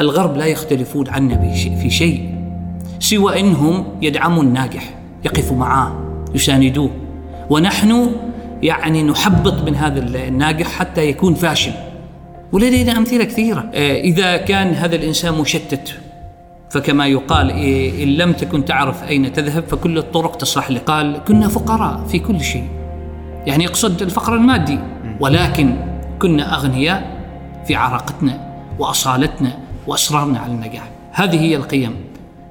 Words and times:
الغرب 0.00 0.36
لا 0.36 0.46
يختلفون 0.46 1.08
عنا 1.08 1.52
في 1.80 1.90
شيء 1.90 2.34
سوى 2.98 3.40
إنهم 3.40 3.84
يدعموا 4.02 4.42
الناجح 4.42 4.94
يقفوا 5.24 5.56
معاه 5.56 5.92
يساندوه. 6.34 6.90
ونحن 7.50 8.10
يعني 8.62 9.02
نحبط 9.02 9.62
من 9.62 9.74
هذا 9.76 10.00
الناجح 10.00 10.66
حتى 10.66 11.08
يكون 11.08 11.34
فاشل. 11.34 11.72
ولدينا 12.52 12.98
أمثلة 12.98 13.24
كثيرة. 13.24 13.70
آه، 13.74 14.00
إذا 14.00 14.36
كان 14.36 14.74
هذا 14.74 14.96
الإنسان 14.96 15.34
مشتت 15.34 15.94
فكما 16.70 17.06
يقال 17.06 17.50
إيه، 17.50 18.04
إن 18.04 18.08
لم 18.08 18.32
تكن 18.32 18.64
تعرف 18.64 19.04
أين 19.04 19.32
تذهب 19.32 19.64
فكل 19.64 19.98
الطرق 19.98 20.36
تصلح 20.36 20.70
لك. 20.70 20.82
قال 20.82 21.20
كنا 21.28 21.48
فقراء 21.48 22.04
في 22.08 22.18
كل 22.18 22.40
شيء. 22.40 22.68
يعني 23.46 23.64
يقصد 23.64 24.02
الفقر 24.02 24.34
المادي. 24.34 24.78
ولكن 25.20 25.76
كنا 26.18 26.54
أغنياء 26.54 27.16
في 27.66 27.74
عراقتنا 27.74 28.46
وأصالتنا 28.78 29.65
واصرارنا 29.86 30.38
على 30.38 30.52
النجاح. 30.52 30.88
هذه 31.12 31.40
هي 31.40 31.56
القيم 31.56 31.94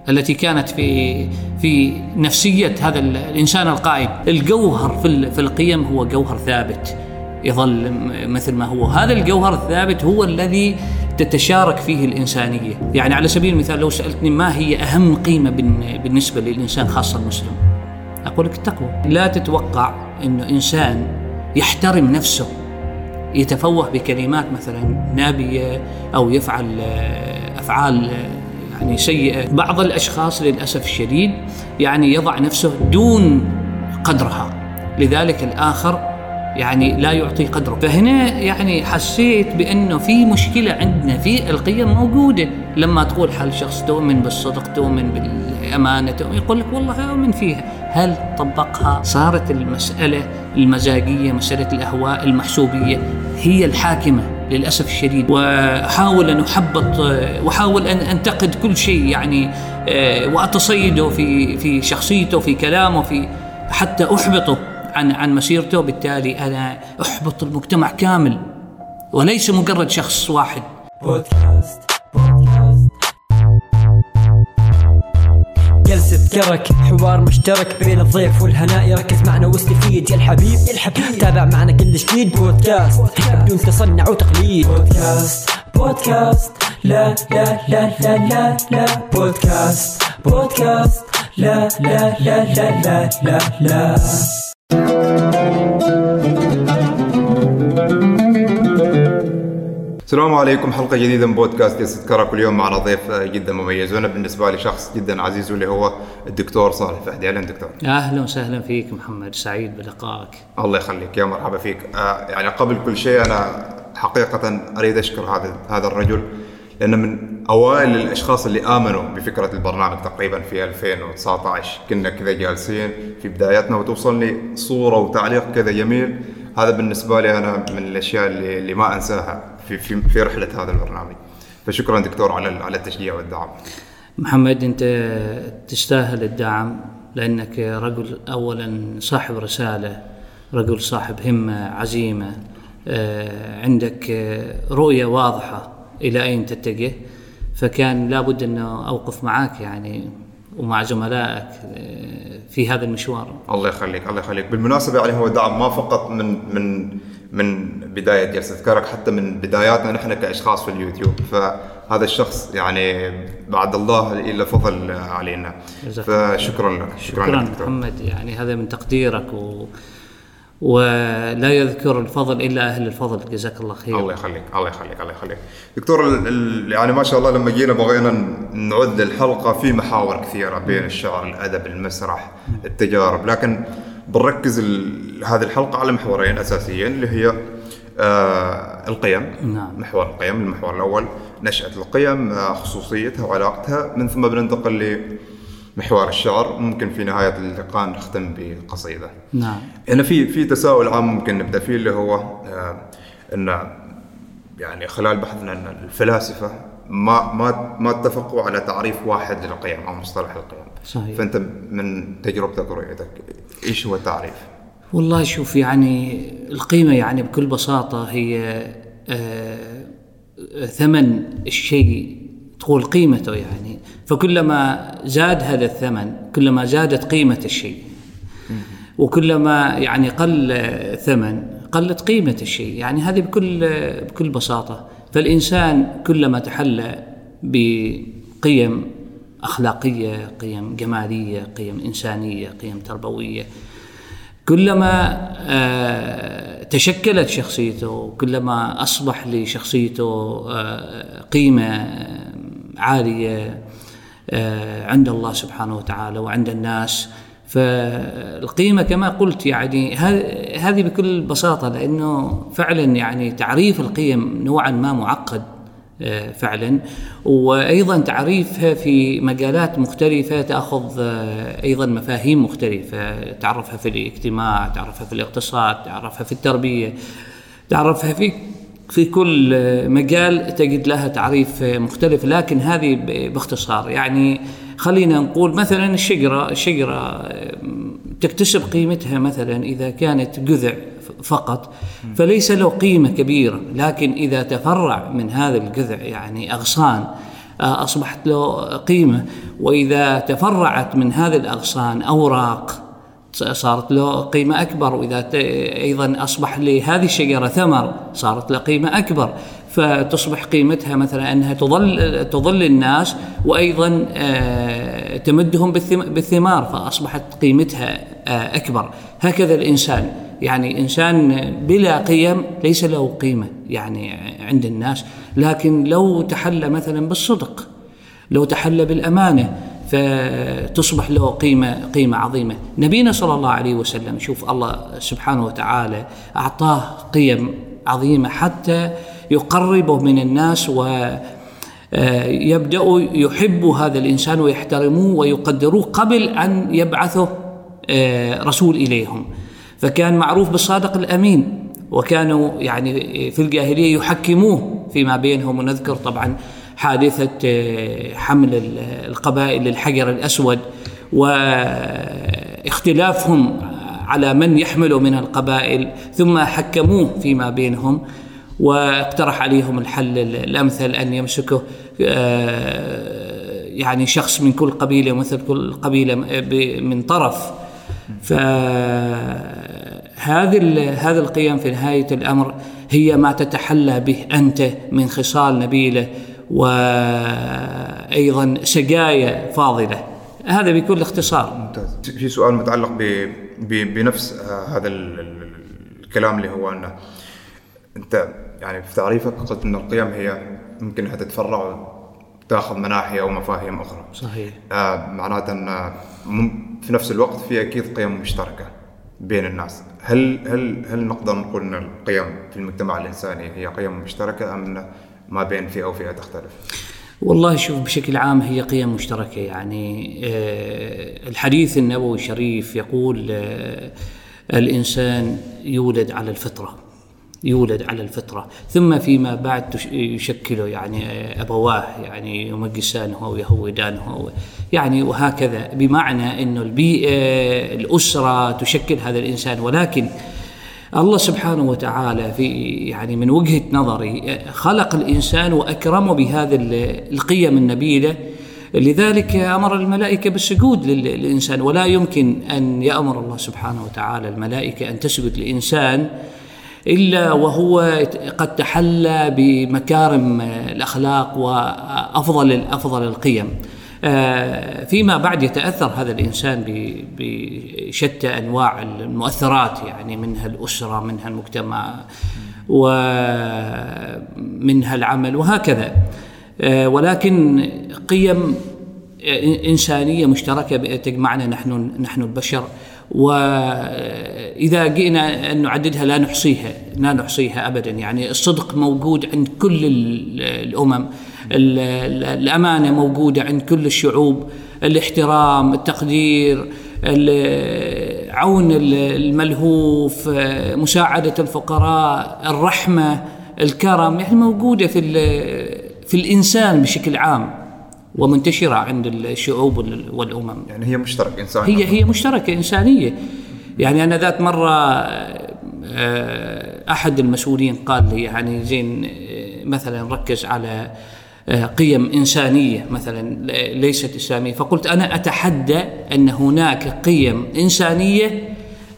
التي 0.09 0.33
كانت 0.33 0.69
في 0.69 1.27
في 1.61 1.93
نفسية 2.17 2.75
هذا 2.81 2.99
الإنسان 2.99 3.67
القائد 3.67 4.09
الجوهر 4.27 4.97
في 4.97 5.31
في 5.31 5.41
القيم 5.41 5.83
هو 5.83 6.05
جوهر 6.05 6.37
ثابت. 6.37 6.97
يظل 7.43 7.93
مثل 8.27 8.53
ما 8.53 8.65
هو. 8.65 8.85
هذا 8.85 9.13
الجوهر 9.13 9.53
الثابت 9.53 10.03
هو 10.03 10.23
الذي 10.23 10.75
تتشارك 11.17 11.77
فيه 11.77 12.05
الإنسانية. 12.05 12.91
يعني 12.93 13.13
على 13.13 13.27
سبيل 13.27 13.53
المثال 13.53 13.79
لو 13.79 13.89
سألتني 13.89 14.29
ما 14.29 14.57
هي 14.57 14.77
أهم 14.77 15.15
قيمة 15.15 15.49
بالنسبة 16.03 16.41
للإنسان 16.41 16.87
خاصة 16.87 17.19
المسلم؟ 17.19 17.51
أقول 18.25 18.45
لك 18.45 18.57
التقوى. 18.57 18.89
لا 19.05 19.27
تتوقع 19.27 19.93
أنه 20.23 20.49
إنسان 20.49 21.07
يحترم 21.55 22.11
نفسه 22.11 22.47
يتفوه 23.35 23.89
بكلمات 23.89 24.45
مثلا 24.51 24.79
نابية 25.15 25.81
أو 26.15 26.29
يفعل 26.29 26.81
أفعال 27.57 28.11
يعني 28.81 28.97
سيئة. 28.97 29.47
بعض 29.51 29.79
الأشخاص 29.79 30.41
للأسف 30.41 30.85
الشديد 30.85 31.31
يعني 31.79 32.13
يضع 32.13 32.39
نفسه 32.39 32.71
دون 32.91 33.45
قدرها. 34.03 34.49
لذلك 34.99 35.43
الآخر 35.43 36.14
يعني 36.55 36.93
لا 37.01 37.11
يعطي 37.11 37.45
قدره. 37.45 37.75
فهنا 37.81 38.29
يعني 38.39 38.85
حسيت 38.85 39.55
بأنه 39.55 39.97
في 39.97 40.25
مشكلة 40.25 40.71
عندنا 40.73 41.17
في 41.17 41.49
القيم 41.49 41.87
موجودة. 41.87 42.47
لما 42.77 43.03
تقول 43.03 43.31
حال 43.31 43.53
شخص 43.53 43.83
تؤمن 43.83 44.19
بالصدق 44.19 44.73
تؤمن 44.73 45.09
بالأمانة 45.11 46.11
تؤمن 46.11 46.35
يقول 46.37 46.59
لك 46.59 46.65
والله 46.73 47.01
أؤمن 47.01 47.31
فيها. 47.31 47.63
هل 47.91 48.15
طبقها؟ 48.37 49.03
صارت 49.03 49.51
المسألة 49.51 50.27
المزاجية 50.57 51.31
مسألة 51.31 51.67
الأهواء 51.73 52.23
المحسوبية 52.23 52.97
هي 53.41 53.65
الحاكمة 53.65 54.23
للأسف 54.51 54.85
الشديد. 54.85 55.29
وأحاول 55.31 56.29
أن 56.29 56.39
أحبط 56.39 56.99
وأحاول 57.43 57.87
أن 57.87 57.97
أنتقد 57.97 58.55
كل 58.55 58.77
شيء 58.77 59.05
يعني 59.05 59.49
آه، 59.89 60.27
وأتصيده 60.27 61.09
في 61.09 61.57
في 61.57 61.81
شخصيته 61.81 62.39
في 62.39 62.53
كلامه 62.53 63.01
في 63.01 63.27
حتى 63.69 64.13
أحبطه. 64.15 64.57
عن 64.95 65.11
عن 65.11 65.35
مسيرته 65.35 65.77
وبالتالي 65.77 66.39
أنا 66.39 66.79
أحبط 67.01 67.43
المجتمع 67.43 67.91
كامل 67.91 68.39
وليس 69.13 69.49
مجرد 69.49 69.89
شخص 69.89 70.29
واحد. 70.29 70.61
بودكاست 71.03 71.81
بودكاست. 72.13 72.89
جلسة 75.85 76.29
كرك 76.41 76.73
حوار 76.73 77.21
مشترك 77.21 77.83
بين 77.83 77.99
الضيف 77.99 78.41
والهناء 78.41 78.87
يركز 78.87 79.21
معنا 79.27 79.47
واستفيد 79.47 80.09
يا 80.09 80.15
الحبيب 80.15 80.59
يا 80.67 80.73
الحبيب. 80.73 81.17
تابع 81.19 81.45
معنا 81.45 81.71
كل 81.71 81.93
جديد. 81.93 82.35
بودكاست 82.35 83.01
بدون 83.31 83.57
تصنع 83.57 84.09
وتقليد. 84.09 84.67
بودكاست 84.67 85.49
بودكاست. 85.75 86.51
لا 86.83 87.15
لا 87.31 87.59
لا 87.67 87.91
لا 87.99 88.17
لا 88.17 88.57
لا. 88.71 88.85
بودكاست 89.13 90.03
بودكاست. 90.25 91.03
لا 91.37 91.67
لا 91.79 92.15
لا 92.19 92.43
لا 92.53 92.81
لا 92.81 93.09
لا 93.23 93.39
لا. 93.61 93.95
السلام 100.05 100.33
عليكم 100.33 100.71
حلقة 100.71 100.97
جديدة 100.97 101.27
من 101.27 101.33
بودكاست 101.33 102.09
كرك. 102.09 102.33
اليوم 102.33 102.57
معنا 102.57 102.77
ضيف 102.77 103.11
جدا 103.11 103.53
مميز 103.53 103.93
وأنا 103.93 104.07
بالنسبة 104.07 104.51
لي 104.51 104.57
شخص 104.57 104.91
جدا 104.95 105.21
عزيز 105.21 105.51
واللي 105.51 105.67
هو 105.67 105.93
الدكتور 106.27 106.71
صالح 106.71 106.99
فهدي. 106.99 107.29
أهلا 107.29 107.41
دكتور. 107.41 107.69
أهلا 107.85 108.21
وسهلا 108.21 108.61
فيك 108.61 108.93
محمد 108.93 109.35
سعيد 109.35 109.77
بلقائك. 109.77 110.29
الله 110.59 110.77
يخليك 110.77 111.17
يا 111.17 111.25
مرحبا 111.25 111.57
فيك. 111.57 111.95
آه 111.95 112.27
يعني 112.29 112.47
قبل 112.47 112.77
كل 112.85 112.97
شيء 112.97 113.25
أنا 113.25 113.65
حقيقة 113.95 114.61
أريد 114.77 114.97
أشكر 114.97 115.21
هذا 115.21 115.57
هذا 115.69 115.87
الرجل 115.87 116.23
لأنه 116.79 116.97
من 116.97 117.34
أوائل 117.49 117.95
الأشخاص 117.95 118.45
اللي 118.45 118.67
آمنوا 118.67 119.03
بفكرة 119.15 119.53
البرنامج 119.53 120.01
تقريبا 120.01 120.39
في 120.41 120.63
2019 120.63 121.81
كنا 121.89 122.09
كذا 122.09 122.31
جالسين 122.31 122.91
في 123.21 123.27
بداياتنا 123.27 123.77
وتوصلني 123.77 124.55
صورة 124.55 124.97
وتعليق 124.97 125.51
كذا 125.51 125.71
جميل. 125.71 126.21
هذا 126.57 126.71
بالنسبة 126.71 127.21
لي 127.21 127.37
أنا 127.37 127.65
من 127.71 127.77
الأشياء 127.77 128.27
اللي, 128.27 128.57
اللي 128.57 128.73
ما 128.73 128.95
أنساها 128.95 129.57
في, 129.67 129.77
في, 129.77 130.01
في 130.01 130.21
رحلة 130.21 130.63
هذا 130.63 130.71
البرنامج. 130.71 131.15
فشكرا 131.65 131.99
دكتور 131.99 132.31
على 132.31 132.47
على 132.47 132.77
التشجيع 132.77 133.13
والدعم. 133.13 133.47
محمد 134.17 134.63
أنت 134.63 134.83
تستاهل 135.67 136.23
الدعم 136.23 136.79
لأنك 137.15 137.59
رجل 137.59 138.19
أولا 138.29 138.95
صاحب 138.99 139.37
رسالة 139.37 140.01
رجل 140.53 140.81
صاحب 140.81 141.15
همة 141.25 141.69
عزيمة. 141.69 142.37
آه، 142.87 143.61
عندك 143.63 144.09
رؤية 144.71 145.05
واضحة 145.05 145.71
إلى 146.01 146.23
أين 146.23 146.45
تتجه؟ 146.45 146.91
فكان 147.55 148.09
لابد 148.09 148.43
انه 148.43 148.87
أوقف 148.87 149.23
معك 149.23 149.61
يعني 149.61 150.09
ومع 150.57 150.83
زملائك 150.83 151.47
آه، 151.75 152.39
في 152.49 152.69
هذا 152.69 152.85
المشوار. 152.85 153.35
الله 153.49 153.69
يخليك 153.69 154.09
الله 154.09 154.19
يخليك. 154.19 154.45
بالمناسبة 154.45 154.99
يعني 154.99 155.19
هو 155.19 155.27
دعم 155.27 155.59
ما 155.59 155.69
فقط 155.69 156.09
من 156.09 156.55
من 156.55 156.97
من 157.31 157.69
بداية 157.69 158.31
جلسة 158.31 158.63
كرك 158.63 158.85
حتى 158.85 159.11
من 159.11 159.37
بداياتنا 159.41 159.91
نحن 159.91 160.13
كأشخاص 160.13 160.65
في 160.65 160.71
اليوتيوب. 160.71 161.13
فهذا 161.31 162.03
الشخص 162.03 162.55
يعني 162.55 163.11
بعد 163.49 163.75
الله 163.75 164.19
إلا 164.19 164.45
فضل 164.45 164.91
علينا. 164.91 165.55
فشكرا 165.89 166.71
لك. 166.77 166.97
شكرا, 166.97 167.25
شكرا 167.25 167.41
لك 167.41 167.61
محمد. 167.61 167.99
يعني 167.99 168.35
هذا 168.35 168.55
من 168.55 168.69
تقديرك 168.69 169.33
و 169.33 169.65
ولا 170.61 171.53
يذكر 171.53 171.99
الفضل 171.99 172.41
إلا 172.41 172.67
أهل 172.67 172.87
الفضل. 172.87 173.31
جزاك 173.31 173.61
الله 173.61 173.73
خير. 173.73 173.99
الله 173.99 174.13
يخليك 174.13 174.43
الله 174.55 174.69
يخليك 174.69 175.01
الله 175.01 175.11
يخليك. 175.11 175.37
دكتور 175.77 176.27
يعني 176.67 176.91
ما 176.93 177.03
شاء 177.03 177.19
الله 177.19 177.31
لما 177.31 177.51
جينا 177.51 177.73
بغينا 177.73 178.11
نعد 178.53 179.01
الحلقة 179.01 179.53
في 179.53 179.73
محاور 179.73 180.21
كثيرة 180.21 180.59
بين 180.59 180.83
الشعر 180.83 181.27
الأدب 181.27 181.65
المسرح 181.65 182.31
التجارب. 182.65 183.25
لكن 183.25 183.63
بنركز 184.07 184.59
هذه 185.25 185.43
الحلقة 185.43 185.77
على 185.79 185.91
محورين 185.91 186.37
أساسيين 186.37 186.87
اللي 186.87 187.09
هي 187.09 187.33
آه 187.99 188.87
القيم. 188.87 189.35
نعم. 189.43 189.79
محور 189.79 190.05
القيم 190.05 190.35
المحور 190.35 190.75
الأول 190.75 191.05
نشأة 191.43 191.71
القيم 191.77 192.31
آه 192.31 192.53
خصوصيتها 192.53 193.25
وعلاقتها 193.25 193.93
من 193.97 194.07
ثم 194.07 194.27
بننتقل 194.27 195.01
محور 195.77 196.09
الشعر 196.09 196.59
ممكن 196.59 196.89
في 196.89 197.03
نهاية 197.03 197.37
اللقاء 197.37 197.89
نختم 197.89 198.33
بقصيدة. 198.37 199.09
نعم. 199.33 199.59
هنا 199.89 200.03
في 200.03 200.27
في 200.27 200.45
تساؤل 200.45 200.87
عام 200.87 201.15
ممكن 201.15 201.37
نبدأ 201.37 201.59
فيه 201.59 201.75
اللي 201.75 201.91
هو 201.91 202.15
آه 202.15 202.81
أن 203.33 203.71
يعني 204.59 204.87
خلال 204.87 205.17
بحثنا 205.17 205.51
أن 205.51 205.83
الفلاسفة 205.83 206.51
ما 206.89 207.33
ما 207.33 207.77
ما 207.79 207.89
اتفقوا 207.91 208.41
على 208.41 208.59
تعريف 208.59 209.07
واحد 209.07 209.45
للقيم 209.45 209.79
أو 209.79 209.95
مصطلح 209.95 210.35
القيم. 210.35 210.65
صحيح. 210.83 211.17
فأنت 211.17 211.41
من 211.69 212.15
تجربتك 212.21 212.71
ورؤيتك 212.71 213.07
إيش 213.63 213.87
هو 213.87 213.95
التعريف؟ 213.95 214.33
والله 214.93 215.23
شوف 215.23 215.55
يعني 215.55 216.29
القيمة 216.49 216.93
يعني 216.93 217.23
بكل 217.23 217.45
بساطة 217.45 218.03
هي 218.03 218.65
آه 219.09 219.85
ثمن 220.65 221.23
الشيء 221.47 222.24
تقول 222.65 222.83
قيمته 222.83 223.33
يعني. 223.33 223.79
فكلما 224.05 224.91
زاد 225.05 225.43
هذا 225.43 225.65
الثمن 225.65 226.13
كلما 226.35 226.65
زادت 226.65 227.03
قيمة 227.03 227.41
الشيء. 227.45 227.83
وكلما 228.97 229.77
يعني 229.77 230.09
قل 230.09 230.57
ثمن 230.99 231.43
قلت 231.71 232.01
قيمة 232.01 232.37
الشيء. 232.41 232.73
يعني 232.73 233.01
هذه 233.01 233.19
بكل 233.19 233.69
بكل 234.01 234.29
بساطة. 234.29 234.87
فالإنسان 235.13 236.01
كلما 236.07 236.39
تحلى 236.39 237.03
بقيم 237.43 238.85
أخلاقية 239.43 240.31
قيم 240.41 240.75
جمالية 240.75 241.47
قيم 241.57 241.81
إنسانية 241.85 242.49
قيم 242.61 242.79
تربوية 242.79 243.45
كلما 244.45 244.93
آه، 245.39 246.63
تشكلت 246.63 247.29
شخصيته 247.29 248.15
كلما 248.17 248.83
أصبح 248.83 249.27
لشخصيته 249.27 250.45
آه، 250.49 251.21
قيمة 251.21 251.87
عالية 252.77 253.63
آه، 254.29 254.87
عند 254.87 255.09
الله 255.09 255.33
سبحانه 255.33 255.77
وتعالى 255.77 256.19
وعند 256.19 256.49
الناس. 256.49 257.09
فالقيمة 257.47 258.81
كما 258.81 259.09
قلت 259.09 259.45
يعني 259.45 259.95
هذه 260.59 260.83
بكل 260.83 261.21
بساطة 261.21 261.69
لأنه 261.69 262.43
فعلا 262.53 262.83
يعني 262.83 263.31
تعريف 263.31 263.79
القيم 263.79 264.41
نوعا 264.43 264.71
ما 264.71 264.93
معقد 264.93 265.43
آه، 266.01 266.31
فعلا. 266.31 266.79
وأيضا 267.25 267.97
تعريفها 267.97 268.73
في 268.73 269.21
مجالات 269.21 269.79
مختلفة 269.79 270.41
تأخذ 270.41 270.95
آه، 270.99 271.63
أيضا 271.63 271.85
مفاهيم 271.85 272.43
مختلفة. 272.43 273.31
تعرفها 273.31 273.77
في 273.77 273.89
الاجتماع 273.89 274.67
تعرفها 274.67 275.05
في 275.05 275.13
الاقتصاد 275.13 275.83
تعرفها 275.83 276.23
في 276.23 276.31
التربية 276.31 276.93
تعرفها 277.69 278.13
في 278.13 278.31
في 278.89 279.05
كل 279.05 279.55
مجال 279.89 280.55
تجد 280.55 280.87
لها 280.87 281.07
تعريف 281.07 281.63
مختلف 281.63 282.25
لكن 282.25 282.59
هذه 282.59 282.95
باختصار. 283.33 283.89
يعني 283.89 284.41
خلينا 284.77 285.19
نقول 285.19 285.53
مثلا 285.53 285.93
الشجرة 285.93 286.51
الشجرة 286.51 287.29
تكتسب 288.21 288.61
قيمتها 288.73 289.19
مثلا 289.19 289.63
إذا 289.63 289.89
كانت 289.89 290.39
جذع 290.39 290.73
فقط 291.23 291.73
فليس 292.15 292.51
له 292.51 292.69
قيمة 292.69 293.09
كبيرة. 293.09 293.59
لكن 293.75 294.11
إذا 294.11 294.43
تفرع 294.43 295.11
من 295.11 295.29
هذا 295.29 295.57
الجذع 295.57 295.95
يعني 295.95 296.53
أغصان 296.53 297.03
آه، 297.61 297.83
أصبحت 297.83 298.27
له 298.27 298.77
قيمة. 298.77 299.25
وإذا 299.59 300.19
تفرعت 300.19 300.95
من 300.95 301.13
هذه 301.13 301.35
الأغصان 301.35 302.01
أوراق 302.01 302.84
صارت 303.43 303.91
له 303.91 304.21
قيمة 304.21 304.61
أكبر 304.61 304.95
وإذا 304.95 305.29
أيضا 305.33 306.23
أصبح 306.23 306.59
لهذه 306.59 307.05
الشجرة 307.05 307.47
ثمر 307.47 307.93
صارت 308.13 308.51
له 308.51 308.57
قيمة 308.57 308.97
أكبر. 308.97 309.33
فتصبح 309.69 310.43
قيمتها 310.43 310.95
مثلا 310.95 311.31
أنها 311.31 311.53
تظل 311.53 312.25
تظل 312.31 312.63
الناس 312.63 313.15
وأيضا 313.45 314.05
آه، 314.13 315.17
تمدهم 315.17 315.71
بالثمار 315.91 316.63
فأصبحت 316.63 317.21
قيمتها 317.41 317.99
آه، 318.27 318.55
أكبر. 318.55 318.89
هكذا 319.19 319.55
الإنسان. 319.55 320.11
يعني 320.41 320.79
إنسان 320.79 321.53
بلا 321.67 321.97
قيم 321.97 322.43
ليس 322.63 322.83
له 322.83 323.15
قيمة 323.21 323.47
يعني 323.69 324.13
عند 324.41 324.65
الناس. 324.65 325.05
لكن 325.37 325.83
لو 325.83 326.21
تحلى 326.21 326.69
مثلا 326.69 327.07
بالصدق 327.07 327.67
لو 328.31 328.43
تحلى 328.43 328.85
بالأمانة 328.85 329.57
فتصبح 329.91 331.11
له 331.11 331.25
قيمة 331.25 331.91
قيمة 331.93 332.17
عظيمة. 332.17 332.55
نبينا 332.77 333.11
صلى 333.11 333.33
الله 333.33 333.49
عليه 333.49 333.73
وسلم 333.73 334.19
شوف 334.19 334.49
الله 334.49 334.99
سبحانه 334.99 335.45
وتعالى 335.45 336.05
أعطاه 336.35 336.81
قيم 337.13 337.53
عظيمة 337.87 338.29
حتى 338.29 338.91
يقربه 339.31 339.99
من 339.99 340.19
الناس 340.19 340.69
و 340.69 341.07
يبدأوا 342.27 342.99
يحبوا 342.99 343.77
هذا 343.77 343.97
الإنسان 343.97 344.41
ويحترموه 344.41 345.15
ويقدروه 345.15 345.83
قبل 345.83 346.23
أن 346.29 346.75
يبعثه 346.75 347.29
آه، 347.89 348.43
رسول 348.43 348.75
إليهم. 348.75 349.25
فكان 349.77 350.17
معروف 350.17 350.49
بالصادق 350.49 350.97
الأمين 350.97 351.69
وكانوا 351.91 352.61
يعني 352.61 353.31
في 353.31 353.41
الجاهلية 353.41 353.95
يحكموه 353.95 354.85
فيما 354.93 355.17
بينهم 355.17 355.59
ونذكر 355.59 355.95
طبعا 355.95 356.35
حادثة 356.77 357.29
آه، 357.45 358.13
حمل 358.13 358.61
القبائل 359.05 359.63
للحجر 359.63 360.09
الأسود 360.09 360.59
واختلافهم 362.73 363.05
على 364.07 364.33
من 364.33 364.57
يحمل 364.57 364.93
من 364.93 365.13
القبائل 365.13 365.91
ثم 366.13 366.37
حكموه 366.39 367.19
فيما 367.21 367.49
بينهم 367.49 368.01
واقترح 368.59 369.41
عليهم 369.41 369.79
الحل 369.79 370.17
الأمثل 370.17 370.91
أن 370.91 371.13
يمسكه 371.13 371.61
آه، 372.01 373.25
يعني 373.65 374.07
شخص 374.07 374.41
من 374.41 374.53
كل 374.53 374.71
قبيلة 374.71 375.13
مثل 375.13 375.39
كل 375.47 375.73
قبيلة 375.73 376.15
من 376.81 377.01
طرف. 377.01 377.51
فهذه 378.21 378.39
هذه 380.89 381.17
القيم 381.17 381.57
في 381.57 381.71
نهاية 381.71 382.07
الأمر 382.11 382.53
هي 382.89 383.17
ما 383.17 383.31
تتحلى 383.31 383.99
به 383.99 384.25
أنت 384.33 384.69
من 384.91 385.07
خصال 385.07 385.59
نبيلة. 385.59 386.07
وأيضا 386.51 388.35
سقايه 388.63 389.51
فاضلة. 389.51 390.03
هذا 390.45 390.71
بكل 390.71 391.01
اختصار. 391.01 391.53
ممتاز. 391.57 391.97
في 392.17 392.29
سؤال 392.29 392.53
متعلق 392.53 392.89
ب... 392.89 393.03
ب... 393.59 393.93
بنفس 393.93 394.33
هذا 394.69 394.87
الكلام 394.87 396.37
اللي 396.37 396.49
هو 396.49 396.71
أنه 396.71 396.95
أنت 397.97 398.27
يعني 398.61 398.83
في 398.83 398.95
تعريفك 398.95 399.33
قلت 399.33 399.65
إن 399.65 399.75
القيم 399.75 400.07
هي 400.07 400.57
ممكن 400.81 401.05
انها 401.05 401.15
تتفرع 401.15 401.87
وتأخذ 402.43 402.77
مناحي 402.77 403.19
أو 403.19 403.29
مفاهيم 403.29 403.81
أخرى. 403.81 404.05
صحيح. 404.13 404.53
آه 404.71 405.07
معناته 405.11 405.51
أن 405.51 405.93
في 406.81 406.93
نفس 406.93 407.11
الوقت 407.11 407.39
في 407.39 407.61
أكيد 407.61 407.97
قيم 407.97 408.21
مشتركة 408.21 408.65
بين 409.19 409.45
الناس. 409.45 409.83
هل 410.01 410.47
هل 410.47 410.85
هل 410.89 411.07
نقدر 411.07 411.35
نقول 411.35 411.61
إن 411.61 411.73
القيم 411.73 412.25
في 412.51 412.57
المجتمع 412.57 412.97
الإنساني 412.97 413.51
هي 413.55 413.67
قيم 413.67 413.99
مشتركة 413.99 414.53
أم 414.53 414.85
ما 415.29 415.43
بين 415.43 415.67
فئة 415.67 415.83
وفئة 415.83 416.11
تختلف؟ 416.11 416.51
والله 417.21 417.55
شوف 417.55 417.79
بشكل 417.79 418.17
عام 418.17 418.41
هي 418.41 418.61
قيم 418.61 418.89
مشتركة. 418.89 419.39
يعني 419.39 420.21
آه، 420.23 421.29
الحديث 421.29 421.77
النبوي 421.77 422.17
الشريف 422.17 422.75
يقول 422.75 423.27
آه، 423.31 423.91
الإنسان 424.53 425.37
يولد 425.63 426.11
على 426.11 426.29
الفطرة 426.31 426.75
يولد 427.43 427.83
على 427.83 428.01
الفطرة. 428.01 428.47
ثم 428.69 428.99
فيما 428.99 429.35
بعد 429.35 429.75
يشكله 429.91 430.67
يعني 430.67 431.05
آه، 431.05 431.41
أبواه 431.41 431.85
يعني 432.03 432.47
يمجسانه 432.47 433.25
أو 433.25 433.37
يهودانه 433.37 434.31
يعني 434.71 435.03
وهكذا. 435.03 435.69
بمعنى 435.73 436.43
إنه 436.43 436.61
البيئة 436.61 437.15
الأسرة 437.75 438.51
تشكل 438.51 438.95
هذا 438.95 439.19
الإنسان. 439.19 439.59
ولكن 439.59 440.07
الله 440.93 441.17
سبحانه 441.17 441.63
وتعالى 441.63 442.33
في 442.37 442.47
يعني 442.89 443.15
من 443.15 443.29
وجهة 443.29 443.61
نظري 443.71 444.39
خلق 444.51 444.95
الإنسان 444.95 445.53
واكرمه 445.53 446.13
بهذه 446.13 446.55
القيم 447.11 447.57
النبيلة. 447.57 448.15
لذلك 448.73 449.35
أمر 449.35 449.75
الملائكة 449.75 450.29
بالسجود 450.29 450.85
للإنسان. 450.85 451.61
ولا 451.61 451.85
يمكن 451.85 452.41
أن 452.51 452.83
يأمر 452.83 453.19
الله 453.19 453.37
سبحانه 453.37 453.83
وتعالى 453.83 454.29
الملائكة 454.29 454.89
أن 454.89 454.99
تسجد 454.99 455.37
لانسان 455.37 456.09
إلا 456.87 457.33
وهو 457.33 457.79
قد 458.37 458.55
تحلى 458.55 459.33
بمكارم 459.37 460.41
الأخلاق 460.41 461.37
وأفضل 461.37 462.61
أفضل 462.71 463.03
القيم. 463.03 463.47
فيما 464.87 465.17
بعد 465.17 465.43
يتأثر 465.43 465.85
هذا 465.85 466.11
الإنسان 466.11 466.63
بشتى 467.17 468.37
أنواع 468.37 468.81
المؤثرات 468.81 469.79
يعني 469.87 470.17
منها 470.17 470.45
الأسرة 470.45 471.03
منها 471.03 471.27
المجتمع 471.27 471.95
ومنها 472.69 472.95
العمل 474.95 475.35
وهكذا. 475.35 475.95
آه، 476.61 476.87
ولكن 476.87 477.69
قيم 478.07 478.55
إنسانية 479.65 480.25
مشتركة 480.25 480.95
تجمعنا 480.95 481.47
نحن 481.47 481.91
نحن 481.99 482.21
البشر. 482.21 482.63
وإذا 483.11 484.87
جئنا 484.87 485.51
أن 485.51 485.61
نعددها 485.61 486.05
لا 486.05 486.17
نحصيها 486.17 486.73
لا 486.97 487.13
نحصيها 487.13 487.67
ابدا. 487.67 487.91
يعني 487.91 488.31
الصدق 488.31 488.75
موجود 488.77 489.29
عند 489.33 489.47
كل 489.59 489.79
الأمم. 490.39 491.05
الأمانة 491.51 492.91
موجودة 492.91 493.43
عند 493.43 493.61
كل 493.61 493.85
الشعوب 493.85 494.49
الاحترام 494.83 495.73
التقدير 495.73 496.67
عون 498.29 498.71
الملهوف 498.71 500.29
مساعدة 500.75 501.33
الفقراء 501.39 502.41
الرحمة 502.45 503.23
الكرم 503.61 504.19
يعني 504.19 504.35
موجودة 504.35 504.87
في 504.87 505.01
في 506.07 506.17
الإنسان 506.17 506.81
بشكل 506.81 507.17
عام 507.17 507.65
ومنتشرة 508.15 508.75
عند 508.75 509.07
الشعوب 509.07 509.77
والأمم. 510.13 510.63
يعني 510.69 510.85
هي 510.85 510.97
مشتركة 510.97 511.41
إنسانية. 511.41 511.77
هي 511.77 511.85
هي 511.85 512.03
مشتركة 512.03 512.53
إنسانية. 512.53 513.13
يعني 513.79 514.03
أنا 514.03 514.17
ذات 514.17 514.41
مرة 514.41 514.69
آه، 515.85 516.91
أحد 516.91 517.19
المسؤولين 517.19 517.75
قال 517.75 518.09
لي 518.15 518.23
يعني 518.23 518.63
زين 518.63 519.05
آه، 519.05 519.63
مثلا 519.63 520.13
ركز 520.13 520.45
على 520.45 520.91
قيم 521.49 522.11
إنسانية 522.11 522.85
مثلا 522.89 523.51
ليست 523.73 524.15
إسلامية. 524.15 524.53
فقلت 524.53 524.87
أنا 524.87 525.15
أتحدى 525.15 525.77
أن 526.15 526.29
هناك 526.29 527.05
قيم 527.05 527.45
إنسانية 527.55 528.49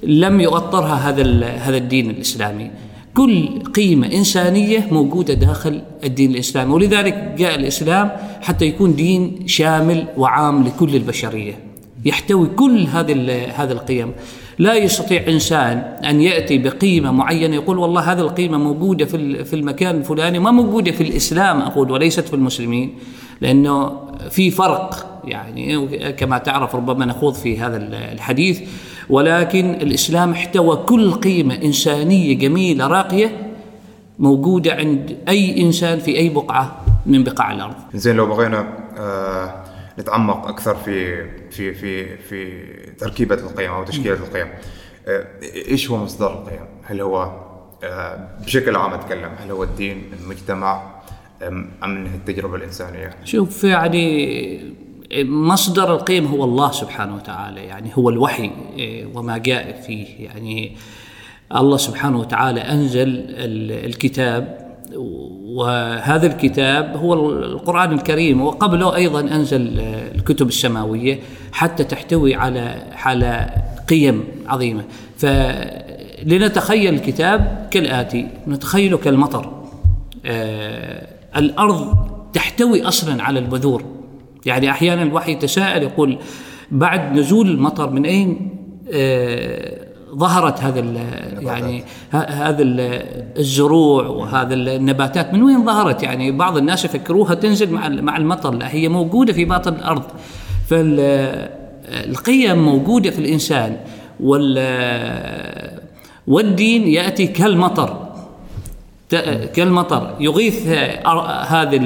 لم 0.03 0.41
يؤطرها 0.41 1.09
هذا 1.09 1.45
هذا 1.45 1.77
الدين 1.77 2.09
الإسلامي. 2.09 2.71
كل 3.15 3.63
قيمة 3.75 4.07
إنسانية 4.13 4.87
موجودة 4.91 5.33
داخل 5.33 5.81
الدين 6.03 6.31
الإسلامي 6.31 6.73
ولذلك 6.73 7.33
جاء 7.37 7.55
الإسلام 7.55 8.11
حتى 8.41 8.65
يكون 8.65 8.95
دين 8.95 9.47
شامل 9.47 10.05
وعام 10.17 10.63
لكل 10.63 10.95
البشرية. 10.95 11.53
يحتوي 12.05 12.47
كل 12.47 12.87
هذه 12.87 13.11
هذه 13.55 13.71
القيم. 13.71 14.11
لا 14.59 14.75
يستطيع 14.75 15.27
إنسان 15.27 15.77
أن 16.05 16.21
يأتي 16.21 16.57
بقيمة 16.57 17.11
معينة 17.11 17.55
يقول 17.55 17.77
والله 17.77 18.01
هذه 18.11 18.19
القيمة 18.19 18.57
موجودة 18.57 19.05
في 19.05 19.43
في 19.45 19.55
المكان 19.55 19.95
الفلاني 19.95 20.39
ما 20.39 20.51
موجودة 20.51 20.91
في 20.91 21.03
الإسلام 21.03 21.61
أقول 21.61 21.91
وليست 21.91 22.27
في 22.27 22.33
المسلمين 22.33 22.93
لأنه 23.41 23.99
في 24.29 24.51
فرق 24.51 25.19
يعني 25.25 25.87
كما 26.11 26.37
تعرف 26.37 26.75
ربما 26.75 27.05
نخوض 27.05 27.33
في 27.33 27.59
هذا 27.59 27.77
الحديث 28.13 28.61
ولكن 29.09 29.69
الإسلام 29.73 30.31
احتوى 30.31 30.75
كل 30.75 31.11
قيمة 31.11 31.55
إنسانية 31.55 32.33
جميلة 32.33 32.87
راقية 32.87 33.51
موجودة 34.19 34.73
عند 34.73 35.17
أي 35.27 35.61
إنسان 35.61 35.99
في 35.99 36.17
أي 36.17 36.29
بقعة 36.29 36.81
من 37.05 37.23
بقاع 37.23 37.51
الأرض. 37.51 37.75
زين 37.93 38.15
لو 38.15 38.25
بغينا 38.25 38.67
آه 38.97 39.53
نتعمق 39.99 40.47
أكثر 40.47 40.75
في 40.75 41.25
في 41.49 41.73
في 41.73 42.17
في 42.17 42.65
تركيبة 42.91 43.35
القيم 43.35 43.71
أو 43.71 43.83
تشكيلة 43.83 44.15
القيم. 44.15 44.47
آه 45.07 45.27
إيش 45.67 45.91
هو 45.91 45.97
مصدر 45.97 46.33
القيم؟ 46.33 46.65
هل 46.83 47.01
هو 47.01 47.31
آه 47.83 48.29
بشكل 48.45 48.75
عام 48.75 48.93
أتكلم 48.93 49.31
هل 49.43 49.51
هو 49.51 49.63
الدين، 49.63 50.11
المجتمع 50.23 50.97
أم 51.83 52.05
التجربة 52.15 52.55
الإنسانية؟ 52.55 53.09
شوف 53.23 53.63
يعني 53.63 54.77
مصدر 55.23 55.93
القيم 55.93 56.25
هو 56.25 56.43
الله 56.43 56.71
سبحانه 56.71 57.15
وتعالى 57.15 57.63
يعني 57.63 57.89
هو 57.93 58.09
الوحي 58.09 58.51
وما 59.13 59.37
جاء 59.37 59.81
فيه 59.81 60.25
يعني 60.25 60.77
الله 61.55 61.77
سبحانه 61.77 62.19
وتعالى 62.19 62.61
أنزل 62.61 63.25
الكتاب 63.85 64.66
وهذا 64.97 66.27
الكتاب 66.27 66.97
هو 66.97 67.13
القرآن 67.29 67.91
الكريم 67.91 68.41
وقبله 68.41 68.95
أيضا 68.95 69.19
أنزل 69.19 69.79
الكتب 70.15 70.47
السماوية 70.47 71.19
حتى 71.51 71.83
تحتوي 71.83 72.35
على 72.35 72.83
على 72.93 73.49
قيم 73.89 74.23
عظيمة. 74.47 74.83
فلنتخيل 75.17 76.93
الكتاب 76.93 77.67
كالآتي 77.71 78.27
نتخيله 78.47 78.97
كالمطر. 78.97 79.63
آه 80.25 81.07
الأرض 81.37 81.95
تحتوي 82.33 82.83
أصلا 82.83 83.23
على 83.23 83.39
البذور. 83.39 83.83
يعني 84.45 84.69
أحيانا 84.69 85.03
الوحي 85.03 85.31
يتساءل 85.31 85.83
يقول 85.83 86.17
بعد 86.71 87.17
نزول 87.17 87.49
المطر 87.49 87.89
من 87.89 88.05
أين؟ 88.05 88.49
آه 88.93 89.86
ظهرت 90.15 90.59
هذا 90.61 90.79
يعني 91.39 91.83
هذا 92.11 92.63
الزروع 93.37 94.07
وهذا 94.07 94.53
النباتات. 94.53 95.33
من 95.33 95.43
وين 95.43 95.65
ظهرت؟ 95.65 96.03
يعني 96.03 96.31
بعض 96.31 96.57
الناس 96.57 96.85
يفكروها 96.85 97.33
تنزل 97.33 97.71
مع 97.71 97.89
مع 97.89 98.17
المطر 98.17 98.53
لا 98.53 98.73
هي 98.73 98.89
موجودة 98.89 99.33
في 99.33 99.45
باطن 99.45 99.73
الأرض. 99.73 100.03
فالقيم 100.69 102.57
موجودة 102.65 103.11
في 103.11 103.19
الإنسان 103.19 103.77
وال 104.19 104.57
والدين 106.27 106.87
يأتي 106.87 107.27
كالمطر. 107.27 108.07
كالمطر. 109.55 110.15
يغيث 110.19 110.67
هذه 111.47 111.79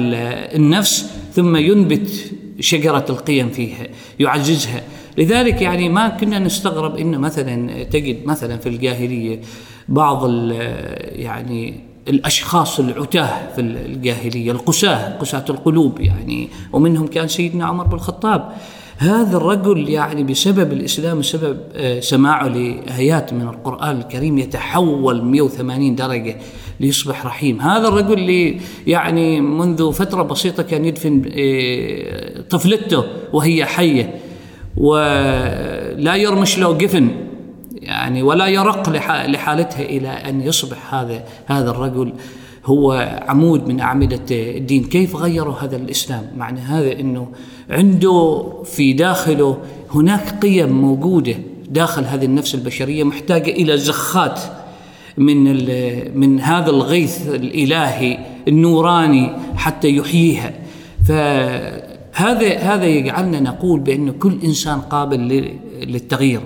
النفس 0.54 1.10
ثم 1.32 1.56
ينبت 1.56 2.32
شجرة 2.60 3.04
القيم 3.10 3.48
فيها 3.48 3.86
يعززها. 4.20 4.82
لذلك 5.18 5.62
يعني 5.62 5.88
ما 5.88 6.08
كنا 6.08 6.38
نستغرب 6.38 6.96
إن 6.96 7.18
مثلا 7.18 7.82
تجد 7.82 8.26
مثلا 8.26 8.56
في 8.56 8.68
الجاهلية 8.68 9.40
بعض 9.88 10.30
يعني 11.12 11.80
الأشخاص 12.08 12.80
العتاه 12.80 13.52
في 13.54 13.60
الجاهلية 13.60 14.52
القساة 14.52 15.18
قساة 15.18 15.44
القلوب 15.50 16.00
يعني 16.00 16.48
ومنهم 16.72 17.06
كان 17.06 17.28
سيدنا 17.28 17.64
عمر 17.64 17.86
بن 17.86 17.94
الخطاب. 17.94 18.52
هذا 18.98 19.36
الرجل 19.36 19.88
يعني 19.88 20.24
بسبب 20.24 20.72
الإسلام 20.72 21.18
بسبب 21.18 21.58
سماعه 22.00 22.48
لآيات 22.48 23.32
من 23.32 23.42
القرآن 23.42 23.98
الكريم 23.98 24.38
يتحول 24.38 25.24
180 25.24 25.94
درجة 25.94 26.36
ليصبح 26.80 27.26
رحيم. 27.26 27.60
هذا 27.60 27.88
الرجل 27.88 28.12
اللي 28.12 28.60
يعني 28.86 29.40
منذ 29.40 29.92
فترة 29.92 30.22
بسيطة 30.22 30.62
كان 30.62 30.84
يدفن 30.84 31.22
طفلته 32.50 33.04
وهي 33.32 33.64
حية. 33.64 34.14
ولا 34.76 36.16
يرمش 36.16 36.58
له 36.58 36.66
قفن 36.66 37.08
يعني 37.72 38.22
ولا 38.22 38.46
يرق 38.46 38.88
لحالتها 39.26 39.82
إلى 39.82 40.08
أن 40.08 40.40
يصبح 40.40 40.94
هذا 40.94 41.24
هذا 41.46 41.70
الرجل 41.70 42.12
هو 42.64 42.92
عمود 43.28 43.68
من 43.68 43.80
أعمدة 43.80 44.20
الدين، 44.30 44.84
كيف 44.84 45.16
غيروا 45.16 45.54
هذا 45.54 45.76
الإسلام؟ 45.76 46.26
معنى 46.36 46.60
هذا 46.60 46.92
إنه 46.92 47.28
عنده 47.70 48.44
في 48.64 48.92
داخله 48.92 49.58
هناك 49.94 50.38
قيم 50.42 50.72
موجودة 50.72 51.34
داخل 51.70 52.04
هذه 52.04 52.24
النفس 52.24 52.54
البشرية 52.54 53.04
محتاجة 53.04 53.50
إلى 53.50 53.78
زخات 53.78 54.40
من 55.16 55.44
من 56.18 56.40
هذا 56.40 56.70
الغيث 56.70 57.28
الإلهي 57.28 58.18
النوراني 58.48 59.30
حتى 59.56 59.96
يحييها. 59.96 60.52
هذا 62.22 62.58
هذا 62.58 62.84
يجعلنا 62.84 63.40
نقول 63.40 63.80
بأن 63.80 64.10
كل 64.10 64.38
إنسان 64.44 64.80
قابل 64.80 65.50
للتغيير 65.80 66.40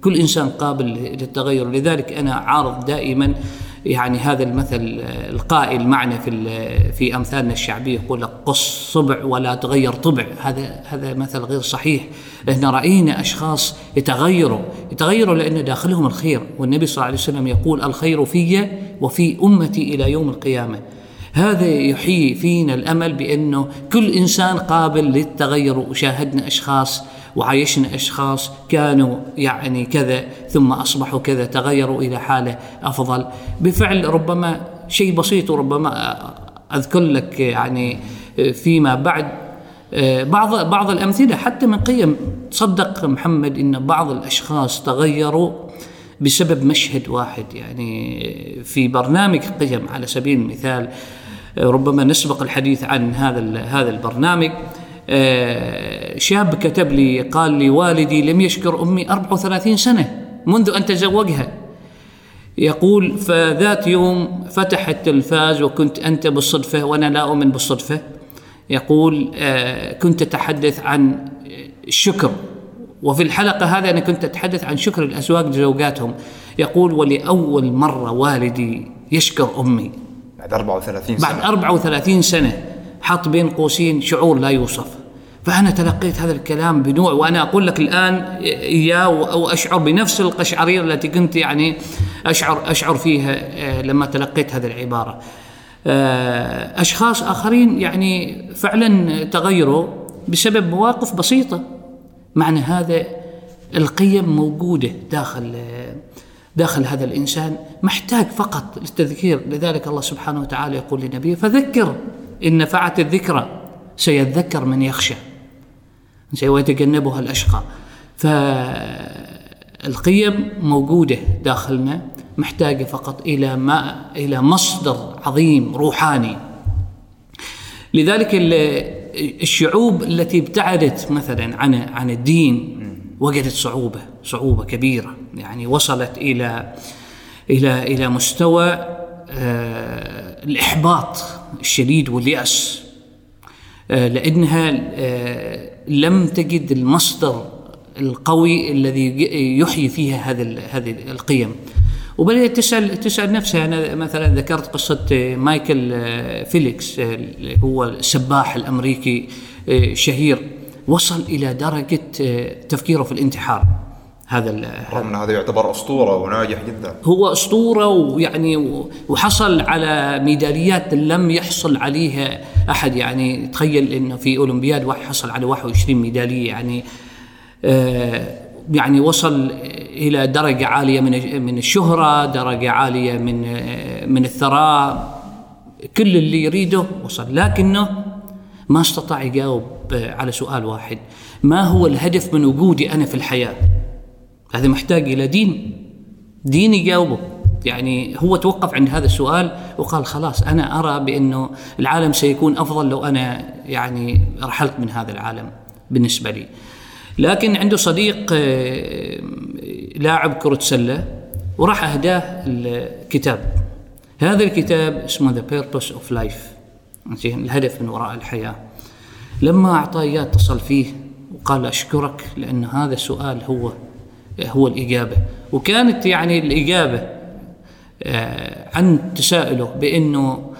كل 0.00 0.16
إنسان 0.16 0.48
قابل 0.48 0.84
للتغير. 0.84 1.70
لذلك 1.70 2.12
أنا 2.12 2.34
عارض 2.34 2.84
دائما 2.84 3.34
يعني 3.86 4.18
هذا 4.18 4.42
المثل 4.42 5.00
القائل 5.30 5.86
معنا 5.86 6.18
في 6.18 6.92
في 6.92 7.16
أمثالنا 7.16 7.52
الشعبية 7.52 7.94
يقول 7.94 8.26
قص 8.46 8.92
صبع 8.92 9.24
ولا 9.24 9.54
تغير 9.54 9.92
طبع. 9.92 10.26
هذا 10.42 10.82
هذا 10.84 11.14
مثل 11.14 11.38
غير 11.38 11.60
صحيح. 11.60 12.02
لأن 12.46 12.64
رأينا 12.64 13.20
أشخاص 13.20 13.76
يتغيروا 13.96 14.60
يتغيروا 14.92 15.34
لأن 15.34 15.64
داخلهم 15.64 16.06
الخير. 16.06 16.40
والنبي 16.58 16.86
صلى 16.86 16.94
الله 16.94 17.06
عليه 17.06 17.18
وسلم 17.18 17.46
يقول 17.46 17.82
الخير 17.82 18.24
في 18.24 18.68
وفي 19.00 19.36
أمتي 19.42 19.94
إلى 19.94 20.10
يوم 20.10 20.28
القيامة. 20.28 20.78
هذا 21.32 21.66
يحيي 21.66 22.34
فينا 22.34 22.74
الأمل 22.74 23.12
بأنه 23.12 23.68
كل 23.92 24.12
إنسان 24.12 24.58
قابل 24.58 25.04
للتغير 25.04 25.78
وشاهدنا 25.78 26.46
أشخاص 26.46 27.02
وعايشنا 27.36 27.94
أشخاص 27.94 28.50
كانوا 28.68 29.16
يعني 29.36 29.84
كذا 29.84 30.24
ثم 30.48 30.72
أصبحوا 30.72 31.18
كذا 31.20 31.44
تغيروا 31.44 32.02
إلى 32.02 32.18
حالة 32.18 32.58
أفضل. 32.82 33.26
بفعل 33.60 34.04
ربما 34.04 34.60
شيء 34.88 35.14
بسيط 35.14 35.50
وربما 35.50 36.18
أذكر 36.74 37.00
لك 37.00 37.40
يعني 37.40 37.98
فيما 38.52 38.94
بعد. 38.94 39.26
بعض 40.22 40.70
بعض 40.70 40.90
الأمثلة 40.90 41.36
حتى 41.36 41.66
من 41.66 41.78
قيم. 41.78 42.16
تصدق 42.50 43.04
محمد 43.04 43.58
إن 43.58 43.86
بعض 43.86 44.10
الأشخاص 44.10 44.82
تغيروا 44.82 45.52
بسبب 46.20 46.64
مشهد 46.64 47.08
واحد. 47.08 47.44
يعني 47.54 48.20
في 48.64 48.88
برنامج 48.88 49.40
قيم 49.60 49.88
على 49.88 50.06
سبيل 50.06 50.38
المثال 50.38 50.88
ربما 51.58 52.04
نسبق 52.04 52.42
الحديث 52.42 52.84
عن 52.84 53.14
هذا 53.14 53.60
هذا 53.60 53.90
البرنامج. 53.90 54.50
آه، 55.10 56.18
شاب 56.18 56.54
كتب 56.54 56.92
لي 56.92 57.20
قال 57.20 57.52
لي 57.52 57.70
والدي 57.70 58.32
لم 58.32 58.40
يشكر 58.40 58.82
أمي 58.82 59.10
34 59.10 59.76
سنة 59.76 60.26
منذ 60.46 60.70
أن 60.76 60.86
تزوجها. 60.86 61.52
يقول 62.58 63.18
فذات 63.18 63.86
يوم 63.86 64.44
فتح 64.50 64.88
التلفاز 64.88 65.62
وكنت 65.62 65.98
أنت 65.98 66.26
بالصدفة 66.26 66.84
وأنا 66.84 67.10
لا 67.10 67.20
أؤمن 67.20 67.50
بالصدفة. 67.50 68.00
يقول 68.70 69.32
آه، 69.34 69.92
كنت 69.92 70.22
أتحدث 70.22 70.80
عن 70.80 71.28
الشكر 71.88 72.30
وفي 73.02 73.22
الحلقة 73.22 73.66
هذه 73.66 73.90
أنا 73.90 74.00
كنت 74.00 74.24
أتحدث 74.24 74.64
عن 74.64 74.76
شكر 74.76 75.02
الأزواج 75.02 75.46
لزوجاتهم. 75.46 76.14
يقول 76.58 76.92
ولأول 76.92 77.72
مرة 77.72 78.10
والدي 78.10 78.86
يشكر 79.12 79.60
أمي. 79.60 79.90
بعد 80.40 80.52
34 80.54 81.18
سنة. 81.18 81.28
بعد 81.28 81.44
34 81.44 82.22
سنة 82.22 82.62
حط 83.02 83.28
بين 83.28 83.50
قوسين 83.50 84.00
شعور 84.00 84.38
لا 84.38 84.48
يوصف. 84.48 84.86
فأنا 85.44 85.70
تلقيت 85.70 86.20
هذا 86.20 86.32
الكلام 86.32 86.82
بنوع 86.82 87.12
وأنا 87.12 87.42
أقول 87.42 87.66
لك 87.66 87.80
الآن 87.80 88.14
إياه 88.44 89.08
وأشعر 89.08 89.78
بنفس 89.78 90.20
القشعريرة 90.20 90.84
التي 90.84 91.08
كنت 91.08 91.36
يعني 91.36 91.76
أشعر 92.26 92.70
أشعر 92.70 92.94
فيها 92.94 93.36
آه، 93.36 93.82
لما 93.82 94.06
تلقيت 94.06 94.54
هذه 94.54 94.66
العبارة. 94.66 95.20
آه، 95.86 96.80
أشخاص 96.80 97.22
آخرين 97.22 97.80
يعني 97.80 98.42
فعلا 98.54 99.24
تغيروا 99.24 99.86
بسبب 100.28 100.70
مواقف 100.70 101.14
بسيطة. 101.14 101.62
معنى 102.34 102.60
هذا 102.60 103.06
القيم 103.76 104.36
موجودة 104.36 104.90
داخل 105.10 105.54
داخل 106.56 106.84
هذا 106.84 107.04
الإنسان 107.04 107.56
محتاج 107.82 108.26
فقط 108.26 108.78
للتذكير. 108.78 109.40
لذلك 109.48 109.86
الله 109.86 110.00
سبحانه 110.00 110.40
وتعالى 110.40 110.76
يقول 110.76 111.00
لنبيه 111.00 111.34
فذكر 111.34 111.96
إن 112.44 112.58
نفعت 112.58 113.00
الذكرى 113.00 113.60
سيذكر 113.96 114.64
من 114.64 114.82
يخشى 114.82 115.14
ويتجنبها 116.42 117.20
الأشقى. 117.20 117.62
فالقيم 118.16 119.32
موجودة 120.62 121.18
داخلنا 121.44 122.00
محتاجة 122.38 122.84
فقط 122.84 123.20
إلى 123.20 123.56
ما 123.56 124.10
إلى 124.16 124.42
مصدر 124.42 125.20
عظيم 125.24 125.76
روحاني. 125.76 126.36
لذلك 127.94 128.28
الشعوب 129.42 130.02
التي 130.02 130.38
ابتعدت 130.38 131.10
مثلا 131.10 131.56
عن 131.56 131.74
عن 131.74 132.10
الدين 132.10 132.76
وجدت 133.20 133.52
صعوبة 133.52 134.00
صعوبة 134.24 134.64
كبيرة. 134.64 135.16
يعني 135.34 135.66
وصلت 135.66 136.18
إلى 136.18 136.74
إلى 137.50 137.82
إلى 137.82 138.08
مستوى 138.08 138.66
آه 139.30 140.44
الإحباط 140.44 141.18
الشديد 141.60 142.08
واليأس 142.08 142.82
آه 143.90 144.08
لأنها 144.08 144.80
آه 144.94 145.70
لم 145.88 146.26
تجد 146.26 146.72
المصدر 146.72 147.46
القوي 147.98 148.72
الذي 148.72 149.30
يحيي 149.58 149.88
فيها 149.88 150.30
هذه 150.30 150.58
هذه 150.70 150.96
القيم. 151.10 151.54
وبدأت 152.18 152.56
تسأل 152.56 153.00
تسأل 153.00 153.32
نفسها. 153.32 153.64
أنا 153.64 153.94
مثلا 153.94 154.34
ذكرت 154.34 154.66
قصة 154.66 155.34
مايكل 155.36 155.90
فيليكس 156.44 156.98
اللي 156.98 157.58
هو 157.62 157.84
السباح 157.84 158.56
الأمريكي 158.56 159.28
آه، 159.68 159.94
شهير 159.94 160.38
وصل 160.88 161.20
إلى 161.20 161.54
درجة 161.54 162.00
آه، 162.20 162.62
تفكيره 162.68 163.02
في 163.02 163.12
الانتحار. 163.12 163.66
هذا 164.30 164.50
رغم 164.92 165.08
أن 165.08 165.14
هذا 165.14 165.32
يعتبر 165.32 165.70
أسطورة 165.70 166.16
وناجح 166.16 166.58
جدا. 166.66 166.96
هو 167.04 167.32
أسطورة 167.32 167.86
ويعني 167.86 168.84
وحصل 169.08 169.60
على 169.60 170.20
ميداليات 170.24 170.94
لم 170.94 171.30
يحصل 171.30 171.76
عليها 171.76 172.40
أحد. 172.70 172.96
يعني 172.96 173.46
تخيل 173.46 173.92
إنه 173.92 174.16
في 174.16 174.38
أولمبياد 174.38 174.84
واحد 174.84 175.02
حصل 175.02 175.30
على 175.30 175.46
21 175.46 176.02
ميدالية. 176.02 176.48
يعني 176.48 176.84
آه 177.64 178.38
يعني 178.70 179.00
وصل 179.00 179.50
إلى 179.92 180.26
درجة 180.26 180.66
عالية 180.66 181.00
من 181.00 181.42
من 181.42 181.58
الشهرة، 181.58 182.26
درجة 182.26 182.70
عالية 182.70 183.18
من 183.18 183.44
آه 183.44 184.06
من 184.06 184.24
الثراء. 184.24 185.20
كل 185.96 186.16
اللي 186.16 186.42
يريده 186.42 186.84
وصل. 187.04 187.34
لكنه 187.34 188.04
ما 188.68 188.80
استطاع 188.80 189.22
يجاوب 189.22 189.64
آه، 189.92 190.14
على 190.14 190.32
سؤال 190.32 190.64
واحد. 190.64 190.98
ما 191.42 191.62
هو 191.62 191.86
الهدف 191.86 192.34
من 192.34 192.44
وجودي 192.44 192.92
أنا 192.92 193.04
في 193.04 193.14
الحياة؟ 193.14 193.54
هذا 194.54 194.68
محتاج 194.68 195.02
إلى 195.02 195.26
دين. 195.26 195.76
دين 196.44 196.74
يجاوبه 196.74 197.18
يعني 197.64 198.16
هو 198.18 198.36
توقف 198.36 198.74
عند 198.74 198.88
هذا 198.88 199.06
السؤال 199.06 199.56
وقال 199.78 200.06
خلاص 200.06 200.42
أنا 200.42 200.78
أرى 200.78 201.04
بأنه 201.04 201.50
العالم 201.80 202.12
سيكون 202.12 202.58
أفضل 202.58 202.88
لو 202.88 203.04
أنا 203.04 203.54
يعني 203.66 204.20
رحلت 204.42 204.72
من 204.78 204.90
هذا 204.90 205.12
العالم 205.12 205.50
بالنسبة 205.90 206.30
لي. 206.30 206.46
لكن 207.18 207.56
عنده 207.56 207.76
صديق 207.76 208.32
آه، 208.32 209.20
لاعب 209.96 210.32
كرة 210.32 210.58
سلة 210.58 211.04
وراح 211.58 211.84
أهداه 211.84 212.42
الكتاب. 212.46 213.54
هذا 214.18 214.44
الكتاب 214.44 214.96
اسمه 214.96 215.32
The 215.32 215.40
Purpose 215.40 215.92
of 215.92 216.12
Life 216.12 216.50
الهدف 217.24 217.82
من 217.82 217.88
وراء 217.88 218.14
الحياة. 218.14 218.54
لما 219.42 219.74
أعطاه 219.74 220.00
إياه 220.00 220.22
اتصل 220.22 220.60
فيه 220.60 220.86
وقال 221.34 221.66
أشكرك 221.66 222.30
لأن 222.36 222.64
هذا 222.64 222.94
السؤال 222.94 223.44
هو 223.44 223.72
هو 224.46 224.66
الإجابة. 224.68 225.16
وكانت 225.52 226.06
يعني 226.06 226.38
الإجابة 226.38 227.08
آه، 228.02 228.68
عن 228.74 229.14
تساؤله 229.14 229.64
بإنه 229.64 230.50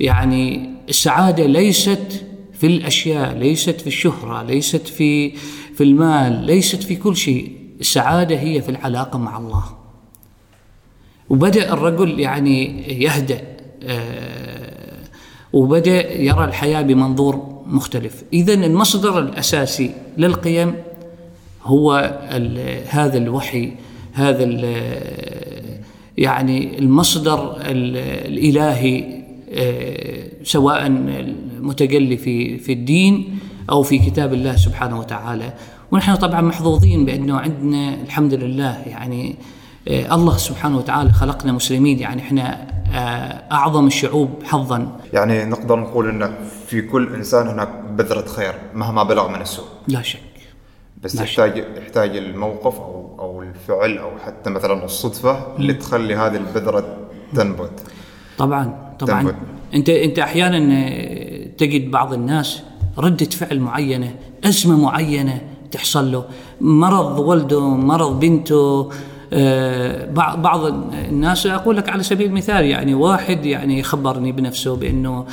يعني 0.00 0.70
السعادة 0.88 1.46
ليست 1.46 2.24
في 2.52 2.66
الأشياء 2.66 3.38
ليست 3.38 3.80
في 3.80 3.86
الشهرة 3.86 4.42
ليست 4.42 4.88
في 4.88 5.30
في 5.74 5.84
المال 5.84 6.32
ليست 6.32 6.82
في 6.82 6.96
كل 6.96 7.16
شيء. 7.16 7.52
السعادة 7.80 8.38
هي 8.40 8.62
في 8.62 8.68
العلاقة 8.68 9.18
مع 9.18 9.38
الله. 9.38 9.64
وبدأ 11.30 11.72
الرجل 11.72 12.20
يعني 12.20 12.82
يهدأ 13.02 13.42
آه، 13.82 14.98
وبدأ 15.52 16.12
يرى 16.12 16.44
الحياة 16.44 16.82
بمنظور 16.82 17.62
مختلف. 17.66 18.22
اذا 18.32 18.54
المصدر 18.54 19.18
الأساسي 19.18 19.90
للقيم 20.18 20.74
هو 21.62 21.92
هذا 22.88 23.18
الوحي 23.18 23.72
هذا 24.12 24.44
يعني 26.18 26.78
المصدر 26.78 27.56
ال- 27.56 27.96
الإلهي 28.32 29.20
آه، 29.52 30.24
سواء 30.44 30.86
المتجلي 30.86 32.16
في 32.16 32.58
في 32.58 32.72
الدين 32.72 33.38
أو 33.70 33.82
في 33.82 33.98
كتاب 33.98 34.34
الله 34.34 34.56
سبحانه 34.56 34.98
وتعالى. 34.98 35.52
ونحن 35.92 36.14
طبعا 36.14 36.40
محظوظين 36.40 37.04
بأنه 37.04 37.38
عندنا 37.38 37.94
الحمد 38.02 38.34
لله 38.34 38.82
يعني 38.86 39.36
آه، 39.88 40.14
الله 40.14 40.36
سبحانه 40.36 40.76
وتعالى 40.78 41.12
خلقنا 41.12 41.52
مسلمين. 41.52 41.98
يعني 41.98 42.22
إحنا 42.22 42.66
آه، 42.92 43.52
أعظم 43.52 43.86
الشعوب 43.86 44.28
حظا. 44.44 44.96
يعني 45.12 45.44
نقدر 45.44 45.78
نقول 45.80 46.08
إن 46.08 46.34
في 46.66 46.82
كل 46.82 47.14
إنسان 47.14 47.46
هناك 47.48 47.68
بذرة 47.98 48.26
خير 48.26 48.54
مهما 48.74 49.02
بلغ 49.02 49.28
من 49.28 49.40
السوء. 49.40 49.64
لا 49.88 50.02
شك. 50.02 50.20
بس 51.02 51.16
ماشي. 51.16 51.40
يحتاج 51.40 51.64
يحتاج 51.76 52.16
الموقف 52.16 52.80
أو 52.80 53.16
أو 53.18 53.42
الفعل 53.42 53.98
أو 53.98 54.18
حتى 54.26 54.50
مثلا 54.50 54.84
الصدفة 54.84 55.56
اللي 55.56 55.74
تخلي 55.74 56.14
هذه 56.14 56.36
البذرة 56.36 56.96
تنبت 57.34 57.82
طبعا 58.38 58.94
طبعا 58.98 59.22
تنبت. 59.22 59.36
أنت 59.74 59.88
أنت 59.88 60.18
أحيانا 60.18 60.74
آه، 60.74 61.46
تجد 61.58 61.90
بعض 61.90 62.12
الناس 62.12 62.62
ردة 62.98 63.24
فعل 63.26 63.60
معينة 63.60 64.14
ازمه 64.44 64.76
معينة 64.76 65.40
تحصل 65.72 66.12
له 66.12 66.24
مرض 66.60 67.18
ولده 67.18 67.68
مرض 67.68 68.20
بنته 68.20 68.90
آه، 69.32 70.10
بعض 70.36 70.64
الناس 70.64 71.46
أقول 71.46 71.76
لك 71.76 71.88
على 71.88 72.02
سبيل 72.02 72.26
المثال 72.26 72.64
يعني 72.64 72.94
واحد 72.94 73.46
يعني 73.46 73.82
خبرني 73.82 74.32
بنفسه 74.32 74.76
بأنه 74.76 75.26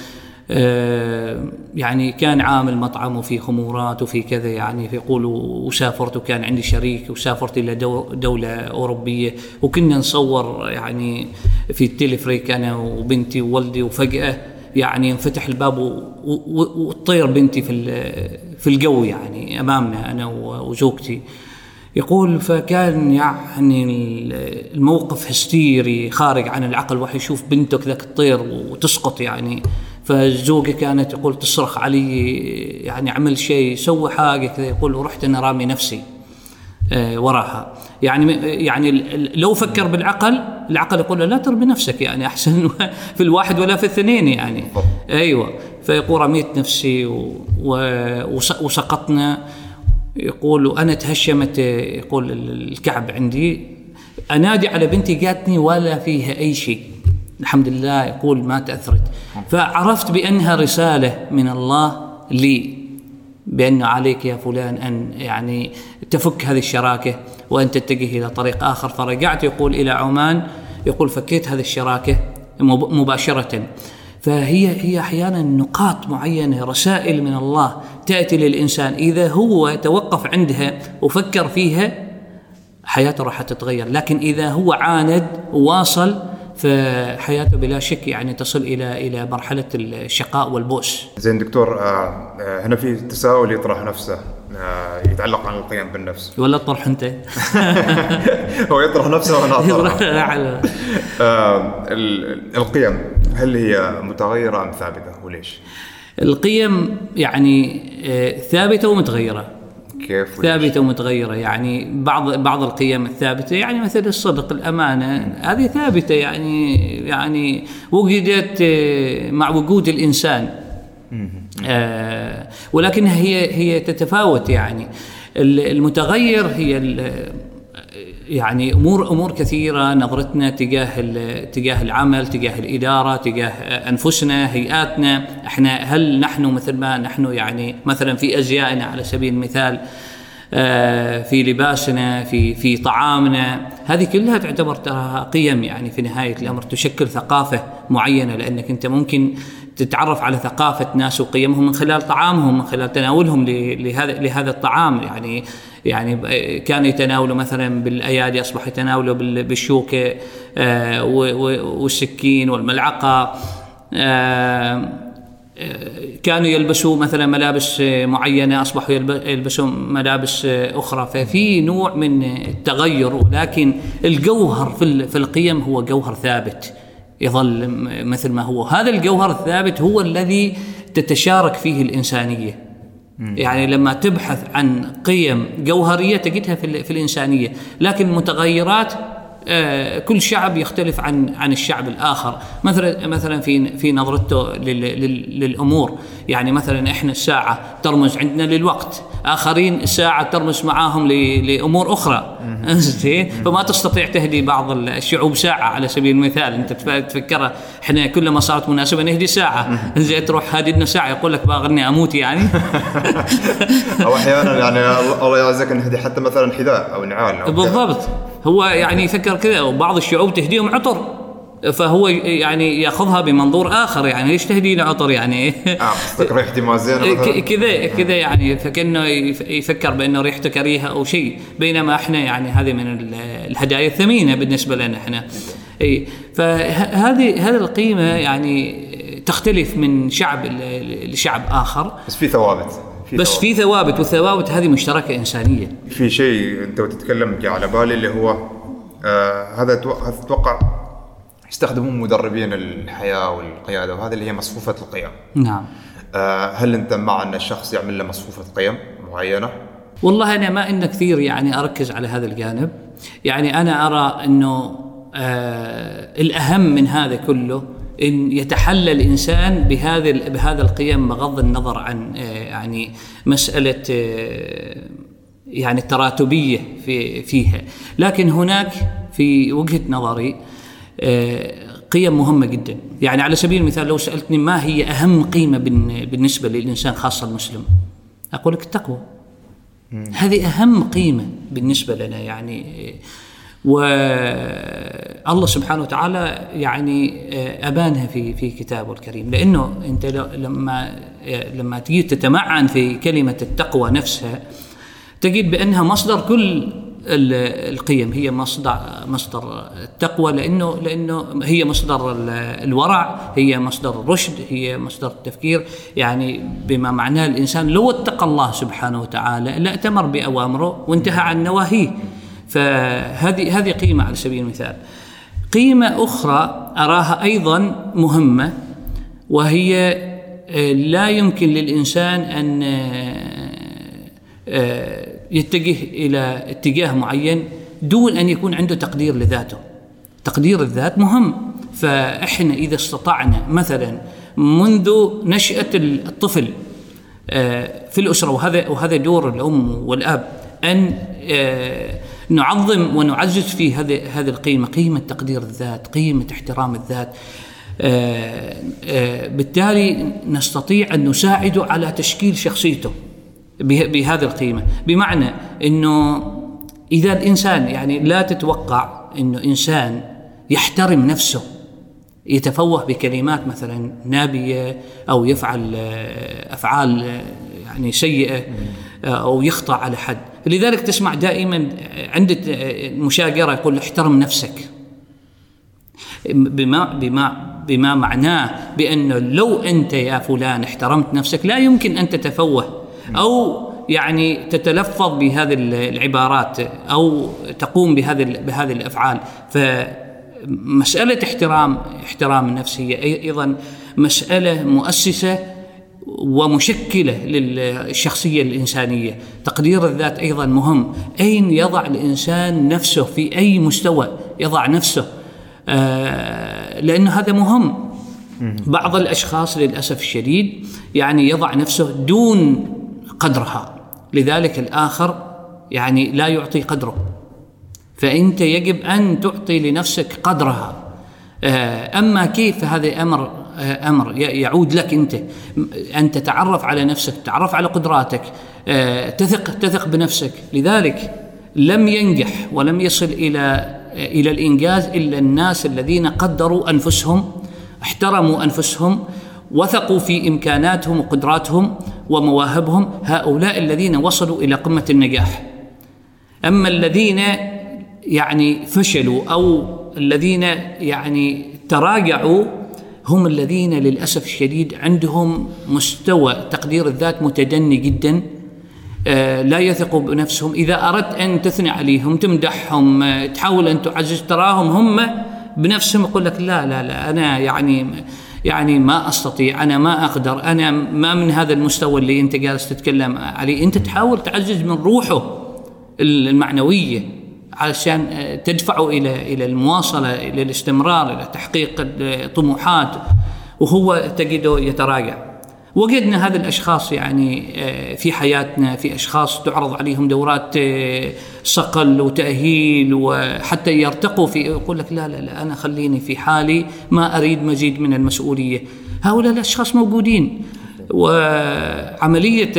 يعني 1.75 2.11
كان 2.11 2.41
عامل 2.41 2.77
مطعم 2.77 3.17
وفي 3.17 3.39
خمورات 3.39 4.01
وفي 4.01 4.21
كذا 4.21 4.47
يعني 4.49 4.89
يقول 4.93 5.25
وسافرت 5.25 6.17
وكان 6.17 6.43
عندي 6.43 6.61
شريك 6.61 7.09
وسافرت 7.09 7.57
إلى 7.57 7.75
دو- 7.75 8.13
دولة 8.13 8.47
أوروبية. 8.55 9.35
وكنا 9.61 9.97
نصور 9.97 10.69
يعني 10.71 11.27
في 11.73 11.85
التلفريك 11.85 12.51
أنا 12.51 12.75
وبنتي 12.75 13.41
وولدي 13.41 13.81
وفجأة 13.83 14.37
يعني 14.75 15.11
انفتح 15.11 15.47
الباب 15.47 15.77
وتطير 16.25 17.25
بنتي 17.25 17.61
في 17.61 17.83
في 18.59 18.67
الجو 18.67 19.03
يعني 19.03 19.59
أمامنا 19.59 20.11
أنا 20.11 20.25
وزوجتي. 20.61 21.21
يقول 21.95 22.41
فكان 22.41 23.11
يعني 23.11 23.83
الموقف 24.73 25.29
هستيري 25.29 26.09
خارج 26.11 26.47
عن 26.47 26.63
العقل 26.63 26.97
واحد 26.97 27.15
يشوف 27.15 27.43
بنته 27.49 27.77
كذا 27.77 27.93
تطير 27.93 28.39
وتسقط 28.41 29.21
يعني. 29.21 29.63
فالزوجة 30.07 30.71
كانت 30.71 31.13
يقول 31.13 31.39
تصرخ 31.39 31.77
علي 31.77 32.29
يعني 32.83 33.09
عمل 33.09 33.37
شيء 33.37 33.75
سوى 33.75 34.11
حاجة 34.11 34.47
كذا 34.47 34.65
يقول 34.65 34.95
ورحت 34.95 35.23
أنا 35.23 35.39
رامي 35.39 35.65
نفسي 35.65 36.01
آه، 36.93 37.17
وراها. 37.19 37.73
يعني 38.01 38.33
يعني 38.65 38.91
لو 39.35 39.53
فكر 39.53 39.87
بالعقل 39.87 40.39
العقل 40.69 40.99
يقول 40.99 41.19
لا 41.19 41.37
ترمي 41.37 41.65
نفسك 41.65 42.01
يعني 42.01 42.25
أحسن 42.25 42.69
في 43.17 43.23
الواحد 43.23 43.59
ولا 43.59 43.75
في 43.75 43.83
الاثنين 43.83 44.27
يعني. 44.27 44.63
أيوه. 45.09 45.53
فيقول 45.83 46.21
رميت 46.21 46.57
نفسي 46.57 47.05
وسقطنا. 48.61 49.37
يقول 50.15 50.65
وأنا 50.67 50.93
تهشمت 50.93 51.57
يقول 51.57 52.31
ال- 52.31 52.71
الكعب 52.71 53.11
عندي. 53.11 53.61
أنادي 54.31 54.67
على 54.67 54.87
بنتي 54.87 55.13
جاتني 55.13 55.57
ولا 55.57 55.99
فيها 55.99 56.37
أي 56.39 56.53
شيء. 56.53 56.81
الحمد 57.39 57.67
لله 57.67 58.03
يقول 58.05 58.43
ما 58.43 58.59
تأثرت. 58.59 59.01
فعرفت 59.49 60.11
بأنها 60.11 60.55
رسالة 60.55 61.19
من 61.31 61.49
الله 61.49 62.07
لي 62.31 62.77
بأن 63.47 63.83
عليك 63.83 64.25
يا 64.25 64.35
فلان 64.35 64.77
أن 64.77 65.11
يعني 65.17 65.71
تفك 66.11 66.45
هذه 66.45 66.57
الشراكة 66.57 67.15
وأن 67.49 67.71
تتجه 67.71 68.17
إلى 68.17 68.29
طريق 68.29 68.63
آخر. 68.63 68.89
فرجعت 68.89 69.43
يقول 69.43 69.75
إلى 69.75 69.91
عمان 69.91 70.47
يقول 70.85 71.09
فكيت 71.09 71.47
هذه 71.49 71.59
الشراكة 71.59 72.17
مب- 72.59 72.93
مباشرة. 72.93 73.63
فهي 74.21 74.67
هي 74.81 74.99
أحيانا 74.99 75.41
نقاط 75.43 76.07
معينة 76.09 76.63
رسائل 76.65 77.23
من 77.23 77.33
الله 77.33 77.75
تأتي 78.05 78.37
للإنسان. 78.37 78.93
إذا 78.93 79.27
هو 79.27 79.75
توقف 79.75 80.25
عندها 80.27 80.79
وفكر 81.01 81.47
فيها 81.47 81.91
حياته 82.83 83.23
راح 83.23 83.41
تتغير. 83.41 83.87
لكن 83.89 84.17
إذا 84.17 84.49
هو 84.51 84.73
عاند 84.73 85.27
وواصل 85.53 86.19
فحياته 86.57 87.57
بلا 87.57 87.79
شك 87.79 88.07
يعني 88.07 88.33
تصل 88.33 88.61
إلى 88.61 89.07
إلى 89.07 89.25
مرحلة 89.25 89.65
الشقاء 89.75 90.49
والبؤس. 90.49 91.07
زين 91.17 91.37
دكتور 91.37 91.79
آه، 91.79 92.33
آه، 92.41 92.65
هنا 92.65 92.75
في 92.75 92.95
تساؤل 92.95 93.51
يطرح 93.51 93.81
نفسه 93.83 94.19
آه، 94.57 94.99
يتعلق 95.11 95.45
عن 95.45 95.55
القيم 95.57 95.91
بالنفس. 95.91 96.33
ولا 96.39 96.57
تطرح 96.57 96.87
أنت؟ 96.87 97.03
هو 98.71 98.81
يطرح 98.81 99.07
نفسه 99.07 99.41
وأنا 99.41 99.59
أطرح. 99.59 100.01
على 100.31 100.61
آه، 101.21 101.83
القيم 102.57 102.99
هل 103.35 103.55
هي 103.55 103.93
متغيرة 104.01 104.63
أم 104.63 104.71
ثابتة 104.71 105.25
وليش؟ 105.25 105.59
القيم 106.21 106.97
يعني 107.15 107.81
آه، 108.05 108.39
ثابتة 108.39 108.87
ومتغيرة. 108.87 109.56
كيف؟ 110.07 110.41
ثابتة 110.41 110.79
ومتغيرة. 110.79 111.33
يعني 111.35 111.87
بعض 111.93 112.33
بعض 112.43 112.63
القيم 112.63 113.05
الثابتة 113.05 113.55
يعني 113.55 113.79
مثل 113.81 114.07
الصدق 114.07 114.51
الأمانة 114.53 115.35
هذه 115.41 115.67
ثابتة. 115.67 116.15
يعني 116.15 116.75
يعني 117.07 117.63
وجدت 117.91 118.57
آه، 118.61 119.31
مع 119.31 119.49
وجود 119.49 119.87
الإنسان. 119.87 120.49
آه، 121.67 122.47
ولكنها 122.73 123.15
هي 123.15 123.53
هي 123.53 123.79
تتفاوت 123.79 124.49
يعني. 124.49 124.87
ال- 125.37 125.59
المتغير 125.77 126.45
هي 126.47 126.77
يعني 128.29 128.73
امور 128.73 129.11
أمور 129.11 129.31
كثيرة 129.31 129.93
نظرتنا 129.93 130.49
تجاه 130.49 131.01
تجاه 131.45 131.81
العمل 131.81 132.27
تجاه 132.27 132.59
الإدارة 132.59 133.15
تجاه 133.15 133.49
أنفسنا 133.89 134.53
هيئاتنا. 134.53 135.27
إحنا 135.45 135.75
هل 135.75 136.19
نحن 136.19 136.45
مثل 136.45 136.73
ما 136.73 136.97
نحن 136.97 137.33
يعني 137.33 137.75
مثلا 137.85 138.15
في 138.15 138.39
ازيائنا 138.39 138.85
على 138.85 139.03
سبيل 139.03 139.33
المثال 139.33 139.79
آه، 140.53 141.23
في 141.23 141.43
لباسنا 141.43 142.23
في 142.23 142.55
في 142.55 142.77
طعامنا 142.77 143.69
هذه 143.85 144.03
كلها 144.03 144.37
تعتبر 144.37 144.73
قيم 145.23 145.63
يعني 145.63 145.91
في 145.91 146.01
نهاية 146.01 146.35
الأمر 146.41 146.61
تشكل 146.61 147.07
ثقافة 147.07 147.63
معينة 147.89 148.35
لأنك 148.35 148.69
أنت 148.69 148.85
ممكن 148.85 149.33
تتعرف 149.77 150.21
على 150.21 150.37
ثقافة 150.37 150.87
ناس 150.95 151.21
وقيمهم 151.21 151.65
من 151.65 151.73
خلال 151.73 152.01
طعامهم 152.01 152.57
من 152.57 152.63
خلال 152.63 152.91
تناولهم 152.91 153.45
لهذا 153.45 154.13
لهذا 154.13 154.49
الطعام. 154.49 155.03
يعني 155.03 155.43
يعني 155.87 156.59
كانوا 156.59 156.87
يتناولوا 156.87 157.35
مثلا 157.35 157.83
بالأيادي 157.83 158.41
أصبح 158.41 158.67
يتناولوا 158.67 159.15
بالشوكة 159.43 160.15
آه، 160.57 161.03
والسكين 161.63 162.49
والملعقة 162.49 163.33
آه، 163.93 164.89
كانوا 166.23 166.47
يلبسوا 166.47 166.97
مثلا 166.97 167.25
ملابس 167.25 167.81
معينة 167.81 168.61
أصبحوا 168.61 168.95
يلبسوا 169.25 169.65
ملابس 169.65 170.45
أخرى. 170.45 171.09
ففي 171.13 171.61
نوع 171.61 171.95
من 171.95 172.23
التغير 172.23 173.15
ولكن 173.15 173.73
الجوهر 174.05 174.69
في 175.09 175.17
القيم 175.17 175.61
هو 175.61 175.81
جوهر 175.81 176.13
ثابت 176.13 176.73
يظل 177.21 177.67
مثل 178.05 178.31
ما 178.31 178.41
هو. 178.41 178.63
هذا 178.63 178.89
الجوهر 178.89 179.31
الثابت 179.31 179.81
هو 179.81 180.01
الذي 180.01 180.53
تتشارك 180.93 181.53
فيه 181.53 181.81
الإنسانية. 181.81 182.66
يعني 183.19 183.67
لما 183.67 183.93
تبحث 183.93 184.43
عن 184.53 184.85
قيم 185.05 185.49
جوهرية 185.59 186.17
تجدها 186.17 186.55
في 186.55 186.91
الإنسانية 186.91 187.53
لكن 187.81 188.11
متغيرات 188.11 188.93
آه، 189.49 189.99
كل 189.99 190.21
شعب 190.21 190.57
يختلف 190.57 190.99
عن 190.99 191.35
عن 191.35 191.51
الشعب 191.51 191.87
الآخر. 191.87 192.37
مثلا 192.63 193.07
مثلا 193.07 193.41
في 193.41 193.77
في 193.77 193.91
نظرته 193.91 194.53
للأمور. 194.53 195.97
يعني 196.27 196.51
مثلا 196.51 196.91
إحنا 196.91 197.11
الساعة 197.11 197.77
ترمز 197.83 198.17
عندنا 198.17 198.43
للوقت. 198.43 199.03
آخرين 199.33 199.81
الساعة 199.81 200.29
ترمز 200.29 200.65
معاهم 200.65 201.07
لأمور 201.07 201.93
أخرى. 201.93 202.37
زين؟ 202.67 203.29
فما 203.29 203.63
تستطيع 203.63 204.05
تهدي 204.05 204.41
بعض 204.41 204.71
الشعوب 204.71 205.35
ساعة 205.35 205.63
على 205.63 205.87
سبيل 205.87 206.15
المثال. 206.15 206.53
أنت 206.53 206.73
تفكرها 207.11 207.53
إحنا 207.83 208.07
كلما 208.07 208.39
صارت 208.39 208.69
مناسبة 208.69 209.03
نهدي 209.03 209.27
ساعة. 209.27 209.79
زين؟ 209.97 210.25
تروح 210.25 210.55
هادي 210.55 210.85
ساعة. 210.85 211.09
يقول 211.09 211.33
لك 211.33 211.47
باغرني 211.47 211.87
أموت 211.87 212.15
يعني. 212.15 212.41
أو 214.05 214.15
أحيانا 214.15 214.57
يعني 214.57 214.79
الله 215.21 215.37
يعزك 215.37 215.71
نهدي 215.71 215.97
حتى 215.97 216.21
مثلا 216.21 216.51
حذاء 216.53 216.93
أو 216.93 217.05
نعال 217.05 217.41
أو 217.41 217.51
بالضبط. 217.51 218.09
هو 218.45 218.65
يعني 218.65 219.03
يفكر 219.03 219.35
كذا. 219.35 219.61
وبعض 219.61 219.97
الشعوب 219.97 220.33
تهديهم 220.33 220.75
عطر. 220.75 221.16
فهو 221.73 222.07
يعني 222.07 222.81
يأخذها 222.81 223.21
بمنظور 223.21 223.67
آخر 223.67 224.07
يعني 224.07 224.31
ليش 224.31 224.45
تهدي 224.45 224.81
عطر؟ 224.81 225.11
يعني 225.11 225.49
آه 225.67 225.89
قصدك 225.89 226.31
ريحتي 226.31 226.61
ما 226.61 226.77
زينه 226.77 227.15
كذا 227.39 227.85
كذا 227.85 228.15
يعني 228.15 228.57
فكأنه 228.57 229.05
يفكر 229.49 229.89
بأنه 229.89 230.21
ريحته 230.21 230.49
كريهة 230.49 230.87
أو 230.87 231.03
شيء. 231.03 231.39
بينما 231.59 231.95
إحنا 231.95 232.19
يعني 232.19 232.49
هذه 232.49 232.73
من 232.73 233.13
الهدايا 233.47 233.87
الثمينة 233.87 234.35
بالنسبة 234.35 234.75
لنا 234.75 234.97
إحنا. 234.97 235.27
إي 235.81 236.07
فهذه 236.35 237.49
هذه 237.49 237.55
القيمة 237.55 238.01
يعني 238.01 238.87
تختلف 239.25 239.77
من 239.77 240.09
شعب 240.09 240.45
لشعب 241.03 241.41
آخر. 241.49 241.93
بس 242.07 242.15
في 242.15 242.27
ثوابت. 242.27 242.71
في 243.09 243.17
بس 243.17 243.27
ثوابت. 243.27 243.41
في 243.41 243.53
ثوابت 243.53 243.99
والثوابت 243.99 244.51
هذه 244.51 244.67
مشتركة 244.67 245.15
إنسانية. 245.15 245.71
في 245.89 246.09
شيء 246.09 246.63
أنت 246.63 246.79
وتتكلم 246.79 247.39
جاء 247.41 247.51
على 247.51 247.67
بالي 247.67 247.93
اللي 247.93 248.09
هو 248.09 248.37
آه 249.05 249.63
هذا 249.63 249.73
أتوقع 249.73 250.59
يستخدمون 251.51 251.99
مدربين 251.99 252.53
الحياة 252.53 253.31
والقيادة 253.31 253.95
وهذا 253.95 254.13
اللي 254.13 254.25
هي 254.25 254.33
مصفوفة 254.33 254.75
القيم. 254.81 255.11
نعم. 255.35 255.65
آه 256.15 256.51
هل 256.51 256.73
أنت 256.73 256.93
مع 256.93 257.23
أن 257.23 257.35
الشخص 257.35 257.73
يعمل 257.73 257.97
له 257.97 258.03
مصفوفة 258.03 258.53
قيم 258.61 258.77
معينة؟ 259.11 259.49
والله 260.03 260.35
أنا 260.35 260.49
ما 260.49 260.69
إن 260.69 260.85
كثير 260.85 261.19
يعني 261.19 261.59
أركز 261.59 261.91
على 261.91 262.07
هذا 262.07 262.25
الجانب. 262.25 262.69
يعني 263.25 263.61
أنا 263.61 263.87
أرى 263.87 264.25
إنه 264.25 264.79
آه 265.15 266.21
الأهم 266.21 266.61
من 266.75 266.87
هذا 266.87 267.15
كله 267.15 267.63
إن 268.01 268.31
يتحلى 268.31 268.91
الإنسان 268.91 269.63
بهذه 269.63 270.11
بهذا 270.29 270.61
القيم 270.61 271.07
بغض 271.07 271.39
النظر 271.39 271.77
عن 271.77 272.15
آه، 272.15 272.21
يعني 272.21 272.91
مسألة 273.25 273.83
آه، 273.91 274.77
يعني 275.47 275.79
التراتبيه 275.79 276.59
في 276.85 277.23
فيها. 277.23 277.61
لكن 277.99 278.29
هناك 278.29 278.71
في 279.11 279.53
وجهة 279.53 279.81
نظري 279.89 280.35
قيم 281.91 282.17
مهمة 282.17 282.45
جدا. 282.45 282.77
يعني 283.01 283.21
على 283.21 283.35
سبيل 283.35 283.61
المثال 283.61 283.87
لو 283.87 283.97
سألتني 283.97 284.37
ما 284.37 284.63
هي 284.63 284.85
أهم 284.85 285.23
قيمة 285.23 285.57
بالنسبة 286.11 286.49
للإنسان 286.49 286.93
خاصة 286.93 287.27
المسلم؟ 287.27 287.63
أقول 288.33 288.53
لك 288.53 288.63
التقوى. 288.63 288.97
هذه 290.13 290.47
أهم 290.47 290.83
قيمة 290.83 291.25
بالنسبة 291.51 291.95
لنا 291.95 292.19
يعني 292.19 292.65
والله 293.65 295.45
سبحانه 295.45 295.81
وتعالى 295.81 296.47
يعني 296.53 297.21
آه، 297.33 297.67
أبانها 297.67 298.07
في 298.07 298.33
في 298.33 298.49
كتابه 298.51 298.93
الكريم. 298.93 299.31
لأنه 299.31 299.73
أنت 299.85 300.05
لما 300.35 300.95
لما 301.53 301.79
تجي 301.79 302.03
تتمعن 302.03 302.67
في 302.67 302.95
كلمة 302.95 303.37
التقوى 303.41 303.91
نفسها 303.91 304.41
تجد 305.21 305.51
بأنها 305.51 305.83
مصدر 305.83 306.21
كل 306.21 306.73
القيم 307.07 308.13
هي 308.13 308.31
مصدر 308.31 308.79
مصدر 309.07 309.69
التقوى 309.83 310.31
لأنه 310.31 310.77
لأنه 310.81 311.25
هي 311.43 311.65
مصدر 311.65 312.15
الورع 312.37 313.31
هي 313.35 313.59
مصدر 313.59 313.89
الرشد 313.89 314.33
هي 314.49 314.77
مصدر 314.77 315.07
التفكير. 315.07 315.65
يعني 315.95 316.41
بما 316.67 316.91
معناه 316.91 317.25
الإنسان 317.25 317.67
لو 317.67 317.89
اتقى 317.91 318.25
الله 318.25 318.51
سبحانه 318.51 319.01
وتعالى 319.01 319.59
لاتمر 319.59 320.05
بأوامره 320.05 320.83
وانتهى 320.87 321.19
عن 321.19 321.43
نواهيه. 321.43 321.91
فهذه 322.47 323.57
هذه 323.57 323.71
قيمة 323.71 324.03
على 324.03 324.15
سبيل 324.15 324.39
المثال. 324.39 324.75
قيمة 325.53 326.03
أخرى 326.03 326.73
أراها 326.77 327.23
أيضا 327.23 327.91
مهمة 327.95 328.53
وهي 329.29 329.97
آه، 330.49 330.73
لا 330.73 331.09
يمكن 331.09 331.49
للإنسان 331.49 332.21
أن 332.21 332.63
آه، 332.63 333.51
آه، 334.47 335.16
يتجه 335.31 335.83
إلى 335.83 336.43
اتجاه 336.47 336.95
معين 336.95 337.43
دون 337.81 338.17
أن 338.17 338.29
يكون 338.29 338.53
عنده 338.53 338.75
تقدير 338.75 339.15
لذاته. 339.15 339.57
تقدير 340.23 340.61
الذات 340.61 340.97
مهم. 340.97 341.33
فإحنا 341.73 342.53
إذا 342.53 342.75
استطعنا 342.75 343.47
مثلا 343.49 344.01
منذ 344.37 345.09
نشأة 345.23 345.69
الطفل 345.75 346.47
في 347.91 347.97
الأسرة 347.97 348.29
وهذا 348.31 348.67
وهذا 348.67 348.97
دور 348.97 349.29
الأم 349.29 349.87
والأب 349.87 350.27
أن 350.63 350.93
نعظم 352.29 352.95
ونعزز 352.95 353.43
في 353.43 353.75
هذه 353.75 354.19
هذه 354.19 354.29
القيمة 354.29 354.67
قيمة 354.67 354.99
تقدير 354.99 355.41
الذات 355.41 355.87
قيمة 355.87 356.25
احترام 356.31 356.75
الذات. 356.75 357.13
آه، 357.81 358.55
آه، 358.85 359.27
بالتالي 359.27 360.13
نستطيع 360.27 360.93
أن 360.93 361.09
نساعده 361.09 361.65
على 361.65 361.91
تشكيل 361.91 362.37
شخصيته. 362.37 362.91
بهذه 363.59 364.23
القيمة. 364.23 364.63
بمعنى 364.87 365.29
إنه 365.63 366.23
إذا 366.91 367.13
الإنسان 367.13 367.67
يعني 367.67 367.99
لا 367.99 368.21
تتوقع 368.21 369.11
إنه 369.17 369.43
إنسان 369.43 370.01
يحترم 370.49 371.07
نفسه 371.07 371.41
يتفوه 372.25 372.85
بكلمات 372.85 373.47
مثلا 373.47 373.91
نابية 374.05 374.81
أو 375.09 375.25
يفعل 375.25 375.73
آه، 375.75 376.53
أفعال 376.53 377.21
يعني 377.65 377.91
سيئة 377.91 378.43
أو 379.05 379.41
يخطأ 379.41 379.73
على 379.73 379.97
حد. 379.97 380.17
لذلك 380.45 380.81
تسمع 380.81 381.13
دائما 381.13 381.69
عند 382.13 382.37
المشاجره 382.47 383.53
يقول 383.53 383.77
احترم 383.77 384.19
نفسك. 384.19 384.69
بما 386.29 386.93
بما 386.93 387.57
بما 387.67 387.95
معناه 387.95 388.49
بأنه 388.77 389.19
لو 389.19 389.61
أنت 389.61 389.93
يا 389.93 390.19
فلان 390.19 390.63
احترمت 390.63 391.13
نفسك 391.13 391.45
لا 391.45 391.57
يمكن 391.57 391.97
أن 391.97 392.09
تتفوه 392.09 392.86
أو 393.15 393.61
يعني 393.89 394.35
تتلفظ 394.49 395.17
بهذه 395.19 395.53
العبارات 395.89 396.59
أو 396.89 397.29
تقوم 397.59 397.95
بهذه 397.95 398.23
بهذه 398.23 398.71
الأفعال. 398.71 399.19
فمسألة 399.49 401.19
احترام 401.23 401.77
احترام 402.05 402.47
النفس 402.47 402.81
هي 402.81 403.03
أيضا 403.23 403.55
مسألة 403.97 404.63
مؤسسة 404.63 405.39
ومشكلة 406.07 407.25
للشخصية 407.25 408.41
الإنسانية، 408.41 409.19
تقدير 409.45 409.85
الذات 409.85 410.19
أيضا 410.19 410.45
مهم، 410.45 410.93
أين 411.19 411.51
يضع 411.51 411.85
الإنسان 411.85 412.67
نفسه 412.69 413.03
في 413.03 413.37
أي 413.37 413.59
مستوى 413.59 414.17
يضع 414.39 414.67
نفسه؟ 414.67 415.07
آه 415.69 416.79
لأنه 416.79 417.11
هذا 417.11 417.33
مهم. 417.33 417.87
بعض 418.67 418.95
الأشخاص 418.95 419.57
للأسف 419.57 419.99
الشديد 419.99 420.67
يعني 420.95 421.29
يضع 421.29 421.53
نفسه 421.53 421.91
دون 421.91 422.69
قدرها، 423.19 423.75
لذلك 424.13 424.59
الآخر 424.59 425.35
يعني 425.71 426.11
لا 426.11 426.27
يعطي 426.27 426.61
قدره. 426.61 426.95
فأنت 427.97 428.41
يجب 428.41 428.81
أن 428.81 429.19
تعطي 429.19 429.71
لنفسك 429.71 430.19
قدرها. 430.23 430.75
آه 431.43 431.99
أما 431.99 432.25
كيف 432.25 432.63
هذا 432.63 433.01
أمر 433.01 433.47
أمر 433.59 434.17
يعود 434.17 434.73
لك 434.73 434.93
أنت 434.93 435.15
أن 435.95 436.11
تتعرف 436.11 436.65
على 436.65 436.85
نفسك 436.85 437.13
تتعرف 437.13 437.55
على 437.55 437.67
قدراتك 437.67 438.21
آه، 438.67 439.09
تثق 439.09 439.59
تثق 439.59 439.87
بنفسك 439.87 440.31
لذلك 440.53 441.13
لم 441.55 441.87
ينجح 441.87 442.47
ولم 442.53 442.81
يصل 442.81 443.05
إلى 443.05 443.77
إلى 443.93 444.31
الإنجاز 444.31 444.85
إلا 444.85 445.17
الناس 445.17 445.65
الذين 445.65 446.07
قدروا 446.07 446.69
أنفسهم 446.69 447.31
احترموا 447.81 448.43
أنفسهم 448.43 449.03
وثقوا 449.51 449.99
في 449.99 450.27
إمكاناتهم 450.27 450.99
وقدراتهم 450.99 451.75
ومواهبهم 452.09 452.89
هؤلاء 453.03 453.57
الذين 453.57 453.95
وصلوا 453.95 454.41
إلى 454.41 454.55
قمة 454.55 454.85
النجاح. 454.89 455.43
أما 456.45 456.67
الذين 456.67 457.21
يعني 458.03 458.65
فشلوا 458.65 459.21
أو 459.31 459.65
الذين 459.97 460.43
يعني 460.79 461.45
تراجعوا 461.69 462.45
هم 463.07 463.27
الذين 463.27 463.73
للأسف 463.73 464.25
الشديد 464.25 464.73
عندهم 464.81 465.49
مستوى 465.67 466.47
تقدير 466.51 466.87
الذات 466.87 467.23
متدني 467.23 467.77
جدا 467.77 468.21
آه، 469.07 469.41
لا 469.41 469.59
يثقوا 469.59 469.99
بنفسهم. 469.99 470.53
إذا 470.53 470.89
أردت 470.89 471.15
أن 471.15 471.41
تثني 471.41 471.69
عليهم 471.69 472.17
تمدحهم 472.17 473.03
آه، 473.03 473.25
تحاول 473.25 473.67
أن 473.67 473.81
تعزز 473.81 474.21
تراهم 474.21 474.67
هم 474.67 475.07
بنفسهم 475.57 476.01
يقول 476.01 476.25
لك 476.25 476.41
لا 476.41 476.65
لا 476.65 476.83
لا 476.83 477.09
أنا 477.09 477.39
يعني 477.39 477.85
يعني 478.47 478.79
ما 478.79 479.09
أستطيع 479.09 479.63
أنا 479.63 479.77
ما 479.77 480.05
أقدر 480.05 480.43
أنا 480.43 480.71
ما 480.71 481.13
من 481.13 481.31
هذا 481.31 481.53
المستوى 481.53 482.01
اللي 482.01 482.19
أنت 482.19 482.35
جالس 482.35 482.69
تتكلم 482.69 483.17
عليه. 483.17 483.63
أنت 483.63 483.77
تحاول 483.77 484.23
تعزز 484.23 484.61
من 484.61 484.71
روحه 484.71 485.37
المعنوية 485.99 487.01
علشان 487.53 488.07
آه، 488.11 488.35
تدفعه 488.35 488.89
إلى 488.89 489.33
إلى 489.33 489.45
المواصلة 489.45 490.13
إلى 490.13 490.41
الاستمرار 490.41 491.13
إلى 491.13 491.29
تحقيق 491.33 491.75
الطموحات 491.79 492.95
وهو 493.59 494.11
تجده 494.17 494.59
يتراجع. 494.59 495.26
وجدنا 495.77 496.27
هذه 496.27 496.35
الأشخاص 496.35 496.91
يعني 496.91 497.53
آه، 497.55 497.95
في 497.95 498.11
حياتنا 498.11 498.75
في 498.75 498.95
أشخاص 498.95 499.43
تعرض 499.43 499.73
عليهم 499.73 500.07
دورات 500.07 500.57
آه، 500.57 501.11
صقل 501.43 502.01
وتأهيل 502.01 502.93
وحتى 502.93 503.71
يرتقوا 503.71 504.27
في 504.27 504.39
يقول 504.39 504.79
لك 504.79 504.85
لا 504.91 505.07
لا 505.07 505.17
لا 505.17 505.41
أنا 505.41 505.55
خليني 505.55 505.99
في 505.99 506.17
حالي 506.17 506.65
ما 506.91 507.17
أريد 507.17 507.43
مزيد 507.43 507.79
من 507.79 507.93
المسؤولية. 507.93 508.61
هؤلاء 509.01 509.33
الأشخاص 509.33 509.75
موجودين. 509.75 510.41
وعملية 510.91 512.51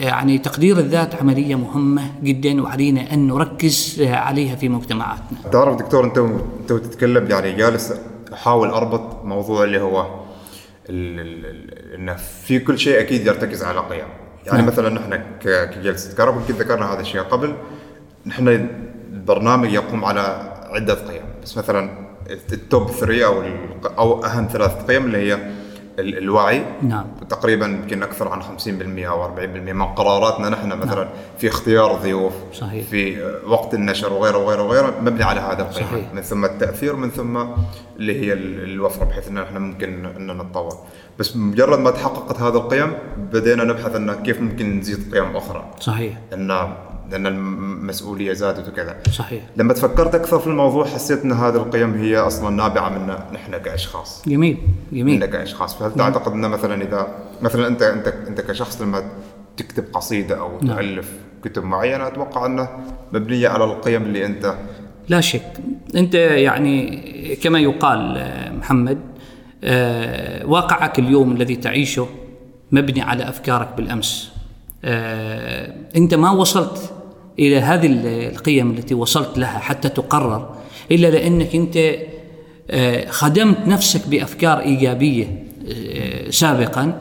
يعني 0.00 0.38
تقدير 0.38 0.78
الذات 0.78 1.14
عملية 1.14 1.54
مهمة 1.54 2.02
جدا 2.22 2.62
وعلينا 2.62 3.14
أن 3.14 3.26
نركز 3.26 4.02
عليها 4.02 4.56
في 4.56 4.68
مجتمعاتنا. 4.68 5.38
تعرف 5.52 5.76
دكتور 5.76 6.04
أنت 6.04 6.18
أنت 6.18 6.72
تتكلم 6.72 7.30
يعني 7.30 7.52
جالس 7.52 7.94
أحاول 8.32 8.68
أربط 8.68 9.24
موضوع 9.24 9.64
اللي 9.64 9.80
هو 9.80 10.06
إنه 11.94 12.16
في 12.44 12.58
كل 12.58 12.78
شيء 12.78 13.00
أكيد 13.00 13.26
يرتكز 13.26 13.62
على 13.62 13.80
قيم 13.80 14.08
يعني 14.46 14.58
نعم. 14.58 14.66
مثلا 14.66 14.90
نحن 14.90 15.20
كجلسة 15.40 16.16
كهرباء 16.16 16.40
يمكن 16.40 16.54
ذكرنا 16.54 16.92
هذا 16.92 17.00
الشيء 17.00 17.20
قبل 17.20 17.54
نحن 18.26 18.48
البرنامج 19.12 19.72
يقوم 19.72 20.04
على 20.04 20.54
عدة 20.70 20.94
قيم 20.94 21.22
بس 21.42 21.58
مثلا 21.58 21.90
التوب 22.52 22.90
3 22.90 23.24
أو 23.24 23.42
أو 23.98 24.24
أهم 24.24 24.48
ثلاث 24.52 24.84
قيم 24.84 25.04
اللي 25.04 25.18
هي 25.18 25.38
الوعي 25.98 26.64
نعم 26.82 27.06
تقريبا 27.28 27.66
يمكن 27.66 28.02
أكثر 28.02 28.28
عن 28.28 28.42
50% 28.42 28.46
أو 28.98 29.36
40% 29.36 29.38
من 29.40 29.82
قراراتنا 29.82 30.48
نحن 30.48 30.68
مثلا 30.68 31.04
نعم. 31.04 31.12
في 31.38 31.48
اختيار 31.48 31.94
ضيوف 31.94 32.32
صحيح. 32.52 32.84
في 32.84 33.22
وقت 33.46 33.74
النشر 33.74 34.12
وغيره 34.12 34.38
وغيره 34.38 34.62
وغيره 34.62 34.94
مبني 35.00 35.24
على 35.24 35.40
هذا 35.40 35.62
القيم. 35.62 36.06
من 36.14 36.22
ثم 36.22 36.44
التأثير 36.44 36.96
من 36.96 37.10
ثم 37.10 37.44
اللي 37.96 38.20
هي 38.20 38.32
الوفرة 38.32 39.04
بحيث 39.04 39.28
إن 39.28 39.38
إحنا 39.38 39.58
ممكن 39.58 40.06
إن 40.06 40.36
نتطور 40.38 40.76
بس 41.18 41.36
مجرد 41.36 41.78
ما 41.78 41.90
تحققت 41.90 42.40
هذه 42.40 42.56
القيم 42.56 42.92
بدينا 43.32 43.64
نبحث 43.64 43.96
ان 43.96 44.12
كيف 44.12 44.40
ممكن 44.40 44.78
نزيد 44.78 45.14
قيم 45.14 45.36
أخرى 45.36 45.70
صحيح 45.80 46.18
ان 46.32 46.74
لأن 47.10 47.26
المسؤوليه 47.84 48.32
زادت 48.32 48.68
وكذا. 48.68 48.96
صحيح. 49.12 49.42
لما 49.56 49.72
تفكرت 49.72 50.14
أكثر 50.14 50.38
في 50.38 50.46
الموضوع 50.46 50.84
حسيت 50.84 51.22
إن 51.24 51.32
هذه 51.32 51.56
القيم 51.56 51.94
هي 51.94 52.16
أصلا 52.16 52.50
نابعة 52.50 52.88
منا 52.88 53.26
نحن 53.32 53.58
كأشخاص. 53.58 54.22
جميل 54.26 54.58
جميل. 54.92 55.16
منا 55.16 55.26
كأشخاص. 55.26 55.74
فهل 55.78 55.94
تعتقد 55.94 56.32
إن 56.32 56.50
مثلا 56.50 56.82
إذا 56.82 57.08
مثلا 57.42 57.66
أنت 57.66 57.82
أنت 57.82 58.08
أنت 58.08 58.40
كشخص 58.40 58.82
لما 58.82 59.04
تكتب 59.56 59.84
قصيدة 59.92 60.40
أو 60.40 60.60
نعم. 60.62 60.76
تألف 60.76 61.12
كتب 61.44 61.64
معينة 61.64 62.06
أتوقع 62.06 62.46
إنه 62.46 62.68
مبنية 63.12 63.48
على 63.48 63.64
القيم 63.64 64.02
اللي 64.02 64.26
أنت 64.26 64.54
لا 65.08 65.20
شك. 65.20 65.52
أنت 65.96 66.14
يعني 66.14 67.36
كما 67.42 67.58
يقال 67.58 68.26
محمد 68.58 68.98
آه، 69.64 70.46
واقعك 70.46 70.98
اليوم 70.98 71.32
الذي 71.32 71.56
تعيشه 71.56 72.06
مبني 72.72 73.02
على 73.02 73.28
أفكارك 73.28 73.68
بالأمس. 73.76 74.32
آه، 74.84 75.74
أنت 75.96 76.14
ما 76.14 76.30
وصلت 76.30 76.93
إلى 77.38 77.60
هذه 77.60 77.86
القيم 78.06 78.70
التي 78.70 78.94
وصلت 78.94 79.38
لها 79.38 79.58
حتى 79.58 79.88
تقرر 79.88 80.54
إلا 80.92 81.06
لأنك 81.06 81.54
أنت 81.54 81.96
آه، 82.70 83.10
خدمت 83.10 83.58
نفسك 83.66 84.08
بأفكار 84.08 84.60
إيجابية 84.60 85.44
آه، 85.68 86.30
سابقا 86.30 87.00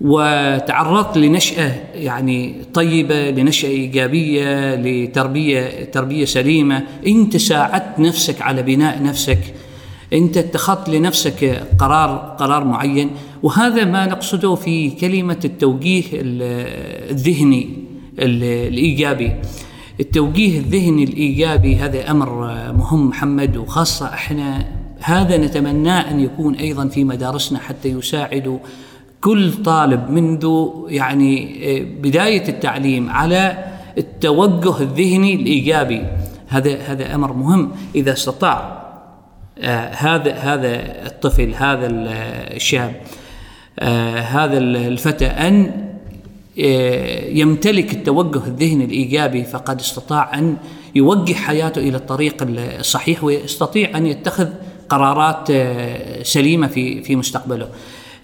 وتعرضت 0.00 1.18
لنشأة 1.18 1.74
يعني 1.94 2.54
طيبة 2.74 3.30
لنشأة 3.30 3.68
إيجابية 3.68 4.74
لتربية 4.74 5.84
تربية 5.84 6.24
سليمة. 6.24 6.82
أنت 7.06 7.36
ساعدت 7.36 7.98
نفسك 7.98 8.42
على 8.42 8.62
بناء 8.62 9.02
نفسك. 9.02 9.38
أنت 10.12 10.36
اتخذت 10.36 10.88
لنفسك 10.88 11.62
قرار 11.78 12.36
قرار 12.38 12.64
معين. 12.64 13.10
وهذا 13.42 13.84
ما 13.84 14.06
نقصده 14.06 14.54
في 14.54 14.90
كلمة 14.90 15.40
التوجيه 15.44 16.04
الذهني. 16.12 17.85
الإيجابي. 18.18 19.32
التوجيه 20.00 20.58
الذهني 20.58 21.04
الإيجابي 21.04 21.76
هذا 21.76 22.10
أمر 22.10 22.28
مهم 22.72 23.08
محمد 23.08 23.56
وخاصة 23.56 24.06
إحنا 24.06 24.66
هذا 25.00 25.36
نتمناه 25.36 26.10
أن 26.10 26.20
يكون 26.20 26.54
أيضا 26.54 26.88
في 26.88 27.04
مدارسنا 27.04 27.58
حتى 27.58 27.88
يساعد 27.88 28.60
كل 29.20 29.52
طالب 29.52 30.10
منذ 30.10 30.66
يعني 30.88 31.58
بداية 32.02 32.48
التعليم 32.48 33.10
على 33.10 33.64
التوجه 33.98 34.80
الذهني 34.80 35.34
الإيجابي. 35.34 36.02
هذا 36.48 36.76
هذا 36.76 37.14
أمر 37.14 37.32
مهم. 37.32 37.70
إذا 37.94 38.12
استطاع 38.12 38.86
آه 39.58 39.90
هذا 39.94 40.34
هذا 40.34 41.06
الطفل 41.06 41.54
هذا 41.54 41.86
الشاب 41.90 42.92
آه 43.78 44.18
هذا 44.20 44.58
الفتى 44.58 45.26
آه 45.26 45.85
يمتلك 47.28 47.92
التوجه 47.92 48.46
الذهني 48.46 48.84
الإيجابي 48.84 49.44
فقد 49.44 49.80
استطاع 49.80 50.38
أن 50.38 50.56
يوجه 50.94 51.34
حياته 51.34 51.78
إلى 51.78 51.96
الطريق 51.96 52.46
الصحيح 52.48 53.24
ويستطيع 53.24 53.98
أن 53.98 54.06
يتخذ 54.06 54.48
قرارات 54.88 55.50
آه، 55.50 56.22
سليمة 56.22 56.66
في 56.66 57.02
في 57.02 57.16
مستقبله. 57.16 57.68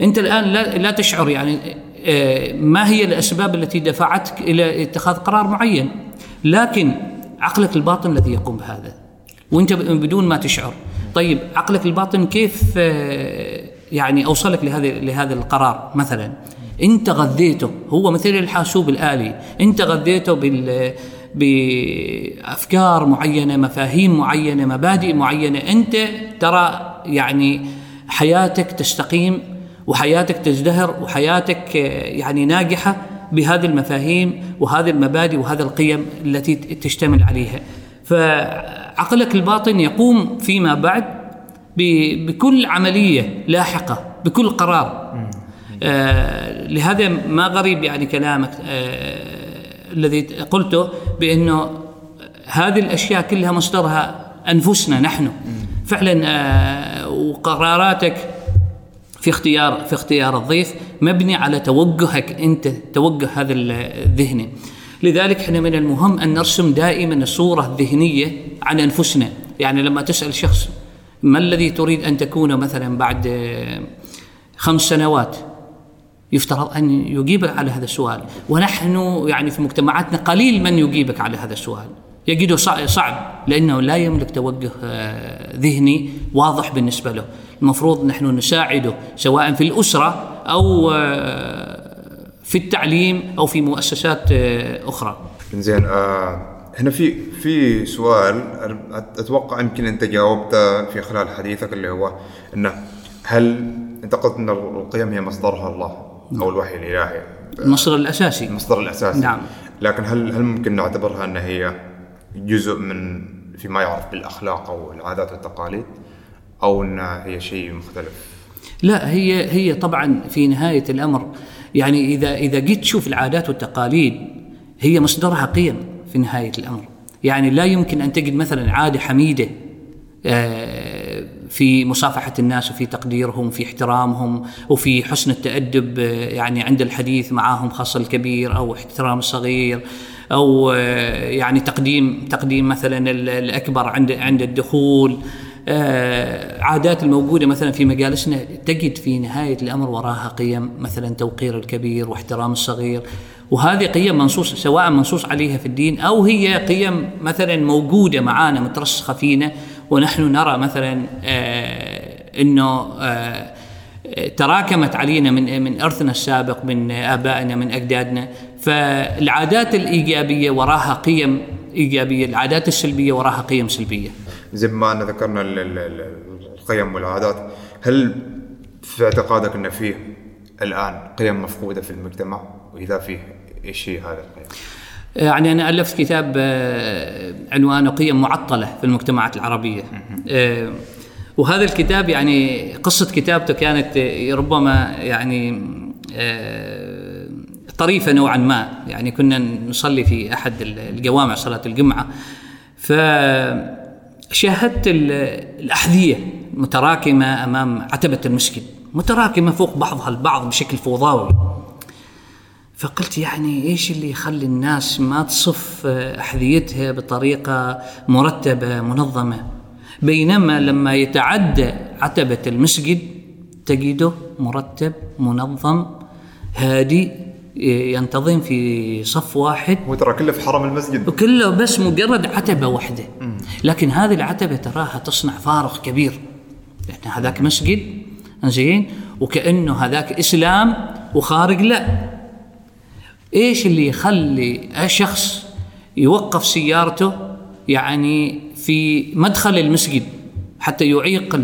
أنت 0.01 0.19
الآن 0.19 0.45
لا, 0.83 0.91
تشعر 0.91 1.29
يعني 1.29 1.59
آه، 2.05 2.53
ما 2.53 2.89
هي 2.89 3.05
الأسباب 3.05 3.55
التي 3.55 3.79
دفعتك 3.79 4.41
إلى 4.41 4.83
اتخاذ 4.83 5.15
قرار 5.15 5.49
معين؟ 5.49 5.91
لكن 6.45 6.93
عقلك 7.41 7.77
الباطن 7.77 8.13
الذي 8.13 8.33
يقوم 8.33 8.57
بهذا 8.57 8.95
وأنت 9.53 9.73
بدون 9.73 10.29
ما 10.29 10.37
تشعر. 10.37 10.75
طيب 11.15 11.39
عقلك 11.55 11.87
الباطن 11.87 12.27
كيف 12.27 12.63
آه، 12.77 13.65
يعني 13.93 14.27
أوصلك 14.27 14.65
لهذا 14.65 14.89
لهذا 14.89 15.35
القرار 15.35 15.93
مثلا؟ 15.95 16.33
انت 16.83 17.11
غذيته 17.11 17.71
هو 17.89 18.11
مثل 18.11 18.29
الحاسوب 18.29 18.89
الآلي. 18.89 19.41
انت 19.61 19.81
غذيته 19.81 20.33
بال 20.33 20.93
بأفكار 21.35 23.07
معينة 23.07 23.57
مفاهيم 23.57 24.19
معينة 24.19 24.67
مبادئ 24.67 25.13
معينة. 25.13 25.59
انت 25.59 25.97
ترى 26.41 26.97
يعني 27.07 27.61
حياتك 28.09 28.73
تستقيم 28.73 29.39
وحياتك 29.87 30.37
تزدهر 30.37 30.95
وحياتك 31.03 31.75
يعني 31.75 32.47
ناجحة 32.47 32.97
بهذه 33.33 33.67
المفاهيم 33.67 34.57
وهذه 34.61 34.91
المبادئ 34.91 35.37
وهذه 35.37 35.63
القيم 35.63 36.07
التي 36.25 36.55
تشتمل 36.55 37.23
عليها. 37.23 37.61
فعقلك 38.05 39.35
الباطن 39.35 39.81
يقوم 39.81 40.39
فيما 40.39 40.75
بعد 40.75 41.05
بكل 41.77 42.67
عملية 42.67 43.45
لاحقة 43.49 44.05
بكل 44.25 44.51
قرار. 44.51 45.13
لهذا 46.69 47.09
ما 47.09 47.47
غريب 47.47 47.85
يعني 47.85 48.07
كلامك 48.07 48.51
آه 48.67 49.33
الذي 49.93 50.21
قلته 50.21 50.89
بأنه 51.21 51.71
هذه 52.47 52.79
الأشياء 52.79 53.23
كلها 53.23 53.53
مصدرها 53.53 54.33
أنفسنا 54.49 55.01
نحن. 55.01 55.31
فعلا 55.87 56.23
آه 56.25 57.09
وقراراتك 57.09 58.17
في 59.21 59.31
اختيار 59.31 59.85
في 59.87 59.95
اختيار 59.95 60.37
الضيف 60.37 60.75
مبني 61.01 61.35
على 61.35 61.61
توجهك 61.61 62.33
أنت 62.33 62.69
توجه 62.69 63.29
هذا 63.35 63.53
الذهني. 63.53 64.49
لذلك 65.03 65.41
إحنا 65.41 65.61
من 65.61 65.75
المهم 65.75 66.19
أن 66.19 66.35
نرسم 66.35 66.73
دائما 66.73 67.15
الصورة 67.15 67.67
الذهنية 67.67 68.33
عن 68.63 68.81
أنفسنا. 68.81 69.29
يعني 69.61 69.83
لما 69.83 70.03
تسأل 70.03 70.35
شخص 70.35 70.69
ما 71.23 71.39
الذي 71.39 71.71
تريد 71.71 72.05
أن 72.05 72.17
تكون 72.17 72.57
مثلا 72.57 72.99
بعد 72.99 73.47
خمس 74.57 74.83
سنوات؟ 74.83 75.37
يفترض 76.33 76.77
أن 76.77 76.91
يجيبك 76.91 77.59
على 77.59 77.71
هذا 77.71 77.85
السؤال. 77.85 78.25
ونحن 78.49 79.23
يعني 79.29 79.51
في 79.51 79.63
مجتمعاتنا 79.63 80.19
قليل 80.19 80.63
من 80.63 80.79
يجيبك 80.79 81.21
على 81.21 81.37
هذا 81.37 81.53
السؤال. 81.53 81.87
يجده 82.27 82.57
صع- 82.57 82.87
صعب 82.87 83.33
لأنه 83.47 83.81
لا 83.81 83.97
يملك 83.97 84.31
توجه 84.31 84.71
آه، 84.85 85.57
ذهني 85.57 86.11
واضح 86.35 86.73
بالنسبة 86.73 87.13
له. 87.13 87.25
المفروض 87.63 88.05
نحن 88.07 88.27
نساعده 88.37 88.95
سواء 89.17 89.53
في 89.53 89.65
الأسرة 89.65 90.09
أو 90.47 90.91
آه، 90.91 91.97
في 92.45 92.59
التعليم 92.59 93.35
أو 93.39 93.47
في 93.47 93.61
مؤسسات 93.61 94.23
آه، 94.33 94.89
أخرى. 94.89 95.17
زين 95.55 95.85
هنا 96.79 96.91
في 96.91 97.31
في 97.31 97.87
سؤال 97.87 98.45
أتوقع 99.19 99.61
يمكن 99.61 99.87
أنت 99.87 100.05
جاوبته 100.05 100.85
في 100.85 101.03
خلال 101.03 101.29
حديثك 101.29 101.73
اللي 101.73 101.89
هو 101.91 102.13
إنه 102.57 102.73
هل 103.25 103.45
أنت 104.05 104.15
قلت 104.15 104.37
إن 104.37 104.49
القيم 104.51 105.09
هي 105.13 105.21
مصدرها 105.21 105.69
الله؟ 105.75 106.12
أو 106.41 106.51
الوحي 106.51 106.77
الالهي 106.77 107.23
المصدر 107.59 107.95
الأساسي. 107.95 108.47
المصدر 108.47 108.81
الأساسي. 108.81 109.21
نعم. 109.21 109.41
لكن 109.81 110.05
هل 110.05 110.33
هل 110.33 110.43
ممكن 110.43 110.77
نعتبرها 110.77 111.25
أن 111.25 111.37
هي 111.37 111.75
جزء 112.37 112.79
من 112.79 113.25
فيما 113.59 113.83
يعرف 113.83 114.11
بالأخلاق 114.11 114.71
أو 114.71 114.93
العادات 114.93 115.33
والتقاليد 115.33 115.85
أو 116.63 116.83
انها 116.83 117.27
هي 117.27 117.41
شيء 117.41 117.73
مختلف؟ 117.73 118.27
لا 118.83 119.11
هي 119.11 119.51
هي 119.51 119.75
طبعا 119.75 120.21
في 120.31 120.47
نهاية 120.47 120.85
الأمر 120.89 121.33
يعني 121.75 122.15
اذا 122.15 122.35
إذا 122.35 122.59
جيت 122.59 122.81
تشوف 122.81 123.07
العادات 123.07 123.49
والتقاليد 123.49 124.15
هي 124.81 125.01
مصدرها 125.01 125.47
قيم 125.47 125.77
في 126.13 126.19
نهاية 126.19 126.53
الأمر. 126.59 126.85
يعني 127.25 127.51
لا 127.51 127.65
يمكن 127.65 128.03
أن 128.03 128.13
تجد 128.13 128.35
مثلا 128.35 128.73
عادة 128.73 129.01
حميدة 129.01 129.49
آه، 130.27 131.02
في 131.53 131.85
مصافحة 131.85 132.33
الناس 132.39 132.71
وفي 132.71 132.87
تقديرهم 132.87 133.47
وفي 133.47 133.65
احترامهم 133.65 134.43
وفي 134.69 135.05
حسن 135.05 135.31
التأدب 135.31 135.99
آه، 135.99 136.29
يعني 136.29 136.63
عند 136.63 136.83
الحديث 136.83 137.33
معهم 137.33 137.71
خاصة 137.71 138.01
الكبير 138.01 138.57
أو 138.57 138.75
احترام 138.75 139.19
الصغير 139.19 139.81
أو 140.33 140.73
آه، 140.73 141.29
يعني 141.29 141.61
تقديم 141.61 142.27
تقديم 142.31 142.69
مثلا 142.69 143.11
ال- 143.11 143.29
الأكبر 143.29 143.87
عند 143.89 144.13
عند 144.13 144.43
الدخول. 144.43 145.17
آه، 145.69 146.63
عادات 146.63 147.03
الموجودة 147.03 147.47
مثلا 147.47 147.73
في 147.73 147.85
مجالسنا 147.85 148.37
تجد 148.67 148.99
في 148.99 149.19
نهاية 149.19 149.57
الأمر 149.63 149.91
وراها 149.91 150.29
قيم 150.29 150.71
مثلا 150.79 151.09
توقير 151.09 151.59
الكبير 151.59 152.11
واحترام 152.11 152.53
الصغير. 152.53 153.03
وهذه 153.51 153.87
قيم 153.87 154.19
منصوص 154.19 154.55
سواء 154.55 154.91
منصوص 154.91 155.25
عليها 155.25 155.59
في 155.59 155.67
الدين 155.67 156.01
أو 156.01 156.25
هي 156.25 156.55
قيم 156.67 157.11
مثلا 157.23 157.57
موجودة 157.57 158.21
معانا 158.21 158.61
مترسخة 158.61 159.13
فينا 159.13 159.53
ونحن 159.93 160.23
نرى 160.33 160.59
مثلا 160.59 161.07
آه، 161.25 162.41
إنه 162.41 162.93
آه، 163.01 163.53
تراكمت 164.37 164.97
علينا 164.97 165.31
من 165.31 165.63
من 165.63 165.81
أرثنا 165.81 166.11
السابق 166.11 166.65
من 166.65 166.91
آبائنا 166.91 167.55
من 167.57 167.71
أجدادنا. 167.73 168.29
فالعادات 168.61 169.75
الإيجابية 169.75 170.51
وراها 170.51 170.95
قيم 170.95 171.43
إيجابية 171.75 172.27
العادات 172.27 172.69
السلبية 172.69 173.13
وراها 173.13 173.43
قيم 173.43 173.69
سلبية. 173.69 174.11
زي 174.53 174.69
ما 174.69 174.93
أن 174.93 175.03
ذكرنا 175.03 175.41
ال- 175.41 175.59
ال- 175.59 175.79
ال- 175.79 176.17
القيم 176.59 176.95
والعادات 176.95 177.37
هل 177.83 178.15
في 178.83 179.05
اعتقادك 179.05 179.55
إن 179.55 179.71
فيه 179.71 179.95
الآن 180.63 180.95
قيم 181.19 181.43
مفقودة 181.43 181.81
في 181.81 181.91
المجتمع؟ 181.91 182.41
وإذا 182.75 182.99
فيه 182.99 183.19
إيش 183.65 183.89
هي 183.89 183.99
هذه 183.99 184.19
القيم؟ 184.31 184.47
يعني 185.17 185.53
أنا 185.53 185.69
ألفت 185.71 185.99
كتاب 185.99 186.33
آه، 186.37 187.35
عنوانه 187.53 187.91
قيم 187.91 188.21
معطلة 188.21 188.67
في 188.81 188.85
المجتمعات 188.87 189.37
العربية. 189.37 189.83
آه، 190.29 190.73
وهذا 191.37 191.65
الكتاب 191.65 192.09
يعني 192.09 192.73
قصة 192.75 193.13
كتابته 193.13 193.55
كانت 193.55 193.97
آه، 193.97 194.35
ربما 194.35 194.95
يعني 195.01 195.63
آه، 196.15 197.27
طريفة 197.79 198.13
نوعا 198.13 198.37
ما. 198.37 198.69
يعني 198.87 199.11
كنا 199.11 199.39
نصلي 199.69 200.05
في 200.05 200.35
أحد 200.35 200.53
الجوامع 200.61 201.35
صلاة 201.35 201.61
الجمعة. 201.67 202.07
فشاهدت 204.31 204.87
ال- 204.89 205.13
الأحذية 205.61 206.17
متراكمة 206.55 207.45
أمام 207.45 207.83
عتبة 207.93 208.21
المسجد 208.27 208.63
متراكمة 208.95 209.51
فوق 209.51 209.77
بعضها 209.77 210.09
البعض 210.09 210.49
بشكل 210.49 210.77
فوضوي. 210.77 211.29
فقلت 212.83 213.19
يعني 213.19 213.63
إيش 213.63 213.91
اللي 213.91 214.11
يخلي 214.11 214.47
الناس 214.47 215.01
ما 215.01 215.23
تصف 215.23 215.87
أحذيتها 215.87 216.93
بطريقة 216.93 217.79
مرتبة 218.09 218.81
منظمة؟ 218.81 219.47
بينما 220.03 220.61
لما 220.61 220.95
يتعدى 220.95 221.71
عتبة 222.01 222.39
المسجد 222.47 222.99
تجده 223.67 224.13
مرتب 224.39 224.93
منظم 225.19 225.87
هادي 226.57 227.11
ينتظم 227.57 228.41
في 228.41 229.05
صف 229.05 229.37
واحد. 229.37 229.79
هو 229.89 229.95
ترى 229.95 230.13
كله 230.13 230.33
في 230.33 230.41
حرم 230.41 230.65
المسجد. 230.65 231.09
وكله 231.09 231.51
بس 231.51 231.81
مجرد 231.81 232.27
عتبة 232.27 232.67
واحدة. 232.67 233.05
لكن 233.65 233.91
هذه 233.91 234.15
العتبة 234.15 234.57
تراها 234.57 234.99
تصنع 234.99 235.33
فارق 235.33 235.83
كبير. 235.83 236.21
لأن 236.89 237.13
هذاك 237.13 237.41
مسجد 237.41 237.79
زين 238.45 238.91
وكأنه 239.21 239.75
هذاك 239.75 240.13
إسلام 240.13 240.75
وخارج 241.15 241.63
لا. 241.63 242.12
إيش 243.35 243.67
اللي 243.67 243.87
يخلي 243.87 244.69
شخص 244.87 245.47
يوقف 245.97 246.47
سيارته 246.47 247.13
يعني 247.69 248.41
في 248.57 249.07
مدخل 249.15 249.59
المسجد 249.59 250.03
حتى 250.61 250.85
يعيق 250.91 251.41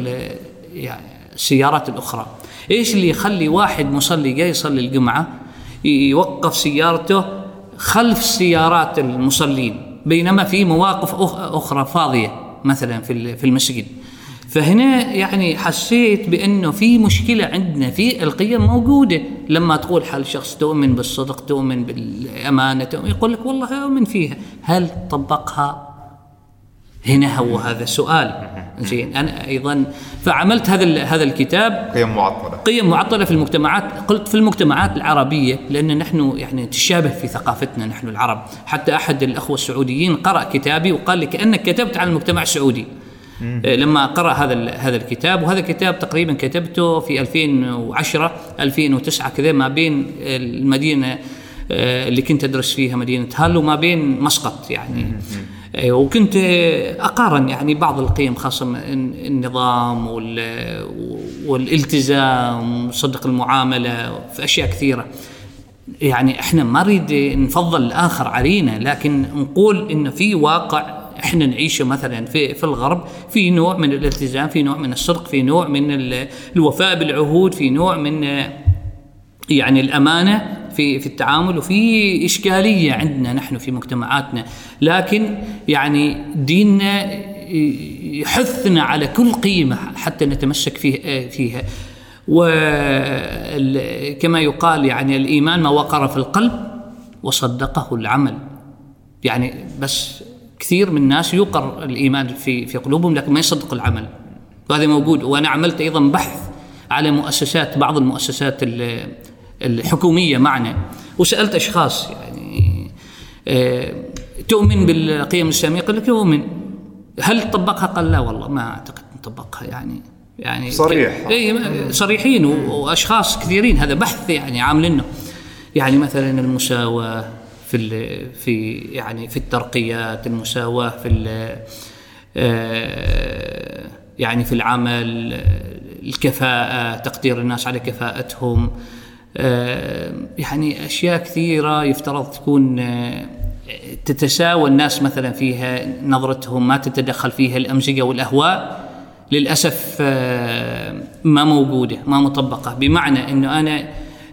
يعني 0.75 1.07
السيارات 1.35 1.89
الأخرى؟ 1.89 2.27
إيش 2.71 2.95
اللي 2.95 3.09
يخلي 3.09 3.49
واحد 3.49 3.87
مصلي 3.87 4.33
جاي 4.33 4.49
يصلي 4.49 4.81
الجمعة 4.81 5.29
يوقف 5.85 6.57
سيارته 6.57 7.25
خلف 7.77 8.25
سيارات 8.25 8.99
المصلين؟ 8.99 10.01
بينما 10.07 10.45
في 10.45 10.65
مواقف 10.65 11.15
أخرى 11.55 11.85
فاضية 11.85 12.35
مثلا 12.65 13.01
في 13.01 13.45
المسجد. 13.45 13.87
فهنا 14.49 15.13
يعني 15.15 15.57
حسيت 15.57 16.29
بأنه 16.29 16.71
في 16.71 16.99
مشكلة 16.99 17.45
عندنا 17.45 17.91
في 17.91 18.23
القيم 18.23 18.67
موجودة. 18.67 19.21
لما 19.49 19.77
تقول 19.77 20.05
حال 20.05 20.27
شخص 20.27 20.57
تؤمن 20.57 20.95
بالصدق 20.95 21.41
تؤمن 21.41 21.85
بالأمانة 21.85 22.85
تؤمن 22.85 23.11
يقول 23.11 23.33
لك 23.33 23.47
والله 23.47 23.85
أؤمن 23.85 24.05
فيها. 24.05 24.37
هل 24.63 24.91
طبقها؟ 25.11 25.89
هنا 27.07 27.39
هو 27.39 27.57
هذا 27.57 27.83
السؤال. 27.83 28.49
زين 28.79 29.17
أنا 29.17 29.47
أيضا 29.47 29.85
فعملت 30.23 30.71
هذا 30.71 31.03
هذا 31.03 31.23
الكتاب. 31.23 31.91
قيم 31.95 32.15
معطلة. 32.17 32.57
قيم 32.57 32.91
معطلة 32.91 33.25
في 33.25 33.31
المجتمعات. 33.31 33.85
قلت 34.09 34.29
في 34.29 34.35
المجتمعات 34.35 34.97
العربية 34.97 35.59
لأن 35.71 35.99
نحن 35.99 36.33
يعني 36.37 36.67
تشابه 36.67 37.09
في 37.09 37.29
ثقافتنا 37.29 37.87
نحن 37.87 38.09
العرب. 38.09 38.43
حتى 38.67 38.95
أحد 38.95 39.23
الأخوة 39.23 39.55
السعوديين 39.55 40.17
قرأ 40.17 40.43
كتابي 40.43 40.93
وقال 40.93 41.19
لي 41.19 41.27
كأنك 41.27 41.63
كتبت 41.63 41.97
عن 41.97 42.09
المجتمع 42.09 42.43
السعودي. 42.43 42.87
لما 43.65 44.07
قرأ 44.07 44.33
هذا 44.33 44.71
هذا 44.71 44.97
الكتاب 44.97 45.43
وهذا 45.43 45.59
الكتاب 45.61 45.99
تقريبا 45.99 46.33
كتبته 46.33 47.01
في 47.01 47.21
2010 47.21 48.33
2009 48.61 49.29
كذا 49.31 49.53
ما 49.53 49.69
بين 49.69 50.13
المدينة 50.21 51.19
آه، 51.71 52.09
اللي 52.09 52.23
كنت 52.23 52.45
أدرس 52.45 52.75
فيها 52.75 52.97
مدينة 52.97 53.27
هال 53.37 53.57
وما 53.57 53.75
بين 53.75 54.21
مسقط 54.21 54.71
يعني. 54.71 55.13
آه، 55.77 55.93
وكنت 55.93 56.37
آه، 56.37 57.05
أقارن 57.05 57.49
يعني 57.49 57.75
بعض 57.75 57.99
القيم 58.01 58.35
خاصة 58.35 58.67
النظام 59.27 60.07
وال- 60.09 60.87
والالتزام 61.47 62.89
وصدق 62.89 63.27
المعاملة 63.27 64.21
في 64.33 64.45
أشياء 64.45 64.69
كثيرة. 64.69 65.05
يعني 66.01 66.41
إحنا 66.41 66.65
ما 66.65 66.83
نريد 66.83 67.13
نفضل 67.39 67.83
الآخر 67.83 68.29
علينا 68.29 68.79
لكن 68.79 69.23
نقول 69.35 69.91
انه 69.91 70.11
في 70.11 70.35
واقع 70.35 70.98
إحنا 71.25 71.47
نعيشه 71.47 71.85
مثلا 71.85 72.25
في 72.27 72.55
في 72.55 72.65
الغرب 72.65 73.05
في 73.31 73.51
نوع 73.51 73.77
من 73.77 73.93
الالتزام 73.93 74.49
في 74.49 74.63
نوع 74.63 74.77
من 74.77 74.93
الصدق 74.93 75.27
في 75.29 75.43
نوع 75.43 75.69
من 75.69 75.91
ال- 75.91 76.29
الوفاء 76.57 76.99
بالعهود 76.99 77.55
في 77.55 77.71
نوع 77.71 77.97
من 77.97 78.23
يعني 79.51 79.81
الأمانة 79.81 80.57
في 80.77 81.01
في 81.01 81.07
التعامل 81.07 81.59
وفي 81.59 82.25
إشكالية 82.25 82.93
عندنا 82.93 83.33
نحن 83.33 83.59
في 83.59 83.71
مجتمعاتنا. 83.71 84.45
لكن 84.81 85.35
يعني 85.69 86.17
ديننا 86.35 87.13
يحثنا 88.21 88.83
على 88.83 89.07
كل 89.07 89.33
قيمة 89.33 89.77
حتى 89.97 90.27
نتمسك 90.27 90.77
فيه 90.79 91.29
فيها. 91.29 91.63
وكما 92.29 94.41
يقال 94.41 94.85
يعني 94.85 95.17
الإيمان 95.17 95.61
ما 95.61 95.71
وقر 95.71 96.09
في 96.09 96.17
القلب 96.17 96.53
وصدقه 97.23 97.95
العمل. 97.97 98.35
يعني 99.25 99.55
بس 99.81 100.25
كثير 100.59 100.91
من 100.91 101.03
الناس 101.03 101.35
يوقر 101.35 101.83
الإيمان 101.85 102.29
في 102.29 102.67
في 102.67 102.79
قلوبهم 102.79 103.15
لكن 103.15 103.33
ما 103.33 103.41
يصدق 103.41 103.75
العمل 103.75 104.09
وهذا 104.71 104.87
موجود 104.87 105.23
وأنا 105.23 105.49
عملت 105.49 105.81
أيضا 105.81 106.01
بحث 106.01 106.41
على 106.91 107.11
مؤسسات 107.11 107.79
بعض 107.79 107.97
المؤسسات 107.97 108.63
ال- 108.63 109.09
الحكومية 109.63 110.39
معنا 110.39 110.77
وسألت 111.19 111.55
أشخاص 111.55 112.11
يعني 112.11 112.91
آه، 113.49 113.95
تؤمن 114.49 114.87
بالقيم 114.87 115.47
الإسلامية؟ 115.47 115.81
قال 115.81 115.97
لك 115.97 116.09
اؤمن 116.09 116.43
هل 117.21 117.51
طبقها؟ 117.51 117.87
قال 117.87 118.13
لا 118.13 118.19
والله 118.19 118.49
ما 118.49 118.61
أعتقد 118.71 119.03
نطبقها 119.19 119.65
يعني 119.65 120.01
يعني 120.39 120.71
صريح. 120.71 121.27
اي 121.31 121.93
صريحين 121.93 122.45
و- 122.45 122.75
وأشخاص 122.85 123.39
كثيرين 123.39 123.77
هذا 123.79 123.95
بحث 123.95 124.31
يعني 124.31 124.61
عاملينه 124.61 125.05
يعني 125.75 125.99
مثلا 125.99 126.41
المساواة 126.41 127.25
في 127.71 128.27
في 128.33 128.73
يعني 128.73 129.29
في 129.29 129.37
الترقيات 129.37 130.27
المساواة 130.27 130.89
في 130.89 131.57
آه، 132.37 133.87
يعني 134.19 134.45
في 134.45 134.53
العمل 134.53 135.41
الكفاءة 136.03 136.97
تقدير 136.97 137.41
الناس 137.41 137.67
على 137.67 137.79
كفاءتهم 137.79 138.71
آه، 139.37 140.13
يعني 140.39 140.87
أشياء 140.87 141.19
كثيرة 141.19 141.85
يفترض 141.85 142.31
تكون 142.31 142.79
آه، 142.79 143.25
تتساوى 144.05 144.71
الناس 144.71 145.03
مثلا 145.03 145.31
فيها 145.31 145.87
نظرتهم 146.03 146.69
ما 146.69 146.77
تتدخل 146.77 147.31
فيها 147.31 147.57
الأمزجة 147.57 148.03
والأهواء 148.03 148.89
للأسف 149.33 149.97
آه، 150.01 150.95
ما 151.25 151.45
موجودة 151.45 151.99
ما 152.07 152.21
مطبقة. 152.21 152.75
بمعنى 152.75 153.33
أنه 153.33 153.61
أنا 153.61 153.89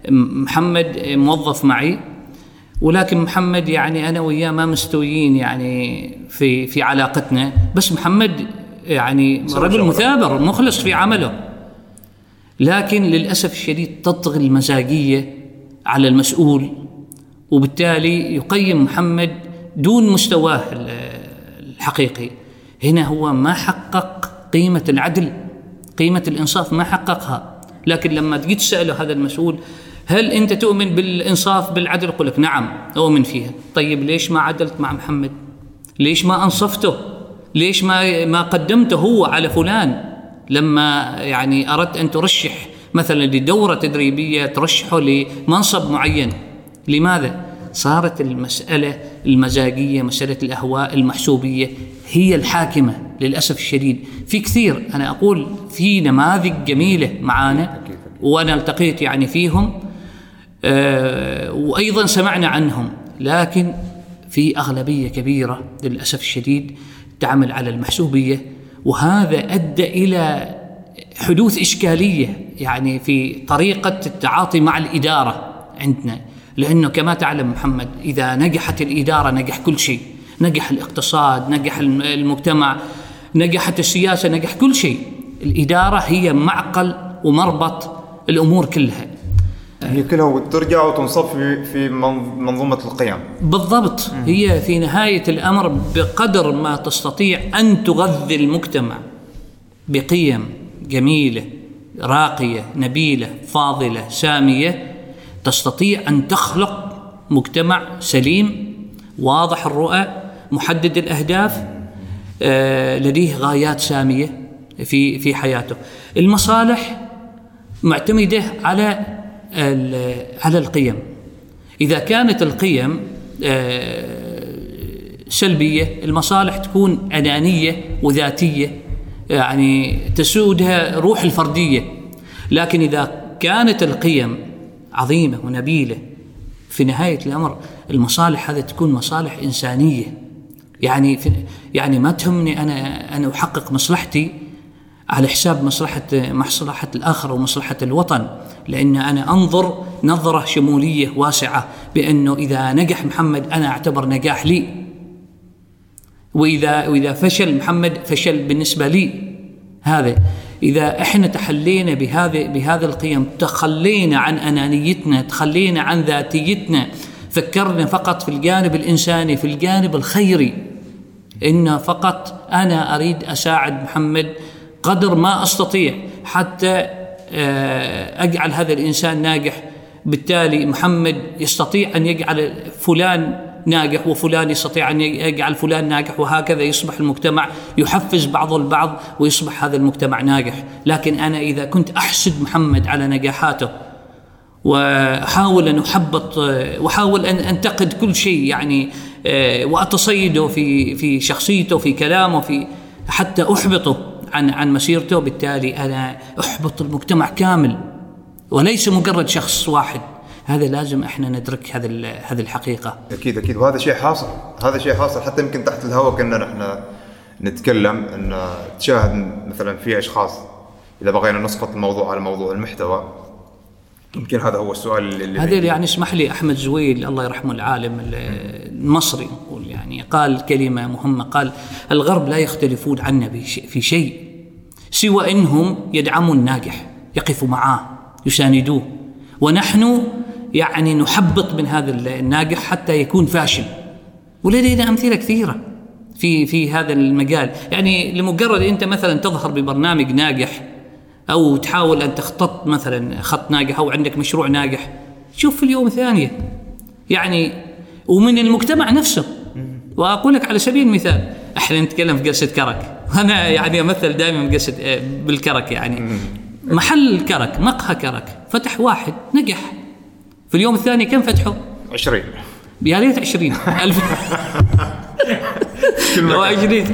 محمد 0.10 1.02
موظف 1.08 1.66
معي 1.66 2.00
ولكن 2.82 3.18
محمد 3.18 3.70
يعني 3.70 4.10
أنا 4.10 4.20
وياه 4.20 4.52
ما 4.52 4.66
مستويين 4.66 5.36
يعني 5.36 6.12
في 6.30 6.68
في 6.68 6.82
علاقتنا. 6.82 7.52
بس 7.76 7.92
محمد 7.92 8.32
يعني 8.88 9.46
رجل 9.56 9.84
مثابر 9.84 10.40
مخلص 10.42 10.80
في 10.80 10.94
عمله. 10.94 11.40
لكن 12.60 13.04
للأسف 13.04 13.52
الشديد 13.54 14.02
تطغي 14.04 14.40
المزاجية 14.48 15.36
على 15.86 16.08
المسؤول 16.08 16.70
وبالتالي 17.52 18.36
يقيم 18.36 18.84
محمد 18.84 19.32
دون 19.78 20.10
مستواه 20.10 20.64
ال- 20.72 20.90
الحقيقي. 21.78 22.30
هنا 22.84 23.04
هو 23.08 23.34
ما 23.34 23.54
حقق 23.54 24.32
قيمة 24.54 24.84
العدل 24.90 25.32
قيمة 25.98 26.24
الإنصاف 26.28 26.74
ما 26.74 26.84
حققها. 26.84 27.62
لكن 27.88 28.12
لما 28.12 28.38
تجي 28.38 28.56
تسأله 28.56 29.02
هذا 29.02 29.14
المسؤول 29.14 29.60
هل 30.06 30.32
أنت 30.32 30.54
تؤمن 30.54 30.96
بالإنصاف 30.96 31.72
بالعدل؟ 31.72 32.08
يقول 32.08 32.28
لك 32.28 32.40
نعم 32.40 32.70
أؤمن 32.98 33.24
فيها. 33.24 33.52
طيب 33.76 34.04
ليش 34.04 34.32
ما 34.32 34.40
عدلت 34.40 34.74
مع 34.80 34.94
محمد؟ 34.94 35.32
ليش 36.00 36.26
ما 36.26 36.44
أنصفته؟ 36.44 36.96
ليش 37.56 37.84
ما 37.84 38.26
ما 38.26 38.42
قدمته 38.42 38.96
هو 38.96 39.26
على 39.26 39.50
فلان؟ 39.50 40.04
لما 40.50 41.16
يعني 41.20 41.74
أردت 41.74 41.98
أن 41.98 42.12
ترشح 42.12 42.68
مثلا 42.94 43.26
لدورة 43.26 43.76
تدريبية 43.76 44.46
ترشحه 44.46 45.00
لمنصب 45.00 45.92
معين. 45.92 46.30
لماذا؟ 46.88 47.46
صارت 47.74 48.22
المسألة 48.22 49.00
المزاجية 49.26 50.02
مسألة 50.02 50.38
الأهواء 50.44 50.94
المحسوبية 50.94 51.70
هي 52.12 52.36
الحاكمة 52.36 52.98
للأسف 53.22 53.58
الشديد. 53.58 54.00
في 54.28 54.40
كثير 54.40 54.88
أنا 54.94 55.10
أقول 55.10 55.48
في 55.72 56.02
نماذج 56.02 56.54
جميلة 56.68 57.12
معانا 57.22 57.82
وأنا 58.22 58.54
التقيت 58.54 59.02
يعني 59.02 59.28
فيهم. 59.28 59.80
وأيضا 61.54 62.06
سمعنا 62.06 62.48
عنهم 62.48 62.90
لكن 63.20 63.74
في 64.30 64.58
أغلبية 64.58 65.08
كبيرة 65.08 65.64
للأسف 65.84 66.20
الشديد 66.20 66.72
تعمل 67.20 67.52
على 67.52 67.70
المحسوبية 67.70 68.46
وهذا 68.86 69.54
أدى 69.54 69.88
إلى 69.88 70.56
حدوث 71.18 71.58
إشكالية 71.62 72.48
يعني 72.60 73.00
في 73.00 73.34
طريقة 73.48 74.00
التعاطي 74.06 74.60
مع 74.60 74.78
الإدارة 74.78 75.54
عندنا 75.80 76.22
لأنه 76.58 76.90
كما 76.90 77.14
تعلم 77.14 77.52
محمد 77.52 77.88
إذا 78.04 78.36
نجحت 78.36 78.82
الإدارة 78.82 79.32
نجح 79.32 79.58
كل 79.58 79.80
شيء 79.80 80.00
نجح 80.42 80.72
الاقتصاد 80.72 81.50
نجح 81.50 81.78
الم- 81.78 82.02
المجتمع 82.02 82.78
نجحت 83.36 83.80
السياسة 83.80 84.30
نجح 84.30 84.54
كل 84.54 84.76
شيء. 84.76 84.98
الإدارة 85.44 85.98
هي 85.98 86.34
معقل 86.34 86.96
ومربط 87.24 88.04
الأمور 88.30 88.66
كلها. 88.66 89.06
هي 89.86 90.04
كلها 90.04 90.40
ترجع 90.40 90.84
وتنصب 90.84 91.26
في 91.26 91.64
في 91.66 91.90
منظ- 91.90 92.38
منظومة 92.38 92.78
القيم. 92.86 93.18
بالضبط. 93.42 94.12
هي 94.26 94.62
في 94.62 94.80
نهاية 94.80 95.24
الأمر 95.28 95.68
بقدر 95.96 96.52
ما 96.52 96.76
تستطيع 96.76 97.40
أن 97.60 97.84
تغذي 97.84 98.36
المجتمع 98.36 98.98
بقيم 99.88 100.46
جميلة 100.88 101.44
راقية 102.02 102.66
نبيلة 102.76 103.30
فاضلة 103.48 104.10
سامية. 104.10 104.92
تستطيع 105.44 106.02
أن 106.08 106.28
تخلق 106.28 106.96
مجتمع 107.30 107.82
سليم 108.00 108.76
واضح 109.20 109.66
الرؤى 109.66 110.08
محدد 110.52 110.98
الأهداف 110.98 111.64
آه، 112.42 112.98
لديه 113.00 113.38
غايات 113.38 113.80
سامية 113.80 114.40
في 114.84 115.20
في 115.20 115.36
حياته. 115.36 115.76
المصالح 116.18 117.02
معتمدة 117.84 118.44
على 118.64 119.06
على 120.42 120.58
القيم. 120.58 120.96
إذا 121.82 122.00
كانت 122.00 122.42
القيم 122.42 123.00
آه، 123.44 124.06
سلبية 125.30 126.04
المصالح 126.04 126.58
تكون 126.58 127.10
أنانية 127.14 128.00
وذاتية 128.04 128.82
يعني 129.30 130.00
تسودها 130.16 131.00
روح 131.00 131.22
الفردية. 131.22 131.82
لكن 132.52 132.82
إذا 132.82 133.26
كانت 133.40 133.84
القيم 133.84 134.38
عظيمة 134.94 135.40
ونبيلة 135.44 135.98
في 136.70 136.84
نهاية 136.84 137.20
الأمر 137.26 137.58
المصالح 137.90 138.50
هذه 138.50 138.60
تكون 138.60 138.92
مصالح 138.92 139.38
إنسانية. 139.44 140.18
يعني 140.82 141.20
يعني 141.74 142.00
ما 142.00 142.12
تهمني 142.12 142.62
أنا 142.62 143.18
أنا 143.18 143.32
أحقق 143.32 143.72
مصلحتي 143.72 144.32
على 145.10 145.28
حساب 145.28 145.64
مصلحة 145.64 146.08
مصلحة 146.14 146.88
الآخر 146.96 147.32
ومصلحة 147.32 147.78
الوطن. 147.82 148.28
لأن 148.68 148.96
أنا 148.96 149.32
أنظر 149.34 149.86
نظرة 150.04 150.46
شمولية 150.46 151.10
واسعة 151.16 151.68
بأنه 151.96 152.34
إذا 152.36 152.74
نجح 152.74 153.06
محمد 153.06 153.48
أنا 153.52 153.68
أعتبر 153.68 154.06
نجاح 154.06 154.46
لي. 154.46 154.68
وإذا 156.34 156.88
وإذا 156.88 157.14
فشل 157.14 157.58
محمد 157.58 157.98
فشل 158.06 158.44
بالنسبة 158.44 158.88
لي. 158.88 159.12
هذا. 159.82 160.16
إذا 160.64 161.02
إحنا 161.02 161.28
تحلينا 161.28 161.94
بهذه 161.94 162.48
بهذه 162.48 162.86
القيم 162.86 163.26
تخلينا 163.40 164.18
عن 164.18 164.38
أنانيتنا 164.38 165.22
تخلينا 165.22 165.82
عن 165.82 166.02
ذاتيتنا 166.02 166.88
فكرنا 167.30 167.86
فقط 167.86 168.22
في 168.22 168.30
الجانب 168.30 168.76
الإنساني 168.76 169.38
في 169.38 169.48
الجانب 169.48 169.96
الخيري. 169.96 170.54
إن 171.46 171.78
فقط 171.78 172.48
أنا 172.52 172.96
أريد 172.96 173.24
أساعد 173.24 173.84
محمد 173.84 174.34
قدر 174.84 175.16
ما 175.16 175.44
أستطيع 175.44 175.94
حتى 176.24 177.05
آه، 177.32 178.24
أجعل 178.24 178.52
هذا 178.52 178.74
الإنسان 178.74 179.22
ناجح. 179.22 179.64
بالتالي 180.06 180.66
محمد 180.66 181.16
يستطيع 181.40 181.92
أن 181.96 182.06
يجعل 182.06 182.54
فلان 182.80 183.40
ناجح 183.66 184.08
وفلان 184.08 184.50
يستطيع 184.50 184.92
أن 184.92 185.02
يجعل 185.02 185.56
فلان 185.56 185.90
ناجح 185.90 186.20
وهكذا 186.20 186.62
يصبح 186.62 187.00
المجتمع 187.00 187.50
يحفز 187.78 188.26
بعضه 188.26 188.58
البعض 188.58 189.00
ويصبح 189.20 189.64
هذا 189.64 189.78
المجتمع 189.78 190.22
ناجح. 190.22 190.64
لكن 190.86 191.20
أنا 191.20 191.40
إذا 191.40 191.66
كنت 191.66 191.90
أحسد 191.90 192.42
محمد 192.42 192.88
على 192.88 193.08
نجاحاته 193.08 193.70
وأحاول 194.64 195.68
أن 195.68 195.80
أحبط 195.80 196.38
وأحاول 196.80 197.26
أن 197.26 197.36
أنتقد 197.36 197.94
كل 197.94 198.16
شيء 198.16 198.44
يعني 198.44 198.90
آه، 199.26 199.66
وأتصيده 199.66 200.48
في 200.48 200.96
في 200.96 201.20
شخصيته 201.20 201.78
في 201.78 201.94
كلامه 201.94 202.42
في 202.42 202.68
حتى 203.08 203.44
أحبطه 203.54 204.15
عن 204.36 204.50
عن 204.50 204.74
مسيرته 204.74 205.20
بالتالي 205.20 205.78
أنا 205.78 206.18
أحبط 206.40 206.82
المجتمع 206.82 207.30
كامل 207.30 207.78
وليس 208.52 208.90
مجرد 208.90 209.28
شخص 209.28 209.70
واحد. 209.70 210.02
هذا 210.46 210.66
لازم 210.66 211.04
إحنا 211.04 211.30
ندرك 211.30 211.76
هذا 211.76 211.88
هذه 212.28 212.42
الحقيقة. 212.42 212.98
أكيد 213.12 213.38
أكيد. 213.38 213.58
وهذا 213.58 213.78
شيء 213.78 213.94
حاصل. 213.94 214.28
هذا 214.64 214.78
شيء 214.78 214.94
حاصل. 214.94 215.22
حتى 215.22 215.42
يمكن 215.42 215.64
تحت 215.64 215.86
الهواء 215.86 216.16
كنا 216.16 216.38
نحن 216.38 216.80
نتكلم 217.42 218.06
إن 218.06 218.50
تشاهد 218.80 219.32
مثلا 219.48 219.78
في 219.78 219.98
أشخاص. 219.98 220.32
إذا 221.02 221.12
بغينا 221.12 221.40
نسقط 221.40 221.70
الموضوع 221.70 222.12
على 222.12 222.20
موضوع 222.20 222.52
المحتوى 222.52 223.14
يمكن 224.16 224.42
هذا 224.42 224.58
هو 224.58 224.72
السؤال 224.72 225.22
اللي 225.22 225.40
هذا 225.40 225.54
يعني 225.54 225.84
اسمح 225.84 226.14
لي 226.14 226.32
أحمد 226.32 226.56
زويل 226.56 227.06
الله 227.06 227.24
يرحمه 227.24 227.52
العالم 227.52 228.00
المصري 228.14 229.26
نقول 229.26 229.68
يعني 229.68 230.02
قال 230.02 230.46
كلمة 230.46 230.88
مهمة 230.88 231.24
قال 231.24 231.52
الغرب 231.92 232.30
لا 232.30 232.38
يختلفون 232.38 233.00
عنا 233.00 233.30
في 233.68 233.82
شيء 233.82 234.25
سوى 234.92 235.32
إنهم 235.32 235.78
يدعموا 235.94 236.36
الناجح 236.36 236.86
يقفوا 237.16 237.48
معاه 237.48 237.80
يساندوه. 238.26 238.82
ونحن 239.42 240.04
يعني 240.54 240.94
نحبط 240.96 241.54
من 241.54 241.68
هذا 241.68 241.92
الناجح 241.92 242.60
حتى 242.60 243.02
يكون 243.02 243.26
فاشل. 243.26 243.64
ولدينا 244.44 244.90
أمثلة 244.90 245.16
كثيرة 245.16 245.56
في 246.16 246.46
في 246.46 246.72
هذا 246.72 246.94
المجال. 246.94 247.52
يعني 247.72 248.12
لمجرد 248.12 248.62
أنت 248.62 248.84
مثلا 248.84 249.20
تظهر 249.20 249.52
ببرنامج 249.52 250.12
ناجح 250.12 250.62
أو 251.30 251.58
تحاول 251.58 252.02
أن 252.02 252.16
تخطط 252.16 252.68
مثلا 252.68 253.22
خط 253.22 253.52
ناجح 253.52 253.80
أو 253.80 253.92
عندك 253.92 254.18
مشروع 254.18 254.48
ناجح 254.48 254.90
شوف 255.38 255.58
في 255.58 255.64
اليوم 255.64 255.90
ثانية 255.90 256.32
يعني 257.10 257.52
ومن 258.08 258.38
المجتمع 258.38 258.92
نفسه. 258.92 259.26
وأقول 259.98 260.34
لك 260.34 260.46
على 260.46 260.60
سبيل 260.60 260.88
المثال 260.88 261.34
إحنا 261.58 261.82
نتكلم 261.82 262.18
في 262.18 262.24
جلسة 262.24 262.48
كرك. 262.48 262.95
أنا 263.16 263.48
يعني 263.48 263.82
أمثل 263.82 264.14
دائما 264.14 264.54
قصد 264.54 264.76
آه، 264.82 265.02
بالكرك 265.26 265.72
يعني. 265.72 266.20
محل 266.64 267.26
كرك 267.26 267.60
مقهى 267.60 267.96
كرك 267.96 268.38
فتح 268.50 268.80
واحد 268.80 269.14
نجح. 269.36 269.58
في 270.50 270.58
اليوم 270.58 270.76
الثاني 270.76 271.06
كم 271.06 271.22
فتحوا؟ 271.22 271.54
20 271.94 272.22
يا 272.82 273.00
ريت 273.00 273.20
20 273.20 273.54
ألف. 273.68 274.04
لو 276.18 276.42
20 276.42 276.86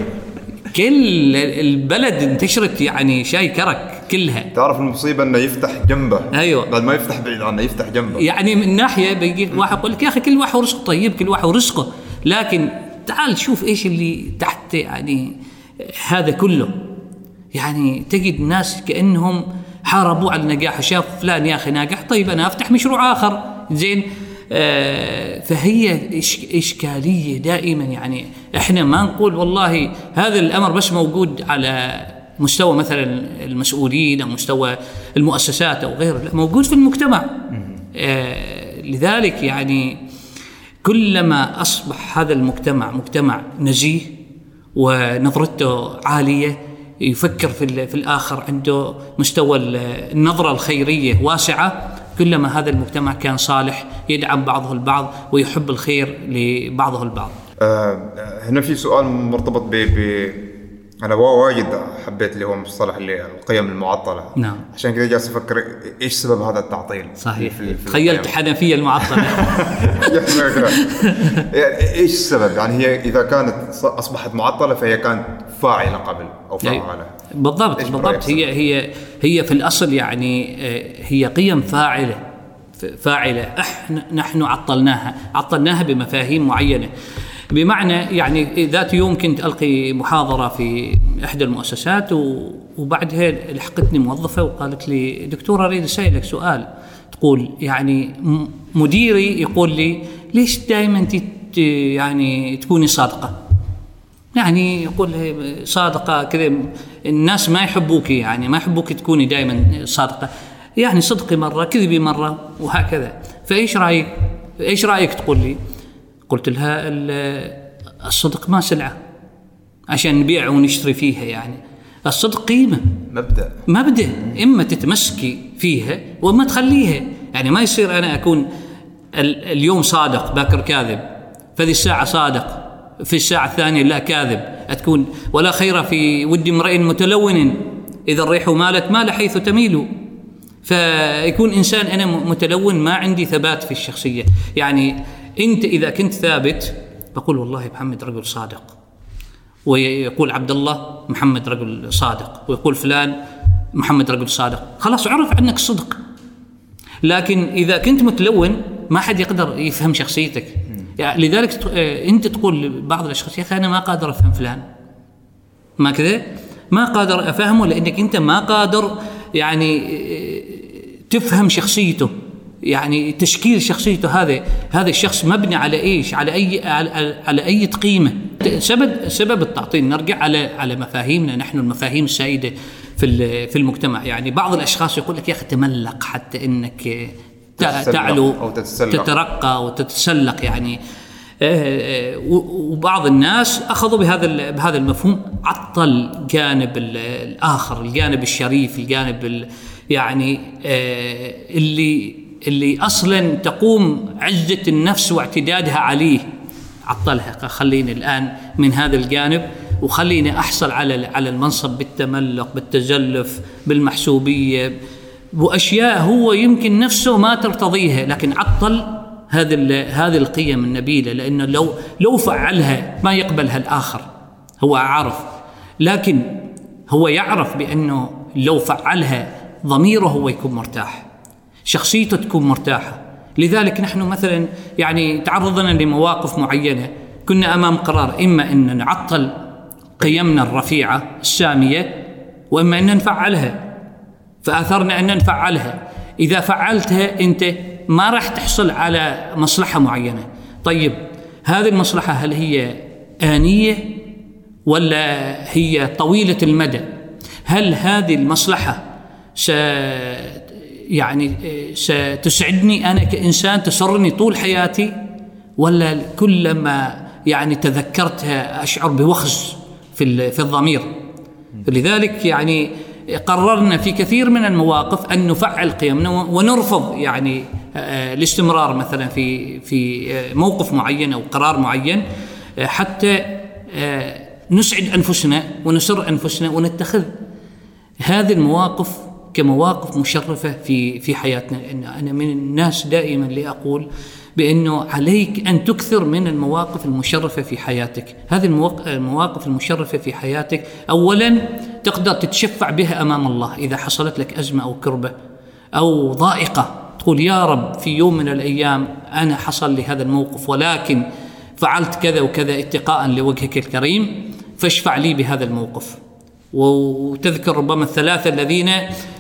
كل 0.76 1.36
البلد 1.36 2.14
انتشرت 2.14 2.82
يعني 2.82 3.24
شاي 3.24 3.47
كرك 3.47 4.01
كلها. 4.12 4.45
تعرف 4.55 4.80
المصيبة 4.80 5.24
إنه 5.24 5.38
يفتح 5.38 5.72
جنبه؟ 5.88 6.22
أيوة. 6.34 6.70
بعد 6.70 6.84
ما 6.84 6.93
يفتح 6.93 7.20
بعيد 7.20 7.41
عنه 7.41 7.62
يفتح 7.62 7.89
جنبه. 7.89 8.20
يعني 8.20 8.55
من 8.55 8.76
ناحية 8.76 9.14
بيجي 9.14 9.49
واحد 9.55 9.78
يقول 9.78 9.91
لك 9.91 10.03
يا 10.03 10.07
أخي 10.07 10.20
كل 10.20 10.38
واحد 10.38 10.55
ورزقه 10.55 10.84
طيب 10.84 11.14
كل 11.14 11.30
واحد 11.30 11.45
ورزقه 11.45 11.93
لكن 12.26 12.70
تعال 13.07 13.38
شوف 13.38 13.64
إيش 13.64 13.86
اللي 13.86 14.32
تحت 14.39 14.74
يعني 14.74 15.34
هذا 16.07 16.32
كله. 16.32 16.69
يعني 17.53 18.03
تجد 18.09 18.41
ناس 18.41 18.82
كأنهم 18.88 19.43
حاربوا 19.84 20.32
على 20.32 20.41
النجاح 20.41 20.82
شاف 20.82 21.19
فلان 21.21 21.45
يا 21.45 21.55
أخي 21.55 21.71
ناجح 21.71 22.01
طيب 22.01 22.29
أنا 22.29 22.47
أفتح 22.47 22.71
مشروع 22.71 23.11
آخر. 23.11 23.43
زين. 23.71 24.03
آه 24.51 25.39
فهي 25.39 26.09
إشكالية 26.53 27.38
دائما. 27.38 27.84
يعني 27.84 28.25
إحنا 28.55 28.84
ما 28.84 29.03
نقول 29.03 29.36
والله 29.36 29.91
هذا 30.13 30.39
الأمر 30.39 30.71
بس 30.71 30.93
موجود 30.93 31.43
على 31.49 32.05
مستوى 32.39 32.75
مثلا 32.75 33.03
المسؤولين 33.45 34.21
أو 34.21 34.27
مستوى 34.27 34.77
المؤسسات 35.17 35.84
أو 35.84 35.93
غيره 35.93 36.17
لا 36.17 36.36
موجود 36.36 36.65
في 36.65 36.73
المجتمع. 36.73 37.25
آه 37.95 38.82
لذلك 38.82 39.43
يعني 39.43 39.97
كلما 40.84 41.61
أصبح 41.61 42.17
هذا 42.17 42.34
المجتمع 42.34 42.91
مجتمع 42.91 43.41
نزيه 43.59 44.01
ونظرته 44.76 45.99
عالية 46.05 46.57
يفكر 47.01 47.47
في 47.47 47.88
في 47.88 47.95
الآخر 47.95 48.43
عنده 48.47 48.93
مستوى 49.19 49.57
ال- 49.57 49.76
النظرة 50.11 50.51
الخيرية 50.51 51.19
واسعة 51.24 51.95
كلما 52.19 52.59
هذا 52.59 52.69
المجتمع 52.69 53.13
كان 53.13 53.38
صالح 53.38 53.86
يدعم 54.09 54.45
بعضه 54.45 54.74
البعض 54.74 55.13
ويحب 55.32 55.69
الخير 55.69 56.17
لبعضه 56.30 57.03
البعض. 57.03 57.30
آه 57.61 58.11
هنا 58.49 58.61
في 58.61 58.76
سؤال 58.76 59.05
مرتبط 59.05 59.61
ب 59.61 59.76
أنا 61.04 61.16
وا- 61.16 61.45
واجد 61.45 61.82
حبيت 62.08 62.34
اللي 62.34 62.45
هو 62.45 62.56
مصطلح 62.56 62.95
اللي 62.95 63.22
القيم 63.26 63.68
المعطلة 63.70 64.24
نعم. 64.36 64.56
عشان 64.74 64.91
كذا 64.93 65.06
جالس 65.06 65.28
أفكر 65.30 65.64
إيش 66.02 66.14
سبب 66.14 66.41
هذا 66.41 66.60
التعطيل 66.60 67.08
صحيح 67.16 67.54
في- 67.54 67.74
في 67.78 67.86
تخيلت 67.86 68.28
القيم. 68.28 68.45
حنفيه 68.45 68.76
المعطلة 68.76 69.24
يعني 71.54 71.93
إيش 71.93 72.12
السبب؟ 72.12 72.58
يعني 72.58 72.86
هي 72.86 72.99
إذا 72.99 73.24
كانت 73.24 73.56
أصبحت 73.84 74.34
معطلة 74.36 74.76
فهي 74.76 74.97
كانت 74.97 75.26
فاعلة 75.62 75.97
قبل 75.97 76.26
أو 76.52 76.60
أيوة. 76.64 76.88
فعاله 76.88 77.06
بالضبط 77.34 77.78
بالضبط؟ 77.82 78.30
هي 78.30 78.45
هي 78.54 78.93
هي 79.22 79.43
في 79.43 79.52
الأصل 79.52 79.93
يعني 79.93 80.58
آه، 80.68 80.84
هي 81.08 81.26
قيم 81.26 81.62
فاعلة 81.62 82.16
فاعلة 83.02 83.41
إحنا 83.41 84.06
نحن 84.14 84.41
عطلناها 84.43 85.16
عطلناها 85.36 85.84
بمفاهيم 85.84 86.47
معينة 86.47 86.89
بمعنى 87.52 87.93
يعني 87.93 88.66
ذات 88.66 88.93
يوم 88.93 89.18
كنت 89.18 89.45
ألقي 89.45 89.93
محاضرة 89.93 90.47
في 90.47 90.97
إحدى 91.24 91.43
المؤسسات 91.43 92.10
وبعدها 92.78 93.54
لحقتني 93.54 93.99
موظفة 93.99 94.43
وقالت 94.43 94.89
لي 94.89 95.26
دكتور 95.26 95.66
أريد 95.66 95.84
أسألك 95.84 96.24
سؤال. 96.24 96.68
تقول 97.12 97.49
يعني 97.60 98.14
مديري 98.76 99.41
يقول 99.41 99.72
لي 99.76 100.02
ليش 100.34 100.60
دائما 100.60 101.08
يعني 101.58 102.58
تكوني 102.58 102.88
صادقة؟ 102.88 103.38
يعني 104.36 104.84
يقول 104.84 105.12
صادقة 105.64 106.24
كذا 106.24 106.52
الناس 107.06 107.49
ما 107.49 107.64
يحبوك 107.64 108.10
يعني 108.10 108.47
ما 108.47 108.58
يحبوك 108.58 108.93
تكوني 108.93 109.26
دائما 109.26 109.82
صادقة. 109.86 110.30
يعني 110.78 111.02
صدقي 111.02 111.36
مرة 111.36 111.64
كذبي 111.64 111.99
مرة 111.99 112.49
وهكذا. 112.60 113.22
فإيش 113.45 113.78
رأيك؟ 113.78 114.08
إيش 114.60 114.86
رأيك 114.86 115.14
تقول 115.14 115.38
لي؟ 115.38 115.56
قلت 116.32 116.49
لها 116.49 116.88
ال- 116.88 117.71
الصدق 118.05 118.49
ما 118.49 118.61
سلعة 118.61 118.97
عشان 119.89 120.19
نبيع 120.19 120.49
ونشتري 120.49 120.93
فيها 120.93 121.23
يعني. 121.23 121.53
الصدق 122.07 122.45
قيمة. 122.45 122.79
مبدأ. 123.11 123.51
مبدأ. 123.67 124.09
إما 124.43 124.63
تتمسكي 124.63 125.39
فيها 125.57 125.99
وإما 126.21 126.43
تخليها. 126.45 127.01
يعني 127.34 127.51
ما 127.51 127.61
يصير 127.61 127.97
أنا 127.97 128.15
أكون 128.15 128.49
ال- 129.15 129.45
اليوم 129.45 129.82
صادق 129.82 130.34
باكر 130.36 130.61
كاذب 130.61 130.99
فذي 131.57 131.71
الساعة 131.71 132.05
صادق 132.05 132.67
في 133.03 133.15
الساعة 133.15 133.45
الثانية 133.45 133.84
لا 133.84 133.99
كاذب. 133.99 134.41
تكون 134.77 135.05
ولا 135.34 135.51
خير 135.51 135.84
في 135.84 136.25
ود 136.25 136.47
امرئ 136.47 136.77
متلون 136.77 137.55
إذا 138.07 138.23
الريح 138.23 138.47
مالت 138.49 138.91
مال 138.91 139.11
حيث 139.11 139.38
تميل. 139.38 139.88
فيكون 140.63 141.53
إنسان 141.53 141.86
أنا 141.86 142.05
متلون 142.05 142.75
ما 142.75 142.93
عندي 142.93 143.25
ثبات 143.25 143.63
في 143.63 143.71
الشخصية. 143.71 144.23
يعني 144.55 144.95
انت 145.39 145.65
اذا 145.65 145.89
كنت 145.89 146.13
ثابت 146.13 146.75
بقول 147.15 147.38
والله 147.38 147.69
محمد 147.73 148.03
رجل 148.03 148.25
صادق. 148.25 148.77
ويقول 149.65 150.32
عبد 150.32 150.51
الله 150.51 151.05
محمد 151.09 151.49
رجل 151.49 151.93
صادق. 151.93 152.49
ويقول 152.49 152.75
فلان 152.75 153.15
محمد 153.73 154.11
رجل 154.11 154.29
صادق. 154.29 154.79
خلاص 154.79 155.07
عرف 155.07 155.38
عنك 155.38 155.55
الصدق 155.55 155.97
لكن 157.03 157.43
إذا 157.43 157.77
كنت 157.77 158.03
متلون 158.03 158.61
ما 158.89 158.99
حد 158.99 159.19
يقدر 159.19 159.59
يفهم 159.59 159.93
شخصيتك. 159.93 160.45
يعني 160.99 161.27
لذلك 161.27 161.67
آه، 161.73 162.09
انت 162.09 162.27
تقول 162.27 162.63
لبعض 162.63 163.05
الأشخاص 163.05 163.38
يا 163.38 163.43
أخي 163.43 163.57
أنا 163.57 163.67
ما 163.67 163.79
قادر 163.79 164.09
أفهم 164.09 164.32
فلان. 164.32 164.61
ما 165.77 165.91
كذا؟ 165.91 166.21
ما 166.71 166.86
قادر 166.93 167.29
أفهمه 167.29 167.67
لأنك 167.67 167.99
أنت 167.99 168.15
ما 168.15 168.39
قادر 168.39 168.97
يعني 169.34 169.77
آه، 169.77 170.41
تفهم 171.09 171.49
شخصيته. 171.49 172.09
يعني 172.64 173.12
تشكيل 173.12 173.62
شخصيته 173.62 174.22
هذا 174.22 174.43
هذا 174.70 174.89
الشخص 174.89 175.26
مبني 175.26 175.55
على 175.55 175.82
إيش؟ 175.82 176.14
على 176.14 176.34
أي 176.34 176.62
على, 176.68 177.16
على 177.28 177.45
أي 177.45 177.66
قيمة؟ 177.66 178.14
سبب 178.59 179.07
سبب 179.09 179.41
التعطيل. 179.41 179.84
نرجع 179.89 180.18
على 180.18 180.45
على 180.57 180.76
مفاهيمنا. 180.76 181.36
نحن 181.36 181.59
المفاهيم 181.59 182.05
السائدة 182.05 182.51
في 182.97 183.47
في 183.47 183.55
المجتمع. 183.55 184.05
يعني 184.05 184.32
بعض 184.32 184.53
الأشخاص 184.53 184.97
يقول 184.97 185.18
لك 185.18 185.30
يا 185.30 185.34
أخي 185.34 185.45
تملق 185.45 186.03
حتى 186.03 186.45
إنك 186.45 187.09
تعلو 187.57 188.34
أو 188.41 188.49
تتسلق. 188.49 189.03
تترقى 189.03 189.66
وتتسلق 189.66 190.45
يعني. 190.45 190.80
آه، 191.43 192.14
آه، 192.16 192.18
وبعض 192.28 193.05
الناس 193.05 193.62
أخذوا 193.70 193.97
بهذا 193.99 194.51
بهذا 194.51 194.78
المفهوم 194.78 195.22
عطل 195.43 196.12
جانب 196.30 196.78
ال- 196.78 196.97
الآخر 196.97 197.82
الجانب 197.82 198.24
الشريف 198.24 198.80
الجانب 198.80 199.26
ال- 199.26 199.47
يعني 199.89 200.39
آه، 200.66 201.34
اللي 201.49 202.20
اللي 202.48 202.80
أصلا 202.80 203.36
تقوم 203.36 204.16
عزة 204.20 204.62
النفس 204.68 205.12
واعتدادها 205.12 205.78
عليه. 205.78 206.20
عطلها 206.86 207.48
خليني 207.48 207.92
الآن 207.92 208.34
من 208.58 208.74
هذا 208.74 208.96
الجانب 208.96 209.50
وخليني 209.82 210.39
أحصل 210.39 210.72
على 210.72 211.06
على 211.06 211.30
المنصب 211.30 211.78
بالتملق 211.78 212.54
بالتزلف 212.56 213.42
بالمحسوبية 213.68 214.78
وأشياء 215.38 216.02
هو 216.02 216.34
يمكن 216.34 216.80
نفسه 216.80 217.18
ما 217.18 217.36
ترتضيها 217.36 218.06
لكن 218.06 218.38
عطل 218.38 218.84
هذه 219.30 219.84
هذه 219.84 220.18
القيم 220.18 220.64
النبيلة 220.64 221.14
لأنه 221.14 221.46
لو 221.46 221.74
لو 222.00 222.18
فعلها 222.18 223.00
ما 223.04 223.14
يقبلها 223.14 223.58
الآخر. 223.58 224.02
هو 224.64 224.76
عارف. 224.76 225.20
لكن 225.80 226.22
هو 226.89 227.08
يعرف 227.08 227.58
بأنه 227.58 228.10
لو 228.36 228.60
فعلها 228.60 229.28
ضميره 229.66 230.08
هو 230.08 230.30
يكون 230.30 230.52
مرتاح. 230.52 231.06
شخصيته 231.64 232.18
تكون 232.18 232.43
مرتاحة. 232.43 233.01
لذلك 233.38 233.82
نحن 233.82 234.01
مثلا 234.01 234.45
يعني 234.78 235.22
تعرضنا 235.22 235.84
لمواقف 235.84 236.39
معينة. 236.39 236.89
كنا 237.26 237.55
أمام 237.55 237.78
قرار 237.78 238.16
إما 238.24 238.51
أن 238.51 238.78
نعطل 238.78 239.32
قيمنا 239.99 240.43
الرفيعة 240.43 241.03
السامية 241.22 242.05
وإما 242.51 242.80
أن 242.80 242.86
نفعلها 242.86 243.76
فأثرنا 244.43 244.99
أن 244.99 245.18
نفعلها 245.18 245.88
إذا 246.20 246.39
فعلتها 246.39 247.20
أنت 247.20 247.45
ما 247.88 248.09
راح 248.09 248.28
تحصل 248.28 248.72
على 248.72 249.32
مصلحة 249.36 249.80
معينة. 249.80 250.28
طيب 250.64 250.93
هذه 251.43 251.70
المصلحة 251.70 252.14
هل 252.14 252.34
هي 252.34 252.76
آنية 253.22 253.76
ولا 254.66 255.36
هي 255.53 255.88
طويلة 255.88 256.38
المدى؟ 256.43 256.82
هل 257.45 257.74
هذه 257.74 258.16
المصلحة 258.16 258.84
يعني 260.92 261.36
ستسعدني 261.76 262.92
أنا 262.92 263.04
كإنسان 263.04 263.64
تسرني 263.64 264.12
طول 264.12 264.38
حياتي 264.38 264.94
ولا 265.58 265.98
كلما 266.20 267.08
يعني 267.26 267.56
تذكرتها 267.56 268.64
أشعر 268.64 268.89
بوخز 268.89 269.56
في 269.96 270.32
في 270.32 270.39
الضمير. 270.39 270.82
لذلك 271.68 272.26
يعني 272.26 272.70
قررنا 273.26 273.78
في 273.78 273.92
كثير 273.92 274.30
من 274.30 274.46
المواقف 274.46 275.14
أن 275.14 275.28
نفعل 275.28 275.72
قيمنا 275.72 276.10
ونرفض 276.10 276.98
يعني 276.98 277.44
آه، 277.76 278.14
الاستمرار 278.14 278.76
مثلا 278.76 279.08
في 279.08 279.60
في 279.60 280.12
آه، 280.14 280.34
موقف 280.34 280.74
معين 280.74 281.14
أو 281.14 281.22
قرار 281.32 281.60
معين 281.60 282.04
آه، 282.60 282.66
حتى 282.66 283.20
آه، 283.76 284.22
نسعد 284.52 284.84
أنفسنا 284.94 285.44
ونسر 285.66 286.10
أنفسنا 286.10 286.50
ونتخذ. 286.50 287.04
هذه 287.98 288.34
المواقف 288.34 289.11
كمواقف 289.34 289.97
مشرفة 289.97 290.51
في 290.63 290.99
في 290.99 291.15
حياتنا. 291.15 291.71
إن 291.71 291.84
أنا 291.84 292.11
من 292.11 292.32
الناس 292.32 292.88
دائما 292.88 293.25
اللي 293.25 293.49
أقول 293.49 293.88
بأنه 294.38 294.84
عليك 294.84 295.47
أن 295.47 295.63
تكثر 295.63 296.05
من 296.05 296.27
المواقف 296.27 296.86
المشرفة 296.86 297.41
في 297.41 297.57
حياتك، 297.57 298.15
هذه 298.27 298.45
المواق- 298.45 298.88
المواقف 298.88 299.47
المشرفة 299.47 299.97
في 299.97 300.13
حياتك 300.13 300.63
اولا 300.89 301.38
تقدر 301.84 302.13
تتشفع 302.13 302.69
بها 302.69 303.01
أمام 303.01 303.27
الله. 303.27 303.55
إذا 303.57 303.77
حصلت 303.77 304.19
لك 304.19 304.39
أزمة 304.39 304.63
أو 304.63 304.73
كربة 304.73 305.11
أو 305.75 306.13
ضائقة 306.13 306.75
تقول 306.99 307.19
يا 307.19 307.45
رب 307.45 307.79
في 307.79 307.89
يوم 307.89 308.17
من 308.17 308.27
الأيام 308.29 308.88
أنا 309.13 309.36
حصل 309.36 309.75
لي 309.75 309.84
هذا 309.84 310.03
الموقف 310.03 310.49
ولكن 310.49 311.03
فعلت 311.57 311.95
كذا 311.95 312.21
وكذا 312.21 312.59
اتقاء 312.59 313.07
لوجهك 313.07 313.57
الكريم 313.57 314.32
فاشفع 314.57 314.97
لي 314.97 315.13
بهذا 315.13 315.43
الموقف. 315.43 315.97
وتذكر 316.54 317.58
ربما 317.58 317.84
الثلاثة 317.84 318.30
الذين 318.30 318.70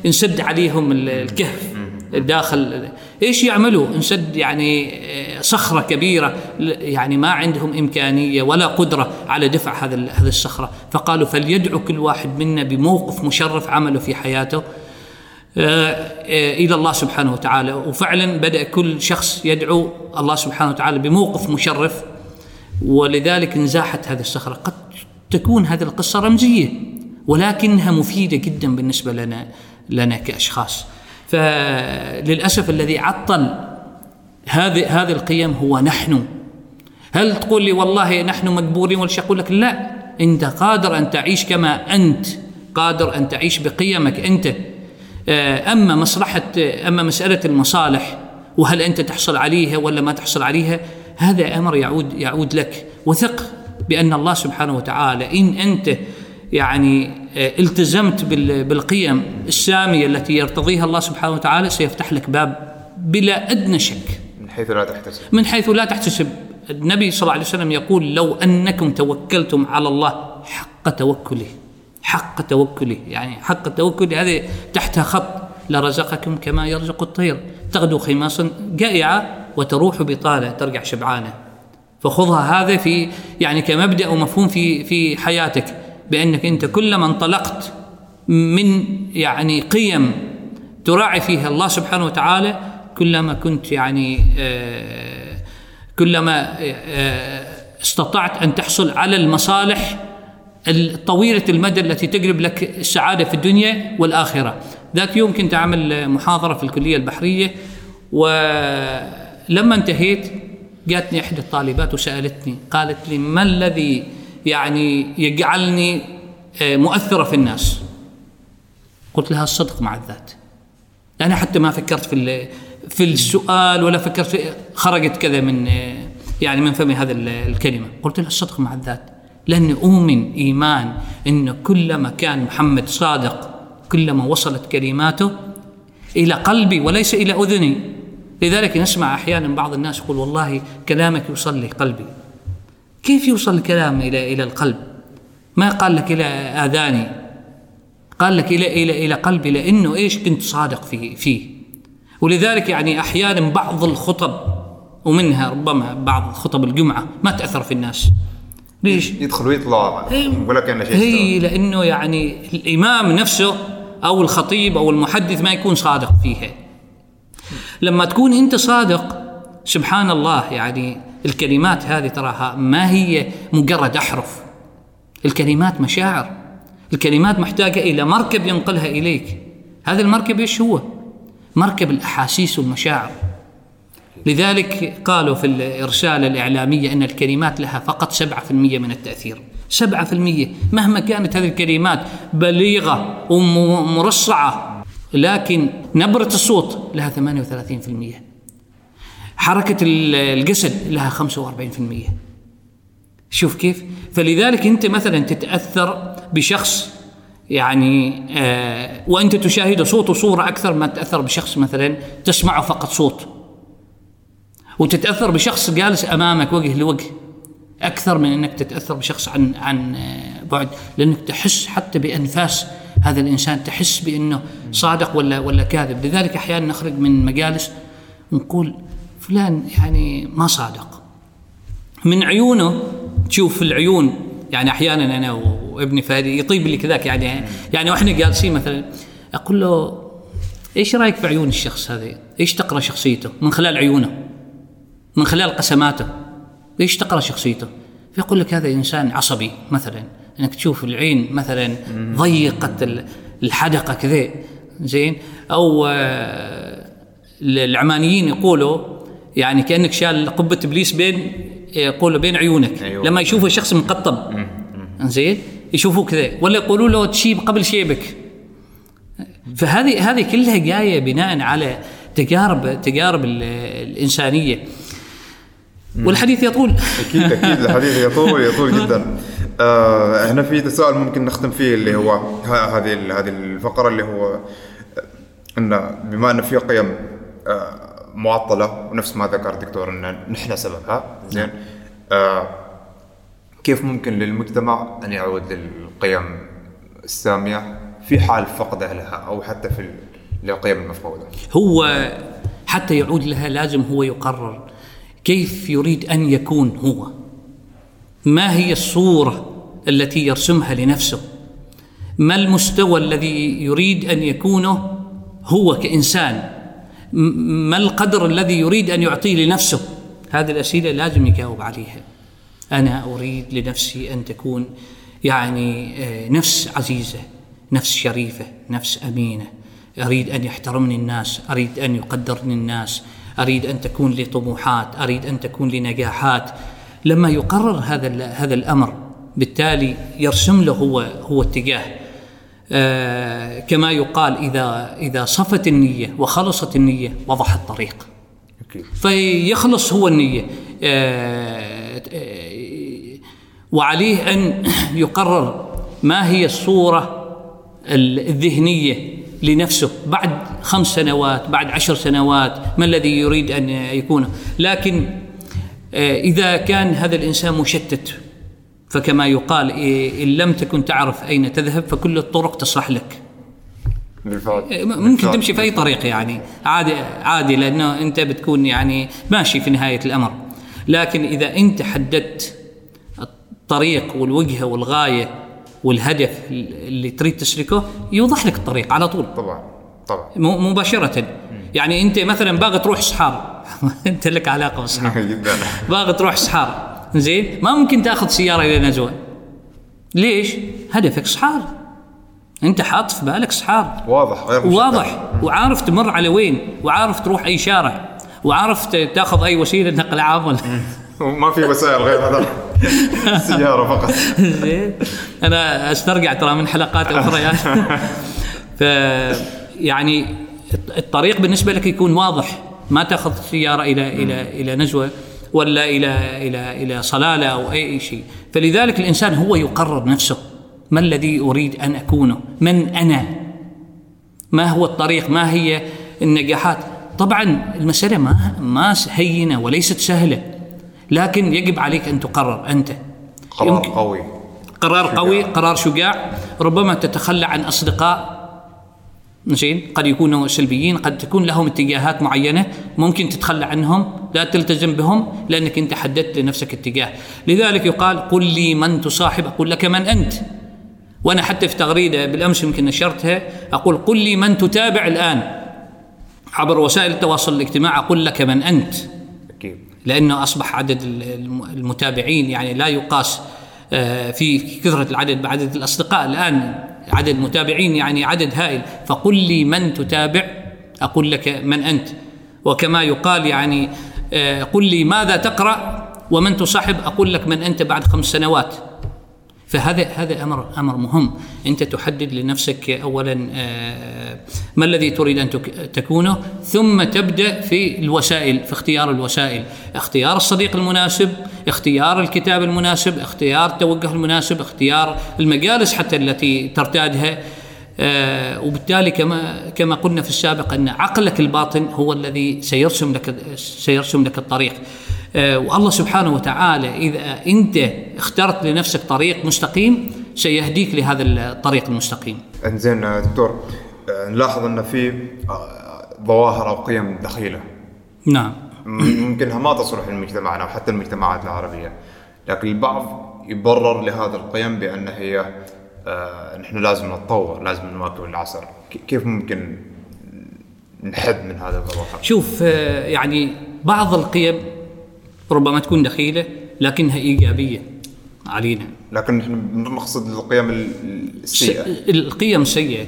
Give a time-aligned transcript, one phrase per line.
[0.05, 1.73] انسد عليهم ال- الكهف
[2.13, 2.89] داخل
[3.23, 9.85] إيش يعملوا؟ انسد يعني آه، صخرة كبيرة يعني ما عندهم إمكانية ولا قدرة على دفع
[9.85, 10.71] هذا هذه الصخرة.
[10.91, 14.57] فقالوا فليدعو كل واحد منا بموقف مشرف عمله في حياته
[15.57, 17.73] آه، آه، إلى الله سبحانه وتعالى.
[17.73, 22.03] وفعلا بدأ كل شخص يدعو الله سبحانه وتعالى بموقف مشرف
[22.85, 24.53] ولذلك انزاحت هذه الصخرة.
[24.53, 24.73] قد
[25.29, 26.69] تكون هذه القصة رمزية.
[27.31, 29.47] ولكنها مفيدة جدا بالنسبة لنا
[29.89, 30.85] لنا كأشخاص.
[31.27, 33.55] فللأسف الذي عطل
[34.47, 36.25] هذه هذه القيم هو نحن.
[37.11, 39.91] هل تقول لي والله نحن مجبورين ولا أقول لك لا.
[40.21, 42.27] أنت قادر أن تعيش كما أنت
[42.75, 44.55] قادر أن تعيش بقيمك أنت.
[45.29, 46.51] آه، أما مصلحة
[46.87, 48.17] أما مسألة المصالح
[48.57, 50.79] وهل أنت تحصل عليها ولا ما تحصل عليها
[51.17, 52.85] هذا أمر يعود يعود لك.
[53.05, 53.51] وثق
[53.89, 55.97] بأن الله سبحانه وتعالى إن أنت
[56.53, 61.69] يعني آه، التزمت بال- بالقيم السامية التي يرتضيها الله سبحانه وتعالى.
[61.69, 64.21] سيفتح لك باب بلا أدنى شك.
[64.41, 65.21] من حيث لا تحتسب.
[65.31, 66.27] من حيث لا تحتسب.
[66.69, 71.45] النبي صلى الله عليه وسلم يقول لو أنكم توكلتم على الله حق توكله.
[72.03, 72.97] حق توكله.
[73.07, 74.43] يعني حق التوكل هذه
[74.73, 77.39] تحتها خط لرزقكم كما يرزق الطير.
[77.71, 81.33] تغدو خماصا جائعة وتروح بطانه ترجع شبعانة.
[81.99, 85.75] فخذها هذا في يعني كمبدأ ومفهوم في في حياتك.
[86.11, 87.73] بأنك أنت كلما انطلقت
[88.27, 90.11] من يعني قيم
[90.85, 92.59] تراعي فيها الله سبحانه وتعالى
[92.97, 95.37] كلما كنت يعني آه،
[95.99, 97.45] كلما آه،
[97.81, 99.99] استطعت أن تحصل على المصالح
[100.67, 104.55] الطويلة المدى التي تجلب لك السعادة في الدنيا والآخرة.
[104.95, 107.51] ذات يوم كنت أعمل محاضرة في الكلية البحرية
[108.11, 110.31] ولما انتهيت
[110.87, 114.03] جاتني إحدى الطالبات وسألتني قالت لي ما الذي
[114.45, 116.01] يعني يجعلني
[116.61, 117.79] آه، مؤثرة في الناس؟
[119.13, 120.31] قلت لها الصدق مع الذات.
[121.21, 122.47] أنا حتى ما فكرت في
[122.89, 124.39] في السؤال ولا فكرت في
[124.73, 125.67] خرجت كذا من
[126.41, 129.01] يعني من فمي هذا ال- الكلمة قلت لها الصدق مع الذات
[129.47, 130.93] لاني أؤمن إيمان
[131.27, 133.59] إن كلما كان محمد صادق
[133.91, 135.31] كلما وصلت كلماته
[136.15, 137.77] إلى قلبي وليس إلى أذني
[138.41, 142.05] لذلك نسمع أحيانا بعض الناس يقول والله كلامك يوصل لي قلبي
[143.03, 144.77] كيف يوصل الكلام إلى إلى القلب؟
[145.55, 146.23] ما قال لك إلى
[146.65, 147.07] آذاني؟
[148.19, 151.49] قال لك إلى إلى إلى قلبي لأنه إيش كنت صادق فيه فيه.
[152.21, 154.39] ولذلك يعني أحيانا بعض الخطب
[155.05, 158.11] ومنها ربما بعض خطب الجمعة ما تأثر في الناس.
[158.83, 160.07] ليش؟ يدخل ويطلع.
[160.11, 163.55] يقول لك انه شيء هي لأنه يعني الإمام نفسه
[164.03, 166.49] أو الخطيب أو المحدث ما يكون صادق فيها.
[167.81, 169.17] لما تكون أنت صادق
[169.65, 174.41] سبحان الله يعني الكلمات هذه تراها ما هي مجرد أحرف.
[175.25, 176.31] الكلمات مشاعر.
[176.93, 179.37] الكلمات محتاجة إلى مركب ينقلها إليك.
[179.83, 180.81] هذا المركب إيش هو؟
[181.55, 183.11] مركب الأحاسيس والمشاعر.
[184.25, 189.41] لذلك قالوا في الإرسالة الإعلامية أن الكلمات لها فقط 7% من التأثير.
[189.69, 191.99] 7% مهما كانت هذه الكلمات
[192.33, 198.30] بليغة ومرصعة لكن نبرة الصوت لها 38%
[199.41, 202.11] حركة الجسد لها 45%
[203.29, 203.83] شوف كيف؟
[204.13, 206.89] فلذلك أنت مثلا تتأثر بشخص
[207.49, 213.27] يعني آه وأنت تشاهد صوت وصورة أكثر ما تتأثر بشخص مثلا تسمعه فقط صوت.
[214.79, 217.05] وتتأثر بشخص جالس أمامك وجه لوجه
[217.81, 219.95] أكثر من أنك تتأثر بشخص عن عن
[220.51, 220.69] بعد.
[220.97, 222.65] لأنك تحس حتى بأنفاس
[223.03, 226.05] هذا الإنسان تحس بأنه صادق ولا ولا كاذب.
[226.05, 227.71] لذلك أحيانا نخرج من مجالس
[228.31, 228.75] ونقول
[229.21, 231.01] فلان يعني ما صادق
[232.05, 232.81] من عيونه
[233.29, 234.15] تشوف العيون
[234.51, 238.85] يعني أحيانا أنا وابني فادي يطيب لي كذاك يعني يعني وإحنا جالسين مثلا
[239.33, 240.01] أقول له
[240.77, 244.27] إيش رأيك في عيون الشخص هذا؟ إيش تقرأ شخصيته من خلال عيونه؟
[245.15, 246.07] من خلال قسماته
[246.79, 247.67] ليش تقرأ شخصيته
[248.13, 250.03] فيقول لك هذا إنسان عصبي مثلا
[250.39, 252.89] إنك تشوف العين مثلا ضيقت
[253.43, 254.29] الحدقة كذا
[254.81, 255.17] زين
[255.51, 255.87] أو
[257.41, 259.00] العمانيين يقولوا
[259.35, 261.31] يعني كأنك شال قبة إبليس بين
[261.75, 262.83] يقولوا بين عيونك.
[262.83, 263.05] أيوة.
[263.05, 264.45] لما يشوف الشخص مقطب
[265.01, 265.37] زين
[265.73, 268.15] يشوفوه كذا ولا يقولوا له تشيب قبل شيبك.
[269.55, 271.77] فهذه هذه كلها جاية بناء على
[272.15, 273.43] تجارب تجارب ال-
[273.91, 274.63] الإنسانية.
[276.03, 276.73] والحديث يطول.
[277.09, 277.65] أكيد أكيد.
[277.65, 279.17] الحديث يطول يطول جدا.
[279.59, 282.11] آه هنا في تساؤل ممكن نختم فيه اللي هو
[282.45, 284.39] هذه هذه الفقرة اللي هو
[285.57, 286.95] إن بما أن في قيم
[287.47, 291.49] آه معطلة ونفس ما ذكر الدكتور إن نحن سببها زين.
[292.11, 292.47] آه
[293.63, 296.39] كيف ممكن للمجتمع أن يعود للقيم
[297.03, 299.95] السامية في حال فقده لها أو حتى في ال-
[300.43, 302.09] للقيم المفقودة؟ هو
[302.67, 304.61] حتى يعود لها لازم هو يقرر
[305.23, 307.07] كيف يريد أن يكون هو.
[308.25, 309.45] ما هي الصورة
[309.87, 311.21] التي يرسمها لنفسه؟
[312.17, 314.99] ما المستوى الذي يريد أن يكونه
[315.45, 316.60] هو كإنسان؟
[317.13, 319.79] ما القدر الذي يريد أن يعطيه لنفسه؟
[320.29, 322.01] هذه الأسئلة لازم يجاوب عليها.
[322.71, 324.65] أنا أريد لنفسي أن تكون
[325.23, 327.19] يعني آه، نفس عزيزة
[327.71, 329.47] نفس شريفة نفس أمينة.
[329.99, 333.01] أريد أن يحترمني الناس أريد أن يقدرني الناس
[333.39, 336.51] أريد أن تكون لي طموحات أريد أن تكون لي نجاحات.
[337.05, 338.93] لما يقرر هذا هذا الأمر
[339.37, 342.00] بالتالي يرسم له هو هو اتجاه.
[343.67, 348.07] كما يقال إذا إذا صفت النية وخلصت النية وضح الطريق.
[348.93, 350.45] فيخلص هو النية.
[350.83, 353.17] آه، آه،
[353.71, 354.63] وعليه أن
[355.03, 355.71] يقرر
[356.03, 357.27] ما هي الصورة
[357.87, 360.29] الذهنية لنفسه بعد
[360.61, 364.27] خمس سنوات بعد عشر سنوات ما الذي يريد أن يكون.
[364.59, 365.09] لكن
[365.93, 368.19] آه، إذا كان هذا الإنسان مشتت
[368.91, 373.19] فكما يقال إيه، إن لم تكن تعرف أين تذهب فكل الطرق تصلح لك.
[374.25, 374.61] بالفعل.
[374.85, 375.33] ممكن بالفعل.
[375.33, 376.41] تمشي في أي طريق يعني.
[376.65, 380.31] عادي عادي لأنه أنت بتكون يعني ماشي في نهاية الأمر.
[380.87, 382.57] لكن إذا أنت حددت
[383.19, 385.29] الطريق والوجهه والغاية
[385.83, 389.25] والهدف اللي تريد تسلكه يوضح لك الطريق على طول.
[389.37, 389.63] طبعا
[390.07, 390.25] طبعا.
[390.35, 391.27] م- مباشرة.
[391.73, 393.63] يعني أنت مثلا باغي تروح سحار.
[394.07, 395.21] أنت لك علاقة بالسحار.
[395.31, 395.51] جدا.
[395.89, 396.90] باغي تروح سحار.
[397.15, 399.11] زين؟ ما ممكن تاخذ سيارة إلى نزوة.
[400.15, 400.55] ليش؟
[400.91, 401.61] هدفك سحار.
[402.63, 404.03] أنت حاط في بالك سحار.
[404.07, 404.67] واضح غير.
[404.67, 405.21] واضح.
[405.43, 406.59] وعارف تمر على وين.
[406.83, 408.17] وعارف تروح أي شارع.
[408.43, 410.57] وعارف تاخذ أي وسيلة نقل عام
[411.19, 412.45] وما في وسائل غير هذا.
[413.35, 414.11] السياره فقط.
[414.39, 414.93] زين.
[415.43, 417.57] أنا أسترجع ترى من حلقات أخرى يعني
[418.79, 418.81] ف
[419.79, 420.25] يعني
[420.97, 422.59] الطريق بالنسبة لك يكون واضح.
[422.89, 425.09] ما تاخذ سيارة إلى إلى إلى نزوة.
[425.53, 428.23] ولا إلى إلى إلى صلالة أو أي شيء.
[428.53, 430.37] فلذلك الإنسان هو يقرر نفسه
[430.91, 433.25] ما الذي أريد أن أكونه؟ من أنا؟
[434.51, 435.81] ما هو الطريق؟ ما هي
[436.21, 436.77] النجاحات؟
[437.17, 440.43] طبعا المسألة ما ما هينة وليست سهلة
[441.11, 442.91] لكن يجب عليك أن تقرر أنت.
[443.51, 444.19] قرار قوي.
[444.81, 445.15] قرار شجاع.
[445.15, 446.31] قوي قرار شجاع.
[446.61, 448.40] ربما تتخلى عن أصدقاء
[449.47, 452.65] زين؟ قد يكونوا سلبيين قد تكون لهم اتجاهات معينة
[452.97, 457.09] ممكن تتخلى عنهم لا تلتزم بهم لأنك أنت حددت لنفسك اتجاه.
[457.47, 460.33] لذلك يقال قل لي من تصاحب أقول لك من أنت.
[461.23, 463.41] وأنا حتى في تغريدة بالأمس يمكن نشرتها
[463.73, 465.61] أقول قل لي من تتابع الآن.
[466.53, 469.77] عبر وسائل التواصل الاجتماعي أقول لك من أكيد.
[470.05, 473.41] لأنه أصبح عدد الم- المتابعين يعني لا يقاس
[473.93, 476.25] آه، في كثرة العدد بعدد الأصدقاء.
[476.25, 476.75] الآن
[477.13, 478.81] عدد المتابعين يعني عدد هائل.
[479.05, 480.45] فقل لي من تتابع؟
[481.01, 482.09] أقول لك من أنت.
[482.65, 483.89] وكما يقال يعني
[484.33, 488.90] آه، قل لي ماذا تقرأ ومن تصاحب؟ أقول لك من أنت بعد خمس سنوات.
[489.71, 491.31] فهذا هذا أمر أمر مهم.
[491.67, 494.37] أنت تحدد لنفسك اولا آه،
[494.75, 499.63] ما الذي تريد أن تك- تكونه ثم تبدأ في الوسائل في اختيار الوسائل.
[499.95, 501.29] اختيار الصديق المناسب
[501.67, 507.37] اختيار الكتاب المناسب اختيار التوجه المناسب اختيار المجالس حتى التي ترتادها.
[507.99, 514.23] آه، وبالتالي كما كما قلنا في السابق أن عقلك الباطن هو الذي سيرسم لك سيرسم
[514.23, 514.73] لك الطريق.
[515.35, 517.77] والله سبحانه وتعالى إذا أنت
[518.17, 522.39] اخترت لنفسك طريق مستقيم سيهديك لهذا الطريق المستقيم.
[522.65, 523.63] انزين آه، دكتور
[524.09, 525.09] آه، نلاحظ أن في
[525.49, 527.59] آه، ظواهر أو قيم دخيلة.
[528.25, 528.53] نعم.
[528.85, 531.91] ممكنها ما تصلح لمجتمعنا وحتى المجتمعات العربية.
[532.47, 535.45] لكن البعض يبرر لهذه القيم بأن هي
[536.07, 538.63] آه، نحن لازم نتطور لازم نواكب العصر.
[539.07, 539.77] كيف ممكن
[541.03, 543.53] نحد من هذا الظواهر؟ شوف آه، يعني
[543.83, 544.80] بعض القيم
[545.53, 546.45] ربما تكون دخيلة
[546.81, 547.81] لكنها إيجابية.
[548.45, 548.87] علينا.
[549.11, 550.87] لكن نحن نقصد القيم ال-
[551.43, 551.85] السيئة.
[552.09, 553.05] القيم سيئة.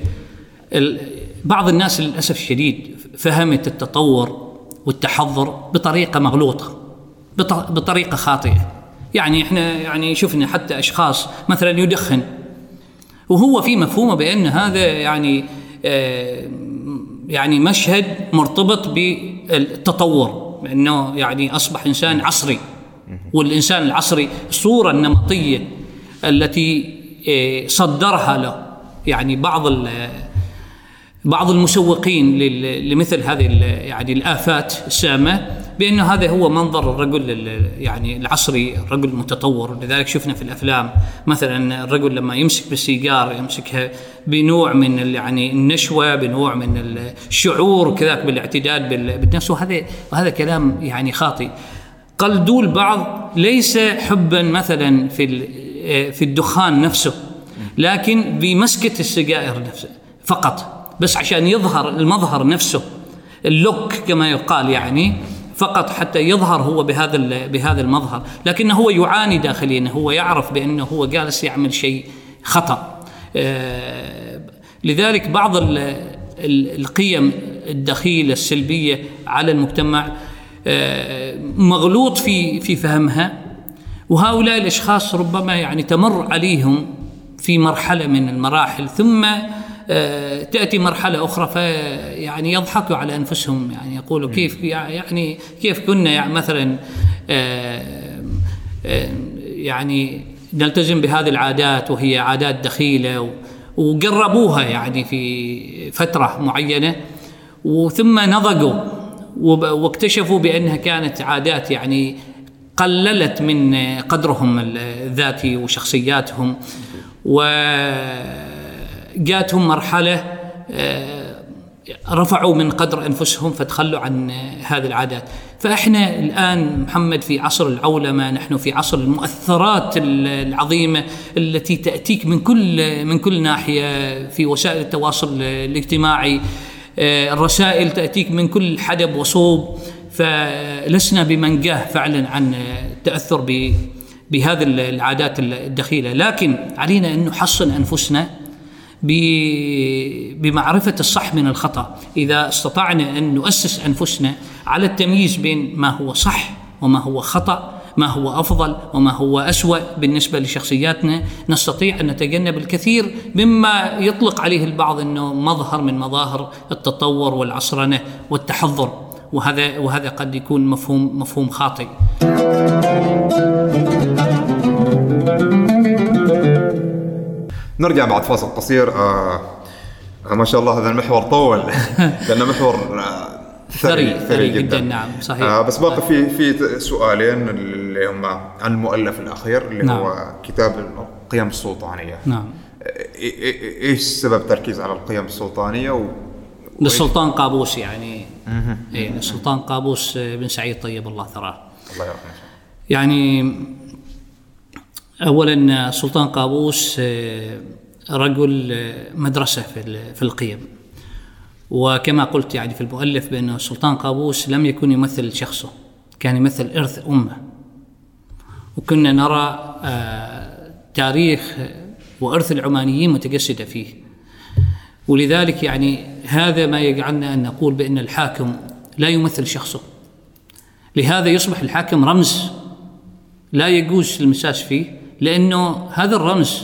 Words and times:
ال- 0.74 1.00
بعض 1.46 1.68
الناس 1.70 2.02
للأسف 2.02 2.36
الشديد 2.36 2.96
فهمت 3.18 3.68
التطور 3.68 4.54
والتحضر 4.86 5.50
بطريقة 5.50 6.20
مغلوطة 6.20 6.78
بط- 7.38 7.72
بطريقة 7.72 8.16
خاطئة. 8.16 8.72
يعني 9.14 9.44
إحنا 9.44 9.72
يعني 9.72 10.16
شفنا 10.16 10.48
حتى 10.48 10.80
أشخاص 10.80 11.28
مثلا 11.50 11.70
يدخن 11.80 12.22
وهو 13.30 13.62
في 13.62 13.76
مفهومه 13.76 14.14
بأن 14.16 14.46
هذا 14.46 14.86
يعني 14.86 15.46
آه، 15.86 16.48
يعني 17.28 17.60
مشهد 17.60 18.06
مرتبط 18.34 18.88
بالتطور. 18.88 20.53
إنه 20.66 21.18
يعني 21.18 21.56
أصبح 21.56 21.86
إنسان 21.86 22.22
عصري. 22.22 22.60
والإنسان 23.34 23.84
العصري 23.84 24.30
الصورة 24.50 24.92
النمطيه 24.92 25.68
التي 26.26 27.00
آه، 27.30 27.68
صدرها 27.68 28.38
له. 28.38 28.66
يعني 29.08 29.36
بعض 29.36 29.68
بعض 31.26 31.52
المسوقين 31.52 32.40
لمثل 32.90 33.24
هذه 33.24 33.46
يعني 33.64 34.14
الآفات 34.14 34.74
السامة 34.88 35.63
بانه 35.80 36.04
هذا 36.04 36.30
هو 36.30 36.50
منظر 36.50 36.92
الرجل 36.92 37.30
يعني 37.80 38.18
العصري 38.18 38.78
الرجل 38.78 39.10
المتطور. 39.10 39.78
لذلك 39.82 40.08
شفنا 40.08 40.34
في 40.34 40.42
الأفلام 40.42 40.90
مثلا 41.28 41.84
الرجل 41.84 42.16
لما 42.16 42.36
يمسك 42.36 42.70
بالسيجار 42.70 43.36
يمسكها 43.40 43.92
بنوع 44.28 44.74
من 44.74 45.14
يعني 45.16 45.52
النشوة 45.52 46.16
بنوع 46.16 46.56
من 46.56 46.78
الشعور 47.30 47.96
كذاك 47.96 48.26
بالاعتداد 48.26 48.90
بالنفس. 49.22 49.52
وهذا 49.52 49.82
وهذا 50.12 50.30
كلام 50.30 50.78
يعني 50.82 51.12
خاطئ. 51.12 51.50
قلدوا 52.18 52.62
البعض 52.62 53.32
ليس 53.36 53.78
حبا 53.78 54.42
مثلا 54.42 55.10
في 55.10 55.48
في 56.12 56.26
الدخان 56.26 56.82
نفسه 56.82 57.14
لكن 57.78 58.40
بمسكة 58.40 59.00
السجائر 59.00 59.60
نفسه 59.60 59.90
فقط 60.26 60.96
بس 61.00 61.18
عشان 61.18 61.48
يظهر 61.48 61.90
المظهر 61.90 62.48
نفسه 62.48 62.82
اللوك 63.46 63.94
كما 63.94 64.32
يقال 64.32 64.70
يعني. 64.70 65.14
فقط 65.56 65.90
حتى 65.90 66.20
يظهر 66.20 66.62
هو 66.62 66.84
بهذا 66.84 67.48
بهذا 67.48 67.82
المظهر 67.82 68.22
لكنه 68.46 68.74
هو 68.74 68.90
يعاني 68.90 69.38
داخليا 69.38 69.90
هو 69.90 70.12
يعرف 70.12 70.54
بأنه 70.54 70.84
هو 70.84 71.06
جالس 71.06 71.44
يعمل 71.44 71.74
شيء 71.74 72.06
خطأ. 72.44 73.00
آه، 73.36 74.42
لذلك 74.84 75.28
بعض 75.28 75.56
القيم 76.40 77.32
الدخيلة 77.68 78.34
السلبية 78.34 79.04
على 79.28 79.52
المجتمع 79.52 80.12
آه، 80.68 81.36
مغلوط 81.58 82.18
في 82.18 82.60
في 82.60 82.76
فهمها 82.76 83.44
وهؤلاء 84.10 84.58
الأشخاص 84.58 85.16
ربما 85.16 85.56
يعني 85.56 85.84
تمر 85.84 86.34
عليهم 86.34 86.86
في 87.38 87.58
مرحلة 87.58 88.08
من 88.08 88.30
المراحل 88.30 88.90
ثم 88.90 89.26
تأتي 90.52 90.80
مرحلة 90.80 91.26
أخرى 91.26 91.48
فيعني 91.48 92.54
يضحكوا 92.54 92.96
على 92.96 93.16
أنفسهم. 93.16 93.72
يعني 93.72 93.96
يقولوا 93.96 94.30
كيف 94.30 94.64
يعني 94.64 95.38
كيف 95.62 95.80
كنا 95.80 96.12
يعني 96.12 96.34
مثلا 96.34 96.78
آه، 97.30 97.84
آه، 98.86 99.10
يعني 99.44 100.22
نلتزم 100.54 101.02
بهذه 101.02 101.30
العادات 101.30 101.92
وهي 101.92 102.18
عادات 102.18 102.56
دخيلة 102.56 103.30
وقربوها 103.78 104.64
يعني 104.64 105.04
في 105.04 105.92
فترة 105.92 106.38
معينة 106.42 106.96
وثم 107.66 108.20
نضجوا 108.20 108.74
واكتشفوا 109.38 110.40
بأنها 110.40 110.76
كانت 110.76 111.22
عادات 111.22 111.72
يعني 111.72 112.16
قللت 112.78 113.42
من 113.42 113.76
قدرهم 114.00 114.60
الذاتي 114.60 115.58
وشخصياتهم. 115.58 116.56
و 117.26 117.42
جاتهم 119.18 119.68
مرحلة 119.68 120.24
آه، 120.72 121.44
رفعوا 122.12 122.56
من 122.56 122.72
قدر 122.72 123.06
أنفسهم 123.06 123.52
فتخلوا 123.52 124.00
عن 124.00 124.32
هذه 124.68 124.86
العادات. 124.86 125.24
فإحنا 125.60 126.20
الآن 126.20 126.82
محمد 126.82 127.22
في 127.22 127.40
عصر 127.40 127.68
العولمة 127.68 128.32
نحن 128.32 128.58
في 128.58 128.74
عصر 128.74 128.98
المؤثرات 128.98 129.94
العظيمة 129.98 131.04
التي 131.38 131.76
تأتيك 131.76 132.26
من 132.26 132.40
كل 132.40 133.06
من 133.06 133.20
كل 133.20 133.42
ناحية 133.42 134.28
في 134.28 134.46
وسائل 134.46 134.82
التواصل 134.82 135.42
الاجتماعي 135.42 136.42
آه، 137.00 137.34
الرسائل 137.34 137.92
تأتيك 137.92 138.32
من 138.32 138.48
كل 138.48 138.80
حدب 138.80 139.16
وصوب. 139.16 139.80
فلسنا 140.12 141.24
بمنجاه 141.24 141.86
فعلا 141.86 142.30
عن 142.30 142.54
التاثر 142.92 143.42
بهذه 144.32 144.64
العادات 144.64 145.40
الدخيلة. 145.40 146.14
لكن 146.14 146.58
علينا 146.78 147.14
أن 147.14 147.26
نحصن 147.26 147.72
أنفسنا 147.72 148.43
بمعرفة 149.04 150.96
الصح 151.00 151.36
من 151.36 151.48
الخطأ. 151.48 151.96
إذا 152.18 152.48
استطعنا 152.48 153.18
أن 153.18 153.36
نؤسس 153.36 153.86
أنفسنا 153.86 154.34
على 154.68 154.86
التمييز 154.86 155.36
بين 155.36 155.74
ما 155.76 155.90
هو 155.90 156.14
صح 156.14 156.50
وما 156.82 157.00
هو 157.00 157.20
خطأ 157.20 157.82
ما 157.98 158.08
هو 158.08 158.40
أفضل 158.40 158.76
وما 158.94 159.12
هو 159.12 159.40
أسوأ 159.40 159.78
بالنسبة 159.98 160.40
لشخصياتنا 160.40 161.24
نستطيع 161.50 162.00
أن 162.00 162.08
نتجنب 162.08 162.58
الكثير 162.58 163.16
مما 163.36 163.98
يطلق 164.00 164.42
عليه 164.42 164.64
البعض 164.64 165.00
أنه 165.00 165.34
مظهر 165.34 165.82
من 165.82 166.00
مظاهر 166.00 166.52
التطور 166.72 167.34
والعصرنة 167.34 168.00
والتحضر. 168.30 169.04
وهذا 169.34 169.78
وهذا 169.78 170.10
قد 170.10 170.36
يكون 170.36 170.66
مفهوم 170.66 171.20
مفهوم 171.20 171.50
خاطئ. 171.50 171.88
نرجع 177.80 178.06
بعد 178.06 178.24
فاصل 178.24 178.48
قصير. 178.48 178.92
آه 178.96 179.42
آه 180.32 180.34
ما 180.34 180.46
شاء 180.46 180.62
الله 180.62 180.80
هذا 180.80 180.90
المحور 180.90 181.22
طول. 181.22 181.60
لأنه 182.30 182.46
محور 182.46 182.76
آه 182.76 183.34
ثري 183.72 184.20
ثري 184.20 184.50
جدا, 184.50 184.62
جدا 184.62 184.80
نعم 184.80 185.10
صحيح. 185.22 185.44
آه 185.44 185.62
بس 185.62 185.78
باقي 185.78 186.02
في 186.02 186.30
في 186.30 186.80
سؤالين 186.80 187.50
اللي 187.50 188.08
هم 188.08 188.26
عن 188.26 188.72
المؤلف 188.72 189.20
الأخير 189.20 189.68
اللي 189.68 189.84
نعم. 189.84 189.98
هو 189.98 190.34
كتاب 190.44 190.94
القيم 191.24 191.48
السلطانية. 191.48 192.20
نعم. 192.26 192.46
إيش 193.82 194.02
سبب 194.02 194.42
التركيز 194.42 194.80
على 194.80 194.94
القيم 194.94 195.26
السلطانية 195.26 195.92
و 195.92 196.04
للسلطان 196.82 197.32
قابوس 197.32 197.78
يعني. 197.78 198.26
اي 198.96 199.10
للسلطان 199.10 199.60
قابوس 199.60 200.18
بن 200.18 200.48
سعيد 200.48 200.80
طيب 200.80 201.08
الله 201.08 201.26
ثراه. 201.26 201.58
الله 201.94 202.06
يرحمه. 202.06 202.32
يعني 202.90 203.56
اولا 205.24 205.92
سلطان 205.92 206.28
قابوس 206.28 206.98
آه، 207.00 207.60
رجل 208.10 208.72
آه، 208.72 209.14
مدرسة 209.16 209.62
في 210.16 210.22
القيم. 210.22 210.60
وكما 211.70 212.24
قلت 212.24 212.56
يعني 212.56 212.74
في 212.74 212.82
المؤلف 212.82 213.30
بأن 213.30 213.60
سلطان 213.60 213.96
قابوس 213.96 214.50
لم 214.50 214.66
يكن 214.66 214.92
يمثل 214.92 215.34
شخصه 215.34 215.70
كان 216.20 216.38
يمثل 216.38 216.72
إرث 216.76 217.08
أمه. 217.08 217.38
وكنا 218.78 219.12
نرى 219.12 219.76
آه، 219.84 220.74
تاريخ 220.94 221.58
وإرث 222.22 222.52
العمانيين 222.52 223.10
متجسدة 223.10 223.66
فيه. 223.66 223.88
ولذلك 225.08 225.64
يعني 225.64 226.06
هذا 226.26 226.66
ما 226.66 226.80
يجعلنا 226.80 227.34
أن 227.34 227.44
نقول 227.44 227.74
بأن 227.74 227.98
الحاكم 227.98 228.56
لا 228.98 229.08
يمثل 229.08 229.48
شخصه. 229.48 229.80
لهذا 230.96 231.30
يصبح 231.30 231.60
الحاكم 231.60 232.06
رمز 232.06 232.52
لا 233.52 233.68
يجوز 233.68 234.22
المساس 234.22 234.62
فيه. 234.62 235.03
لأنه 235.22 235.90
هذا 235.94 236.16
الرمز 236.16 236.62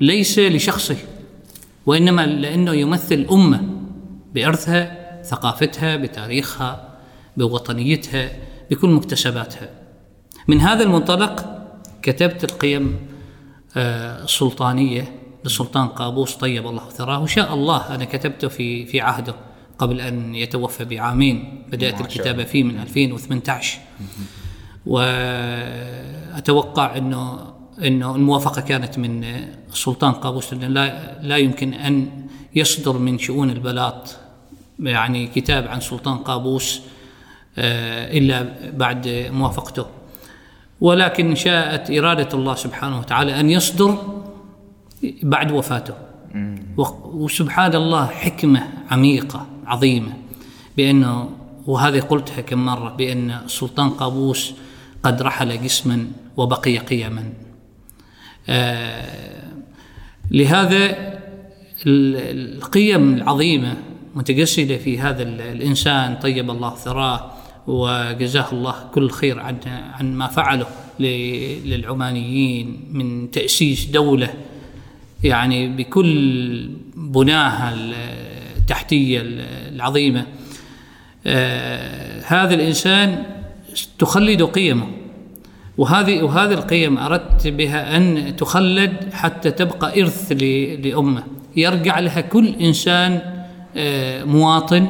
ليس 0.00 0.38
لشخصه 0.38 0.96
وإنما 1.86 2.26
لأنه 2.26 2.72
يمثل 2.72 3.26
أمة 3.30 3.62
بإرثها 4.34 5.04
ثقافتها 5.22 5.96
بتاريخها 5.96 6.88
بوطنيتها 7.36 8.30
بكل 8.70 8.88
مكتسباتها. 8.88 9.70
من 10.48 10.60
هذا 10.60 10.82
المنطلق 10.82 11.64
كتبت 12.02 12.44
القيم 12.44 12.96
آه، 13.76 14.24
السلطانية 14.24 15.12
للسلطان 15.44 15.88
قابوس 15.88 16.34
طيب 16.34 16.66
الله 16.66 16.88
ثراه. 16.88 17.22
وشاء 17.22 17.54
الله 17.54 17.94
أنا 17.94 18.04
كتبته 18.04 18.48
في 18.48 18.86
في 18.86 19.00
عهده 19.00 19.34
قبل 19.78 20.00
أن 20.00 20.34
يتوفى 20.34 20.84
بعامين. 20.84 21.62
بدأت 21.72 22.00
الكتابة 22.00 22.44
فيه 22.44 22.62
من 22.62 22.80
2018 22.80 23.78
وأتوقع 24.86 26.96
أنه 26.96 27.53
انه 27.82 28.16
الموافقة 28.16 28.60
كانت 28.60 28.98
من 28.98 29.24
السلطان 29.72 30.12
قابوس 30.12 30.54
لا 30.54 31.20
لا 31.22 31.36
يمكن 31.36 31.74
أن 31.74 32.08
يصدر 32.54 32.98
من 32.98 33.18
شؤون 33.18 33.50
البلاط 33.50 34.16
يعني 34.78 35.26
كتاب 35.26 35.68
عن 35.68 35.80
سلطان 35.80 36.16
قابوس 36.16 36.80
آه، 37.58 38.18
إلا 38.18 38.46
بعد 38.76 39.28
موافقته. 39.32 39.86
ولكن 40.80 41.34
شاءت 41.34 41.90
إرادة 41.90 42.28
الله 42.38 42.54
سبحانه 42.54 42.98
وتعالى 42.98 43.40
أن 43.40 43.50
يصدر 43.50 43.98
بعد 45.22 45.52
وفاته. 45.52 45.94
وسبحان 47.04 47.74
الله 47.74 48.06
حكمة 48.06 48.68
عميقة 48.90 49.46
عظيمة 49.66 50.12
بانه 50.76 51.30
وهذه 51.66 52.00
قلتها 52.00 52.40
كم 52.40 52.64
مرة 52.64 52.88
بأن 52.88 53.30
السلطان 53.30 53.90
قابوس 53.90 54.52
قد 55.02 55.22
رحل 55.22 55.62
جسما 55.62 56.06
وبقي 56.36 56.78
قيما. 56.78 57.32
لهذا 60.30 61.14
القيم 61.86 63.14
العظيمة 63.14 63.76
متجسدة 64.14 64.76
في 64.76 64.98
هذا 64.98 65.22
الإنسان 65.22 66.16
طيب 66.16 66.50
الله 66.50 66.74
ثراه 66.74 67.30
وجزاه 67.66 68.52
الله 68.52 68.74
كل 68.94 69.10
خير 69.10 69.40
عن 69.40 69.56
عن 69.66 70.14
ما 70.14 70.26
فعله 70.26 70.66
للعمانيين 71.64 72.80
من 72.92 73.30
تأسيس 73.30 73.84
دولة. 73.84 74.34
يعني 75.24 75.68
بكل 75.68 76.70
بناها 76.96 77.74
التحتية 78.56 79.20
العظيمة. 79.74 80.26
آه، 81.26 82.22
هذا 82.26 82.54
الإنسان 82.54 83.24
تخلد 83.98 84.42
قيمه. 84.42 84.86
وهذه 85.78 86.22
وهذه 86.22 86.52
القيم 86.52 86.98
أردت 86.98 87.46
بها 87.48 87.96
أن 87.96 88.36
تخلد 88.36 88.92
حتى 89.12 89.50
تبقى 89.50 90.00
إرث 90.02 90.32
ل- 90.32 90.88
لأمة. 90.88 91.22
يرجع 91.56 91.98
لها 91.98 92.20
كل 92.20 92.46
إنسان 92.60 93.20
آه، 93.76 94.24
مواطن 94.24 94.86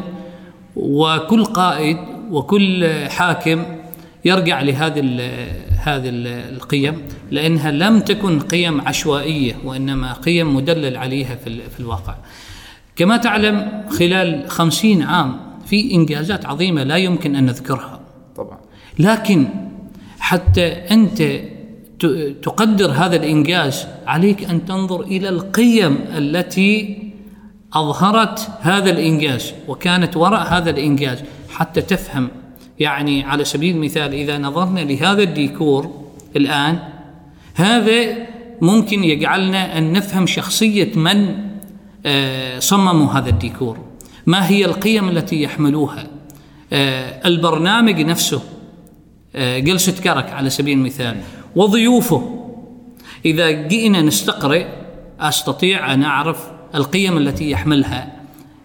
وكل 0.76 1.44
قائد 1.44 1.96
وكل 2.30 2.86
حاكم 3.08 3.62
يرجع 4.24 4.60
لهذه 4.62 5.00
هذه 5.84 6.08
ال- 6.08 6.54
القيم 6.56 7.02
لأنها 7.30 7.70
لم 7.70 8.00
تكن 8.00 8.40
قيم 8.40 8.80
عشوائية 8.80 9.54
وإنما 9.64 10.12
قيم 10.12 10.56
مدلل 10.56 10.96
عليها 10.96 11.34
في 11.34 11.46
ال- 11.46 11.70
في 11.70 11.80
الواقع. 11.80 12.14
كما 12.96 13.16
تعلم 13.16 13.82
خلال 13.90 14.44
خمسين 14.50 15.02
عام 15.02 15.36
في 15.66 15.94
إنجازات 15.94 16.46
عظيمة 16.46 16.82
لا 16.84 16.96
يمكن 16.96 17.36
أن 17.36 17.46
نذكرها. 17.46 18.00
طبعا. 18.36 18.58
لكن 18.98 19.46
حتى 20.28 20.66
أنت 20.66 21.22
ت- 22.00 22.36
تقدر 22.42 22.90
هذا 22.90 23.16
الإنجاز 23.16 23.86
عليك 24.06 24.44
أن 24.50 24.64
تنظر 24.64 25.00
إلى 25.00 25.28
القيم 25.28 25.98
التي 26.16 26.98
أظهرت 27.72 28.48
هذا 28.60 28.90
الإنجاز 28.90 29.52
وكانت 29.68 30.16
وراء 30.16 30.42
هذا 30.54 30.70
الإنجاز 30.70 31.18
حتى 31.50 31.80
تفهم. 31.82 32.28
يعني 32.78 33.22
على 33.24 33.44
سبيل 33.44 33.76
المثال 33.76 34.12
إذا 34.14 34.38
نظرنا 34.38 34.80
لهذا 34.80 35.22
الديكور 35.22 35.90
الآن 36.36 36.78
هذا 37.54 38.16
ممكن 38.60 39.04
يجعلنا 39.04 39.78
أن 39.78 39.92
نفهم 39.92 40.26
شخصية 40.26 40.92
من 40.94 41.34
آه، 42.06 42.58
صمموا 42.58 43.12
هذا 43.12 43.28
الديكور. 43.28 43.78
ما 44.26 44.48
هي 44.48 44.64
القيم 44.64 45.08
التي 45.08 45.42
يحملوها؟ 45.42 46.06
آه، 46.72 47.26
البرنامج 47.28 48.00
نفسه. 48.00 48.42
جلسة 49.36 50.02
كرك 50.02 50.30
على 50.30 50.50
سبيل 50.50 50.78
المثال؟ 50.78 51.16
وضيوفه. 51.56 52.40
إذا 53.24 53.50
جئنا 53.50 54.02
نستقرئ 54.02 54.66
أستطيع 55.20 55.94
أن 55.94 56.02
أعرف 56.02 56.50
القيم 56.74 57.16
التي 57.16 57.50
يحملها 57.50 58.12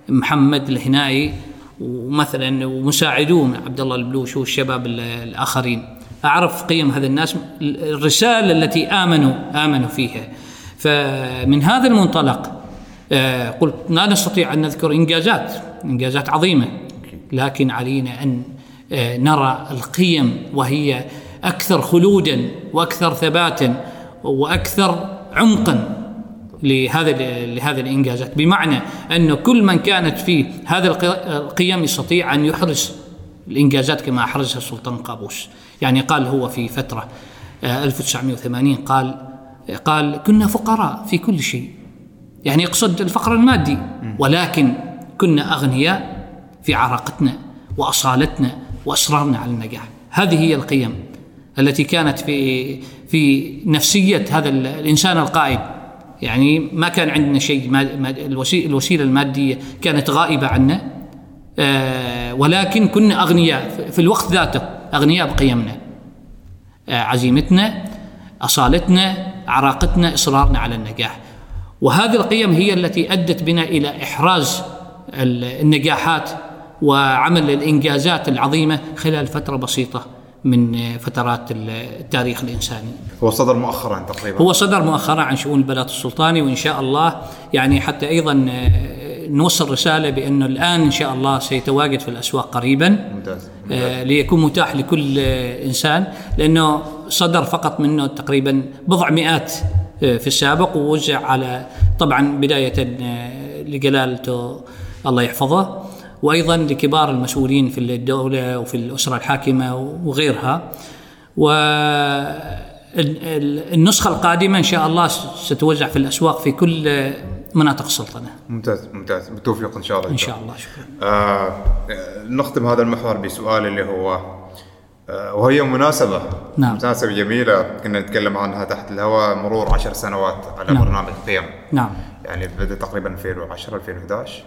محمد 0.10 0.70
الهنائي 0.70 1.34
ومثلا 1.82 2.66
ومساعدوه 2.68 3.58
عبد 3.66 3.80
الله 3.82 3.96
البلوش 3.96 4.38
والشباب 4.38 4.86
ال- 4.86 5.00
الآخرين. 5.00 5.96
أعرف 6.26 6.64
قيم 6.64 6.92
هذا 6.92 7.08
الناس 7.08 7.36
الرسالة 7.62 8.52
التي 8.52 8.88
آمنوا 8.88 9.34
آمنوا 9.66 9.88
فيها. 9.88 10.28
فمن 10.78 11.64
هذا 11.64 11.88
المنطلق 11.88 12.52
آه، 13.12 13.50
قلت 13.50 13.76
لا 13.90 14.06
نستطيع 14.06 14.54
أن 14.54 14.62
نذكر 14.62 14.92
إنجازات 14.92 15.54
إنجازات 15.86 16.30
عظيمة. 16.30 16.68
لكن 17.32 17.72
علينا 17.72 18.24
أن 18.24 18.44
نرى 18.94 19.68
القيم 19.72 20.38
وهي 20.54 21.06
أكثر 21.44 21.82
خلودا 21.82 22.50
وأكثر 22.74 23.14
ثباتا 23.14 23.86
وأكثر 24.24 25.20
عمقا 25.34 25.96
لهذا 26.64 27.12
لهذه 27.46 27.80
الإنجازات. 27.80 28.38
بمعنى 28.38 28.80
انه 29.16 29.36
كل 29.36 29.64
من 29.64 29.76
كانت 29.80 30.18
في 30.18 30.46
هذا 30.66 30.88
الق- 30.88 31.28
القيم 31.28 31.84
يستطيع 31.84 32.34
أن 32.34 32.46
يحرز 32.46 32.92
الإنجازات 33.48 34.02
كما 34.02 34.24
أحرزها 34.24 34.58
السلطان 34.58 34.98
قابوس. 34.98 35.48
يعني 35.82 36.02
قال 36.02 36.28
هو 36.28 36.48
في 36.48 36.68
فترة 36.68 37.08
آه، 37.64 37.84
1980 37.84 38.76
قال 38.76 39.16
قال 39.86 40.22
كنا 40.26 40.48
فقراء 40.48 41.06
في 41.10 41.18
كل 41.18 41.40
شيء. 41.40 41.72
يعني 42.46 42.64
يقصد 42.64 43.02
الفقر 43.02 43.34
المادي. 43.34 43.78
ولكن 44.20 44.74
كنا 45.18 45.54
أغنياء 45.54 46.26
في 46.64 46.74
عراقتنا 46.74 47.34
وأصالتنا 47.78 48.58
واصرارنا 48.86 49.38
على 49.38 49.52
النجاح. 49.52 49.84
هذه 50.10 50.40
هي 50.40 50.56
القيم 50.56 50.94
التي 51.60 51.84
كانت 51.84 52.20
في 52.20 52.78
في 53.08 53.54
نفسية 53.66 54.26
هذا 54.32 54.50
ال- 54.50 54.68
الإنسان 54.68 55.18
القائد 55.18 55.60
يعني 56.22 56.60
ما 56.74 56.90
كان 56.90 57.10
عندنا 57.10 57.40
شيء 57.40 57.72
الوسيلة 58.66 59.04
المادية 59.04 59.60
كانت 59.82 60.10
غائبة 60.10 60.48
عنا 60.48 60.82
آه، 61.60 62.34
ولكن 62.34 62.88
كنا 62.88 63.22
أغنياء 63.24 63.90
في- 63.92 64.00
الوقت 64.00 64.32
ذاته 64.32 64.60
أغنياء 64.94 65.28
بقيمنا. 65.34 65.78
آه، 66.90 67.00
عزيمتنا 67.02 67.86
أصالتنا 68.42 69.34
عراقتنا 69.48 70.14
إصرارنا 70.14 70.60
على 70.60 70.76
النجاح. 70.76 71.20
وهذه 71.82 72.16
القيم 72.16 72.52
هي 72.52 72.74
التي 72.74 73.14
أدت 73.14 73.44
بنا 73.44 73.64
إلى 73.64 74.04
إحراز 74.04 74.62
ال- 75.14 75.44
النجاحات 75.62 76.30
وعمل 76.82 77.50
الإنجازات 77.52 78.30
العظيمة 78.30 78.80
خلال 78.98 79.28
فترة 79.28 79.56
بسيطة 79.56 80.06
من 80.44 80.98
فترات 80.98 81.52
ال- 81.52 81.70
التاريخ 82.00 82.44
الإنساني. 82.44 82.90
هو 83.24 83.30
صدر 83.30 83.54
مؤخرا 83.56 84.00
تقريبا. 84.00 84.40
هو 84.40 84.52
صدر 84.54 84.84
مؤخرا 84.84 85.22
عن 85.22 85.36
شؤون 85.36 85.60
البلاط 85.60 85.86
السلطاني 85.90 86.42
وإن 86.42 86.56
شاء 86.56 86.80
الله 86.80 87.16
يعني 87.54 87.82
حتى 87.82 88.08
أيضا 88.10 88.46
آه، 88.50 89.28
نوصل 89.28 89.72
رسالة 89.72 90.10
بأنه 90.10 90.46
الآن 90.46 90.82
إن 90.82 90.92
شاء 90.92 91.14
الله 91.14 91.40
سيتواجد 91.40 92.00
في 92.00 92.08
الأسواق 92.08 92.50
قريبا 92.56 92.90
ممتاز 93.16 93.50
آه، 93.72 94.04
ليكون 94.04 94.42
متاح 94.42 94.76
لكل 94.76 95.16
آه، 95.20 95.66
إنسان 95.66 96.08
لأنه 96.38 96.82
صدر 97.10 97.44
فقط 97.44 97.80
منه 97.80 98.08
تقريبا 98.08 98.64
بضع 98.88 99.10
مئات 99.10 99.54
في 100.00 100.28
السابق 100.28 100.78
ووزع 100.78 101.26
على 101.26 101.66
طبعا 102.00 102.38
بداية 102.42 102.74
لجلالته 103.68 104.62
الله 105.06 105.22
يحفظه. 105.24 105.80
وأيضا 106.24 106.58
لكبار 106.58 107.10
المسؤولين 107.10 107.70
في 107.70 107.78
الدولة 107.80 108.60
وفي 108.60 108.78
الأسرة 108.78 109.16
الحاكمة 109.16 109.76
وغيرها. 110.04 110.62
و 111.38 111.50
ال- 112.98 113.18
ال- 113.24 113.74
النسخة 113.74 114.10
القادمة 114.10 114.58
إن 114.58 114.64
شاء 114.64 114.88
الله 114.88 115.08
ستوزع 115.36 115.88
في 115.88 115.96
الأسواق 115.96 116.40
في 116.42 116.52
كل 116.52 117.12
مناطق 117.56 117.86
السلطنة. 117.86 118.30
ممتاز 118.50 118.88
ممتاز. 118.94 119.30
بالتوفيق 119.30 119.76
إن 119.78 119.84
شاء 119.84 120.00
الله. 120.00 120.10
إن 120.12 120.18
شاء 120.18 120.40
الله 120.40 120.54
شكرا. 120.58 120.86
آه، 121.10 121.58
نختم 122.30 122.68
هذا 122.68 122.82
المحور 122.82 123.18
بسؤال 123.18 123.66
اللي 123.66 123.84
هو 123.84 124.20
آه 125.10 125.34
وهي 125.36 125.62
مناسبة. 125.62 126.22
نعم. 126.58 126.76
مناسبة 126.76 127.12
جميلة. 127.12 127.64
كنا 127.84 128.00
نتكلم 128.00 128.38
عنها 128.38 128.64
تحت 128.64 128.92
الهواء 128.92 129.36
مرور 129.36 129.74
عشر 129.74 129.94
سنوات 129.94 130.46
على 130.58 130.74
نعم. 130.74 130.84
برنامج 130.86 131.10
قيم. 131.28 131.44
نعم. 131.72 131.90
يعني 132.26 132.48
بدأ 132.60 132.76
تقريبا 132.76 133.10
2010 133.10 133.76
2011 133.76 134.44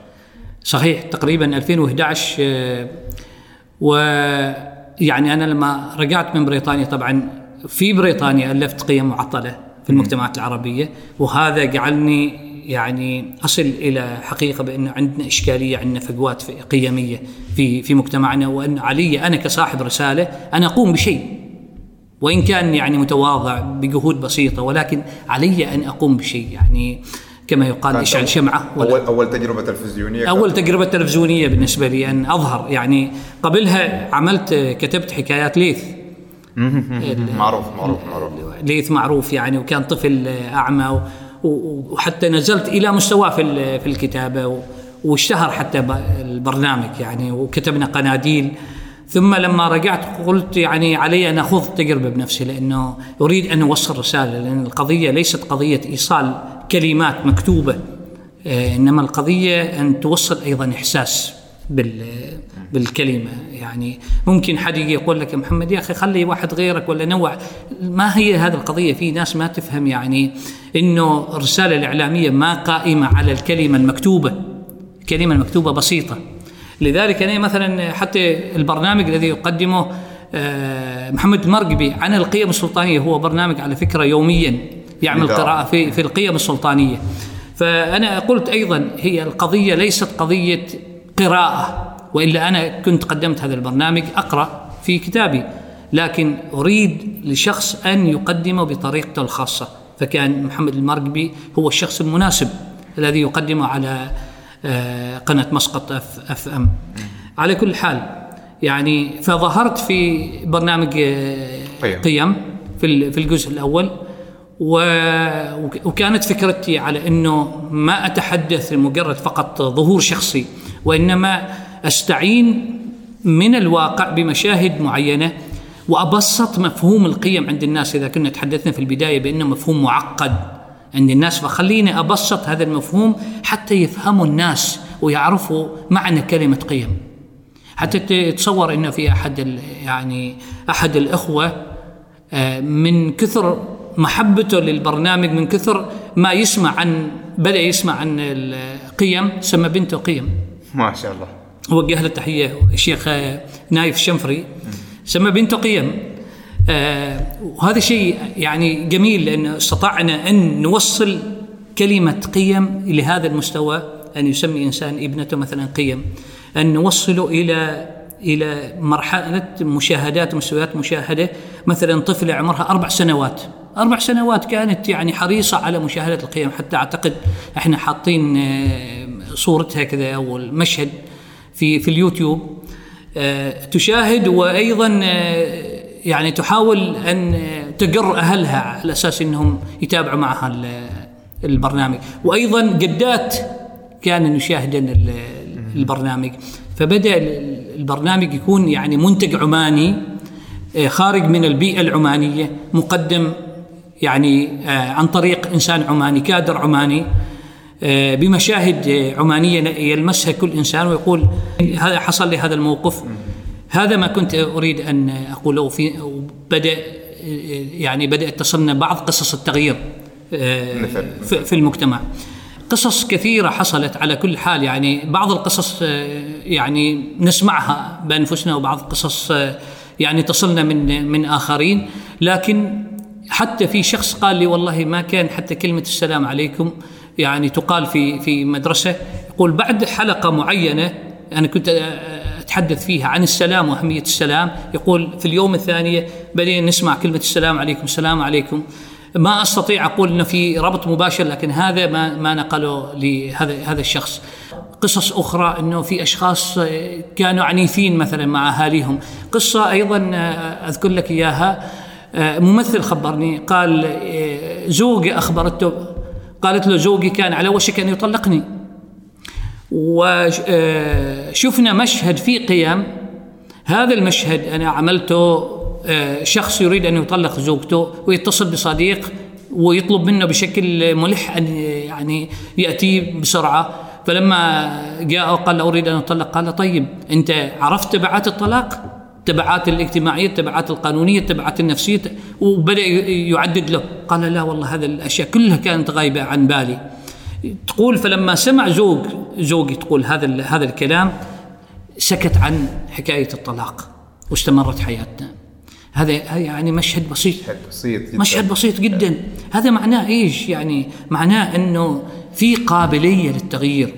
صحيح 0.65 1.03
تقريبا 1.03 1.57
2011 1.57 2.37
آه، 2.41 2.89
ويعني 3.81 5.35
أنا 5.35 5.45
لما 5.45 5.95
رجعت 5.99 6.37
من 6.37 6.45
بريطانيا 6.45 6.85
طبعا 6.85 7.29
في 7.69 7.93
بريطانيا 7.93 8.53
ألفت 8.53 8.83
قيم 8.83 9.05
معطلة 9.05 9.59
في 9.85 9.91
المجتمعات 9.91 10.39
العربية 10.39 10.91
وهذا 11.19 11.65
جعلني 11.65 12.53
يعني 12.67 13.35
أصل 13.45 13.63
إلى 13.63 14.19
حقيقة 14.23 14.65
بان 14.65 14.89
عندنا 14.89 15.27
إشكالية 15.27 15.79
عندنا 15.79 16.01
فجوات 16.01 16.43
قيمية 16.51 17.23
في 17.57 17.83
في 17.83 17.95
مجتمعنا 17.95 18.47
وأن 18.47 18.79
علي 18.79 19.27
أنا 19.27 19.37
كصاحب 19.37 19.83
رسالة 19.83 20.23
ان 20.55 20.63
أقوم 20.63 20.93
بشيء 20.93 21.43
وإن 22.21 22.43
كان 22.43 22.75
يعني 22.75 22.99
متواضع 22.99 23.61
بجهود 23.61 24.21
بسيطة 24.21 24.63
ولكن 24.63 25.03
علي 25.29 25.75
أن 25.75 25.85
أقوم 25.85 26.17
بشيء. 26.17 26.49
يعني 26.53 27.03
كما 27.49 27.67
يقال 27.69 27.97
اشعل 27.97 28.23
أول- 28.23 28.29
شمعة. 28.29 28.65
ولا 28.77 28.91
أول 28.91 29.01
أول 29.07 29.31
تجربة 29.31 29.63
تلفزيونية 29.63 30.31
أول 30.31 30.53
تجربة 30.55 30.85
تلفزيونية 30.85 31.49
بالنسبة 31.49 31.89
لي 31.89 32.11
أن 32.11 32.27
أظهر. 32.27 32.67
يعني 32.71 33.11
قبلها 33.43 34.15
عملت 34.15 34.55
كتبت 34.55 35.11
حكايات 35.13 35.57
ليث. 35.59 35.85
معروف 36.57 37.65
معروف 37.79 37.99
معروف. 38.11 38.33
ليث 38.65 38.91
معروف 38.91 39.33
يعني 39.33 39.59
وكان 39.59 39.83
طفل 39.83 40.29
أعمى 40.55 41.01
وحتى 41.45 42.29
نزلت 42.29 42.69
إلى 42.69 42.93
مستواه 42.93 43.31
في 43.31 43.79
في 43.81 43.87
الكتابة 43.87 44.59
واشتهر 45.05 45.51
حتى 45.51 45.79
البرنامج 46.21 47.01
يعني 47.01 47.33
وكتبنا 47.33 47.87
قناديل. 47.87 48.53
ثم 49.09 49.35
لما 49.35 49.69
رجعت 49.69 50.27
قلت 50.27 50.57
يعني 50.57 50.97
علي 50.97 51.31
أن 51.31 51.39
أخوض 51.39 51.65
التجربة 51.65 52.09
بنفسي 52.09 52.45
لأنه 52.45 52.95
أريد 53.21 53.47
أن 53.53 53.63
أوصل 53.63 53.99
رسالة 53.99 54.39
لأن 54.39 54.63
القضية 54.67 55.11
ليست 55.11 55.45
قضية 55.45 55.81
إيصال. 55.87 56.35
كلمات 56.73 57.27
مكتوبة 57.27 57.77
آه، 58.47 58.77
إنما 58.77 59.03
القضية 59.03 59.63
أن 59.63 60.01
توصل 60.01 60.43
أيضا 60.43 60.73
إحساس 60.75 61.33
بال 61.71 62.05
بالكلمة. 62.73 63.31
يعني 63.53 63.99
ممكن 64.27 64.59
حد 64.59 64.77
يقول 64.77 65.21
لك 65.21 65.33
يا 65.33 65.39
محمد 65.39 65.73
يا 65.73 65.79
أخي 65.79 65.95
خلي 65.95 66.25
واحد 66.25 66.55
غيرك 66.55 66.89
ولا 66.89 67.05
نوع. 67.05 67.37
ما 67.83 68.19
هي 68.19 68.37
هذه 68.37 68.55
القضية؟ 68.55 68.93
في 68.93 69.11
ناس 69.11 69.37
ما 69.37 69.47
تفهم 69.47 69.87
يعني 69.87 70.31
إنه 70.77 71.37
الرسالة 71.37 71.77
الإعلامية 71.77 72.31
ما 72.31 72.55
قائمة 72.55 73.07
على 73.07 73.33
الكلمة 73.33 73.79
المكتوبة. 73.79 74.33
الكلمة 75.01 75.35
المكتوبة 75.35 75.73
بسيطة. 75.73 76.19
لذلك 76.81 77.23
أنا 77.23 77.39
مثلا 77.39 77.93
حتى 77.93 78.57
البرنامج 78.57 79.09
الذي 79.09 79.29
يقدمه 79.29 79.87
آه، 80.35 81.11
محمد 81.11 81.45
المرقبي 81.45 81.93
عن 81.93 82.15
القيم 82.15 82.51
السلطانية 82.51 82.99
هو 82.99 83.19
برنامج 83.19 83.61
على 83.61 83.77
فكرة 83.77 84.05
يوميا. 84.05 84.82
يعمل 85.03 85.23
إذاعة. 85.25 85.41
قراءه 85.43 85.65
في 85.65 85.93
في 85.93 86.01
القيم 86.01 86.35
السلطانية 86.37 86.97
فأنا 87.57 88.19
قلت 88.19 88.49
أيضا 88.49 88.91
هي 88.99 89.23
القضية 89.23 89.75
ليست 89.75 90.21
قضية 90.21 90.67
قراءة 91.17 91.97
وإلا 92.15 92.49
أنا 92.49 92.81
كنت 92.81 93.05
قدمت 93.05 93.41
هذا 93.41 93.55
البرنامج 93.55 94.03
أقرأ 94.17 94.71
في 94.83 94.99
كتابي 94.99 95.43
لكن 95.93 96.37
أريد 96.55 97.21
لشخص 97.25 97.87
أن 97.87 98.07
يقدمه 98.07 98.65
بطريقته 98.65 99.23
الخاصة 99.23 99.69
فكان 100.01 100.43
محمد 100.43 100.75
المرقبي 100.75 101.33
هو 101.59 101.69
الشخص 101.69 102.01
المناسب 102.01 102.49
الذي 102.99 103.21
يقدمه 103.21 103.67
على 103.67 104.11
آه، 104.65 105.19
قناة 105.19 105.47
مسقط 105.53 105.93
اف 105.93 106.31
أف 106.31 106.49
أم 106.49 106.69
على 107.39 107.55
كل 107.55 107.75
حال 107.75 108.03
يعني 108.63 109.23
فظهرت 109.23 109.79
في 109.79 110.29
برنامج 110.47 110.89
آه، 110.97 111.59
قيم. 112.05 112.35
في 112.81 112.87
ال- 112.87 113.13
في 113.13 113.21
الجزء 113.21 113.51
الأول 113.51 113.91
وكانت 115.85 116.25
فكرتي 116.25 116.79
على 116.79 117.09
إنه 117.09 117.69
ما 117.71 118.07
أتحدث 118.07 118.73
لمجرد 118.73 119.17
فقط 119.17 119.63
ظهور 119.63 120.01
شخصي 120.01 120.47
وإنما 120.85 121.49
أستعين 121.85 122.79
من 123.25 123.55
الواقع 123.55 124.11
بمشاهد 124.11 124.81
معينة 124.81 125.33
وأبسط 125.89 126.59
مفهوم 126.59 127.07
القيم 127.07 127.49
عند 127.49 127.63
الناس 127.63 127.97
إذا 127.97 128.09
كنا 128.09 128.29
تحدثنا 128.29 128.73
في 128.73 128.79
البداية 128.79 129.21
بأنه 129.21 129.45
مفهوم 129.45 129.83
معقد 129.83 130.37
عند 130.95 131.11
الناس 131.11 131.39
فخليني 131.39 131.99
أبسط 131.99 132.49
هذا 132.49 132.65
المفهوم 132.65 133.17
حتى 133.45 133.75
يفهموا 133.75 134.27
الناس 134.27 134.81
ويعرفوا 135.03 135.69
معنى 135.91 136.23
كلمة 136.23 136.57
قيم. 136.57 136.97
حتى 137.77 137.99
تتصور 137.99 138.75
إنه 138.75 138.91
في 138.91 139.13
أحد 139.13 139.59
يعني 139.85 140.37
أحد 140.71 140.97
الأخوة 140.97 141.53
آه، 142.33 142.61
من 142.61 143.13
كثر 143.13 143.59
محبته 143.97 144.61
للبرنامج 144.61 145.31
من 145.31 145.47
كثر 145.47 145.89
ما 146.17 146.33
يسمع 146.33 146.81
عن 146.81 147.11
بدأ 147.39 147.61
يسمع 147.61 147.93
عن 147.93 148.17
القيم 148.21 149.31
سمى 149.41 149.69
بنته 149.69 149.97
قيم. 149.97 150.29
ما 150.75 150.95
شاء 150.95 151.13
الله. 151.13 151.29
وجه 151.71 152.03
له 152.03 152.09
تحية 152.09 152.53
الشيخ 152.73 153.09
نايف 153.71 153.95
الشنفري. 153.95 154.45
سمى 155.05 155.31
بنته 155.31 155.57
قيم. 155.57 155.93
آه، 156.71 157.21
وهذا 157.43 157.79
شيء 157.79 158.19
يعني 158.37 158.85
جميل 158.85 159.25
لأن 159.25 159.47
استطعنا 159.47 160.31
أن 160.31 160.63
نوصل 160.63 161.19
كلمة 161.79 162.21
قيم 162.35 162.85
لهذا 162.87 163.27
المستوى 163.27 163.83
أن 164.17 164.27
يسمي 164.27 164.65
إنسان 164.65 165.05
ابنته 165.05 165.37
مثلا 165.37 165.67
قيم. 165.77 166.05
أن 166.57 166.73
نوصله 166.73 167.29
إلى 167.29 167.89
إلى 168.23 168.75
مرحلة 168.81 169.49
مشاهدات 169.61 170.35
مستويات 170.35 170.77
مشاهدة. 170.77 171.31
مثلا 171.67 172.01
طفله 172.01 172.35
عمرها 172.35 172.71
أربع 172.71 172.89
سنوات. 172.89 173.43
أربع 173.77 173.99
سنوات 173.99 174.45
كانت 174.45 174.89
يعني 174.89 175.13
حريصة 175.13 175.57
على 175.57 175.79
مشاهدة 175.79 176.15
القيم. 176.23 176.51
حتى 176.51 176.77
أعتقد 176.77 177.13
إحنا 177.57 177.77
حاطين 177.77 178.37
آه، 178.37 179.09
صورتها 179.35 179.85
كذا 179.85 180.15
أو 180.15 180.37
المشهد 180.37 180.89
في 181.55 181.79
في 181.81 181.91
اليوتيوب. 181.91 182.59
آه، 183.17 183.65
تشاهد 183.65 184.29
وأيضا 184.29 185.01
آه، 185.03 185.83
يعني 186.05 186.33
تحاول 186.33 186.97
آه، 187.07 187.71
تقر 187.79 188.17
أهلها 188.17 188.59
على 188.61 188.93
أساس 188.93 189.23
إنهم 189.23 189.59
يتابعوا 189.83 190.19
معها 190.19 190.47
ال- 190.47 190.87
البرنامج. 191.45 191.99
وأيضا 192.25 192.63
جدات 192.73 193.37
كان 194.03 194.37
يشاهدن 194.37 194.89
ال- 194.89 195.11
البرنامج. 195.77 196.31
فبدأ 196.77 197.17
ال- 197.17 197.63
البرنامج 197.77 198.35
يكون 198.35 198.69
يعني 198.69 198.97
منتج 198.97 199.35
عماني 199.35 199.95
خارج 200.87 201.23
من 201.25 201.45
البيئة 201.45 201.81
العمانية 201.81 202.51
مقدم 202.73 203.33
يعني 204.03 204.49
آه، 204.67 204.91
عن 204.93 205.07
طريق 205.07 205.53
إنسان 205.53 205.83
عماني 205.83 206.21
كادر 206.21 206.59
عماني 206.59 207.05
آه، 207.83 208.15
بمشاهد 208.15 208.89
آه، 208.89 209.21
عمانية 209.21 209.69
يلمسها 209.69 210.33
كل 210.33 210.51
إنسان 210.51 210.87
ويقول 210.87 211.27
هذا 211.79 211.99
حصل 212.01 212.31
لي 212.31 212.39
هذا 212.39 212.55
الموقف. 212.55 213.03
هذا 213.69 213.97
ما 213.97 214.07
كنت 214.07 214.35
أريد 214.35 214.81
أن 214.81 215.11
أقوله. 215.33 215.69
في 215.69 215.93
بدأ 216.51 216.77
يعني 217.79 218.07
بدات 218.07 218.39
تصلنا 218.39 218.75
بعض 218.75 218.97
قصص 218.97 219.35
التغيير 219.35 219.77
آه، 220.35 220.83
في- 221.45 221.55
المجتمع. 221.55 222.01
قصص 222.71 223.07
كثيرة 223.07 223.49
حصلت 223.51 223.97
على 223.97 224.17
كل 224.17 224.39
حال. 224.39 224.63
يعني 224.63 225.01
بعض 225.05 225.33
القصص 225.33 225.79
آه، 225.83 226.07
يعني 226.45 227.05
نسمعها 227.21 228.01
بأنفسنا 228.07 228.55
وبعض 228.55 228.79
القصص 228.79 229.31
آه، 229.31 229.59
يعني 230.01 230.23
تصلنا 230.23 230.63
من 230.63 231.09
من 231.09 231.25
آخرين. 231.25 231.89
لكن 232.21 232.85
حتى 233.31 233.67
في 233.67 233.83
شخص 233.83 234.15
قال 234.15 234.37
لي 234.37 234.47
والله 234.47 234.85
ما 234.85 235.01
كان 235.01 235.29
حتى 235.29 235.55
كلمة 235.55 235.81
السلام 235.81 236.27
عليكم 236.27 236.73
يعني 237.19 237.49
تقال 237.49 237.87
في 237.87 238.21
في 238.21 238.45
مدرسة 238.45 238.97
يقول 239.31 239.53
بعد 239.53 239.85
حلقة 239.85 240.31
معينة 240.31 240.95
أنا 241.33 241.47
كنت 241.47 241.69
أتحدث 242.41 242.87
فيها 242.87 243.07
عن 243.07 243.23
السلام 243.23 243.69
وأهمية 243.69 244.03
السلام 244.03 244.51
يقول 244.75 245.19
في 245.19 245.27
اليوم 245.27 245.55
الثانية 245.55 246.07
بدينا 246.35 246.67
نسمع 246.67 246.95
كلمة 246.95 247.17
السلام 247.17 247.59
عليكم 247.59 247.85
السلام 247.85 248.23
عليكم. 248.23 248.63
ما 249.15 249.43
أستطيع 249.43 249.87
أقول 249.87 250.09
إنه 250.09 250.25
في 250.25 250.59
ربط 250.59 250.87
مباشر 250.87 251.25
لكن 251.25 251.51
هذا 251.51 251.87
ما 251.87 252.17
ما 252.17 252.35
نقله 252.35 252.93
لهذا 252.97 253.55
هذا 253.65 253.81
الشخص. 253.81 254.23
قصص 254.81 255.13
أخرى 255.13 255.57
إنه 255.59 255.83
في 255.83 256.03
أشخاص 256.03 256.59
كانوا 257.17 257.45
عنيفين 257.45 257.97
مثلا 257.97 258.27
مع 258.27 258.49
أهاليهم. 258.49 258.99
قصة 259.33 259.71
أيضا 259.71 260.11
أذكر 260.69 260.89
لك 260.89 261.11
إياها. 261.11 261.71
ممثل 262.15 262.81
خبرني 262.81 263.39
قال 263.39 263.85
آه، 263.85 264.69
زوجي 264.69 265.19
أخبرته 265.19 265.73
قالت 266.43 266.67
له 266.67 266.77
زوجي 266.77 267.11
كان 267.11 267.33
على 267.33 267.49
وشك 267.49 267.81
ان 267.81 267.89
يطلقني. 267.89 268.43
وشفنا 269.71 271.73
مشهد 271.73 272.17
في 272.17 272.39
قيام 272.39 272.87
هذا 273.65 273.95
المشهد 273.95 274.41
أنا 274.41 274.69
عملته 274.69 275.49
آه، 275.87 276.25
شخص 276.25 276.61
يريد 276.61 276.87
أن 276.87 276.97
يطلق 276.97 277.41
زوجته 277.41 277.89
ويتصل 278.07 278.51
بصديق 278.51 279.13
ويطلب 279.53 280.05
منه 280.05 280.25
بشكل 280.25 280.95
ملح 280.95 281.37
أن 281.37 281.47
يعني 281.57 282.29
يأتي 282.59 283.01
بسرعة. 283.01 283.75
فلما 284.07 284.71
جاء 285.01 285.33
وقال 285.33 285.59
له 285.59 285.69
أريد 285.69 285.89
أن 285.89 285.97
أطلق 285.97 286.31
قال 286.31 286.57
طيب 286.57 286.87
أنت 287.11 287.53
عرفت 287.61 287.93
تبعات 287.93 288.29
الطلاق؟ 288.29 288.92
تبعات 289.27 289.69
الاجتماعية، 289.69 290.27
التبعات 290.27 290.71
القانونية، 290.71 291.19
التبعات 291.19 291.61
النفسية 291.61 292.01
وبدأ 292.41 292.87
يعدد 293.07 293.71
له، 293.71 293.83
قال 294.09 294.21
لا 294.21 294.43
والله 294.43 294.75
هذه 294.75 294.85
الأشياء 294.85 295.31
كلها 295.31 295.57
كانت 295.57 295.91
غايبة 295.91 296.23
عن 296.23 296.47
بالي. 296.47 296.91
تقول 297.67 297.99
فلما 297.99 298.35
سمع 298.35 298.69
زوج 298.69 299.07
زوجي 299.39 299.75
تقول 299.75 300.05
هذا 300.05 300.43
هذا 300.43 300.65
الكلام 300.65 301.13
سكت 301.99 302.37
عن 302.37 302.69
حكاية 302.91 303.29
الطلاق 303.35 303.89
واستمرت 304.31 304.79
حياتنا. 304.79 305.31
هذا 305.93 306.23
هذا 306.23 306.39
يعني 306.39 306.73
مشهد 306.73 307.11
بسيط. 307.11 307.35
مشهد 307.35 307.59
بسيط 307.69 308.03
جدا. 308.03 308.19
مشهد 308.19 308.49
بسيط 308.49 308.81
جدا. 308.81 309.15
هذا 309.51 309.71
معناه 309.71 310.07
إيش؟ 310.07 310.49
يعني 310.49 310.89
معناه 311.11 311.57
إنه 311.57 312.03
في 312.35 312.55
قابلية 312.55 313.31
للتغيير. 313.31 313.95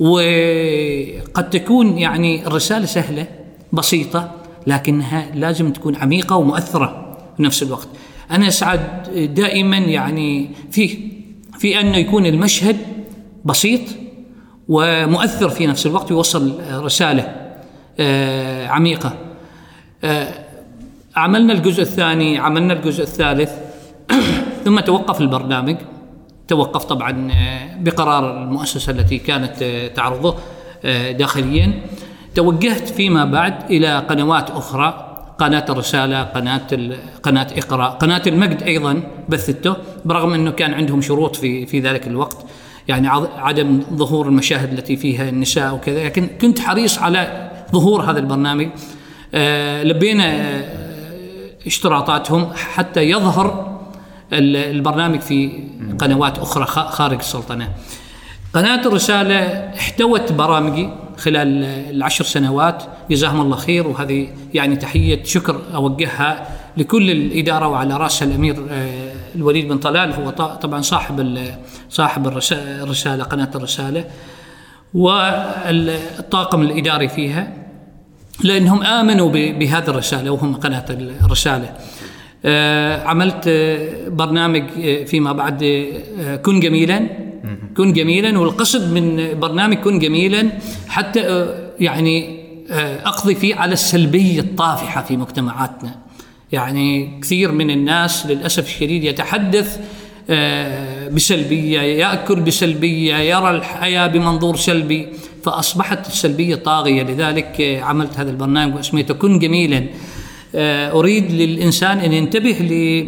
وقد 0.00 1.50
تكون 1.50 1.98
يعني 1.98 2.46
الرسالة 2.46 2.86
سهلة 2.86 3.26
بسيطة 3.74 4.30
لكنها 4.66 5.26
لازم 5.34 5.72
تكون 5.72 5.96
عميقة 5.96 6.36
ومؤثرة 6.36 7.16
في 7.36 7.42
نفس 7.42 7.62
الوقت. 7.62 7.88
أنا 8.30 8.48
أسعد 8.48 9.02
دائما 9.34 9.76
يعني 9.76 10.50
في 10.70 10.98
في 11.58 11.80
أنه 11.80 11.96
يكون 11.96 12.26
المشهد 12.26 12.76
بسيط 13.44 13.80
ومؤثر 14.68 15.48
في 15.48 15.66
نفس 15.66 15.86
الوقت 15.86 16.12
ويوصل 16.12 16.60
رسالة 16.70 17.44
آه، 18.00 18.66
عميقة. 18.66 19.16
آه، 20.04 20.28
عملنا 21.16 21.52
الجزء 21.52 21.82
الثاني 21.82 22.38
عملنا 22.38 22.72
الجزء 22.72 23.02
الثالث 23.02 23.52
ثم 24.64 24.80
توقف 24.80 25.20
البرنامج. 25.20 25.76
توقف 26.48 26.84
طبعا 26.84 27.32
آه، 27.32 27.76
بقرار 27.80 28.42
المؤسسة 28.42 28.92
التي 28.92 29.18
كانت 29.18 29.64
تعرضه 29.94 30.34
داخليا. 31.12 31.72
توجهت 32.34 32.88
فيما 32.88 33.24
بعد 33.24 33.54
إلى 33.70 33.98
قنوات 33.98 34.50
أخرى 34.50 35.10
قناة 35.38 35.64
الرسالة 35.70 36.22
قناة 36.22 36.60
قناة 37.22 37.46
إقرأ 37.56 37.86
قناة 37.88 38.22
المجد 38.26 38.62
أيضا 38.62 39.02
بثته 39.28 39.76
برغم 40.04 40.34
أنه 40.34 40.50
كان 40.50 40.74
عندهم 40.74 41.00
شروط 41.00 41.36
في 41.36 41.66
في 41.66 41.80
ذلك 41.80 42.06
الوقت 42.06 42.36
يعني 42.88 43.08
عدم 43.38 43.80
ظهور 43.94 44.26
المشاهد 44.28 44.72
التي 44.72 44.96
فيها 44.96 45.28
النساء 45.28 45.74
وكذا 45.74 46.04
لكن 46.04 46.26
كنت 46.40 46.58
حريص 46.58 46.98
على 46.98 47.50
ظهور 47.72 48.02
هذا 48.02 48.18
البرنامج 48.18 48.68
آه، 49.34 49.82
لبينا 49.82 50.24
آه، 50.26 50.64
اشتراطاتهم 51.66 52.48
حتى 52.54 53.00
يظهر 53.02 53.76
ال- 54.32 54.56
البرنامج 54.76 55.20
في 55.20 55.50
قنوات 55.98 56.38
أخرى 56.38 56.64
خ- 56.64 56.90
خارج 56.90 57.18
السلطنة. 57.18 57.68
قناة 58.54 58.86
الرسالة 58.86 59.38
احتوت 59.78 60.32
برامجي 60.32 60.88
خلال 61.16 61.64
العشر 61.64 62.24
سنوات 62.24 62.82
جزاهم 63.10 63.40
الله 63.40 63.56
خير. 63.56 63.86
وهذه 63.86 64.28
يعني 64.54 64.76
تحية 64.76 65.24
شكر 65.24 65.60
أوجهها 65.74 66.48
لكل 66.76 67.10
الإدارة 67.10 67.68
وعلى 67.68 67.96
راسها 67.96 68.28
الأمير 68.28 68.56
آه، 68.70 69.12
الوليد 69.34 69.68
بن 69.68 69.78
طلال. 69.78 70.12
هو 70.12 70.30
طبعا 70.30 70.80
صاحب 70.80 71.38
صاحب 71.90 72.26
الرسا- 72.26 72.52
الرسالة 72.82 73.24
قناة 73.24 73.50
الرسالة 73.54 74.04
والطاقم 74.94 76.62
الإداري 76.62 77.08
فيها 77.08 77.52
لأنهم 78.44 78.82
آمنوا 78.82 79.28
ب- 79.30 79.58
بهذه 79.58 79.88
الرسالة 79.88 80.30
وهم 80.30 80.54
قناة 80.54 80.84
الرسالة. 81.24 81.72
آه، 82.44 83.04
عملت 83.04 83.44
آه، 83.48 84.08
برنامج 84.08 84.62
فيما 85.06 85.32
بعد 85.32 85.86
كن 86.44 86.60
جميلا. 86.60 87.08
كن 87.76 87.92
جميلا 87.92 88.38
والقصد 88.38 88.92
من 88.92 89.28
برنامج 89.40 89.76
كن 89.76 89.98
جميلا 89.98 90.52
حتى 90.88 91.20
آه، 91.20 91.70
يعني 91.80 92.44
آه، 92.70 93.08
أقضي 93.08 93.34
فيه 93.34 93.54
على 93.54 93.72
السلبية 93.72 94.40
الطافحة 94.40 95.02
في 95.02 95.16
مجتمعاتنا. 95.16 95.94
يعني 96.52 97.20
كثير 97.22 97.52
من 97.52 97.70
الناس 97.70 98.26
للأسف 98.26 98.66
الشديد 98.66 99.04
يتحدث 99.04 99.80
آه، 100.30 101.08
بسلبية، 101.08 101.80
يأكل 101.80 102.40
بسلبية، 102.40 103.16
يرى 103.16 103.50
الحياة 103.50 104.06
بمنظور 104.06 104.56
سلبي، 104.56 105.08
فأصبحت 105.44 106.06
السلبية 106.06 106.54
طاغية، 106.54 107.02
لذلك 107.02 107.80
عملت 107.82 108.18
هذا 108.18 108.30
البرنامج 108.30 108.74
واسميته 108.74 109.14
كن 109.14 109.38
جميلا. 109.38 109.86
أريد 110.94 111.30
للإنسان 111.30 111.98
أن 111.98 112.12
ينتبه 112.12 112.50
ل 112.50 113.04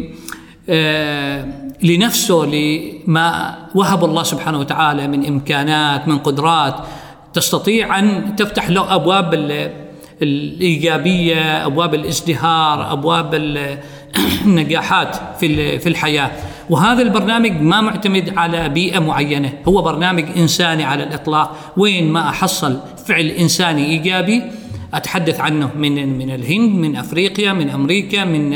لنفسه 1.83 2.45
لما 2.45 3.55
وهب 3.75 4.05
الله 4.05 4.23
سبحانه 4.23 4.59
وتعالى 4.59 5.07
من 5.07 5.25
إمكانات 5.25 6.07
من 6.07 6.17
قدرات. 6.17 6.75
تستطيع 7.33 7.99
أن 7.99 8.35
تفتح 8.35 8.69
له 8.69 8.95
أبواب 8.95 9.33
ال- 9.33 9.71
الإيجابية، 10.21 11.65
أبواب 11.65 11.93
الإزدهار، 11.93 12.93
أبواب 12.93 13.35
ال- 13.35 13.77
النجاحات 14.45 15.15
في 15.39 15.79
في 15.79 15.89
الحياة، 15.89 16.31
وهذا 16.69 17.01
البرنامج 17.01 17.61
ما 17.61 17.81
معتمد 17.81 18.37
على 18.37 18.69
بيئة 18.69 18.99
معينة، 18.99 19.53
هو 19.67 19.81
برنامج 19.81 20.25
إنساني 20.37 20.83
على 20.83 21.03
الإطلاق، 21.03 21.73
وين 21.77 22.11
ما 22.11 22.29
أحصل 22.29 22.79
فعل 23.05 23.25
إنساني 23.25 23.85
إيجابي 23.85 24.43
أتحدث 24.93 25.39
عنه 25.39 25.69
من 25.75 26.17
من 26.17 26.31
الهند 26.31 26.75
من 26.75 26.95
أفريقيا 26.95 27.53
من 27.53 27.69
أمريكا 27.69 28.25
من 28.25 28.53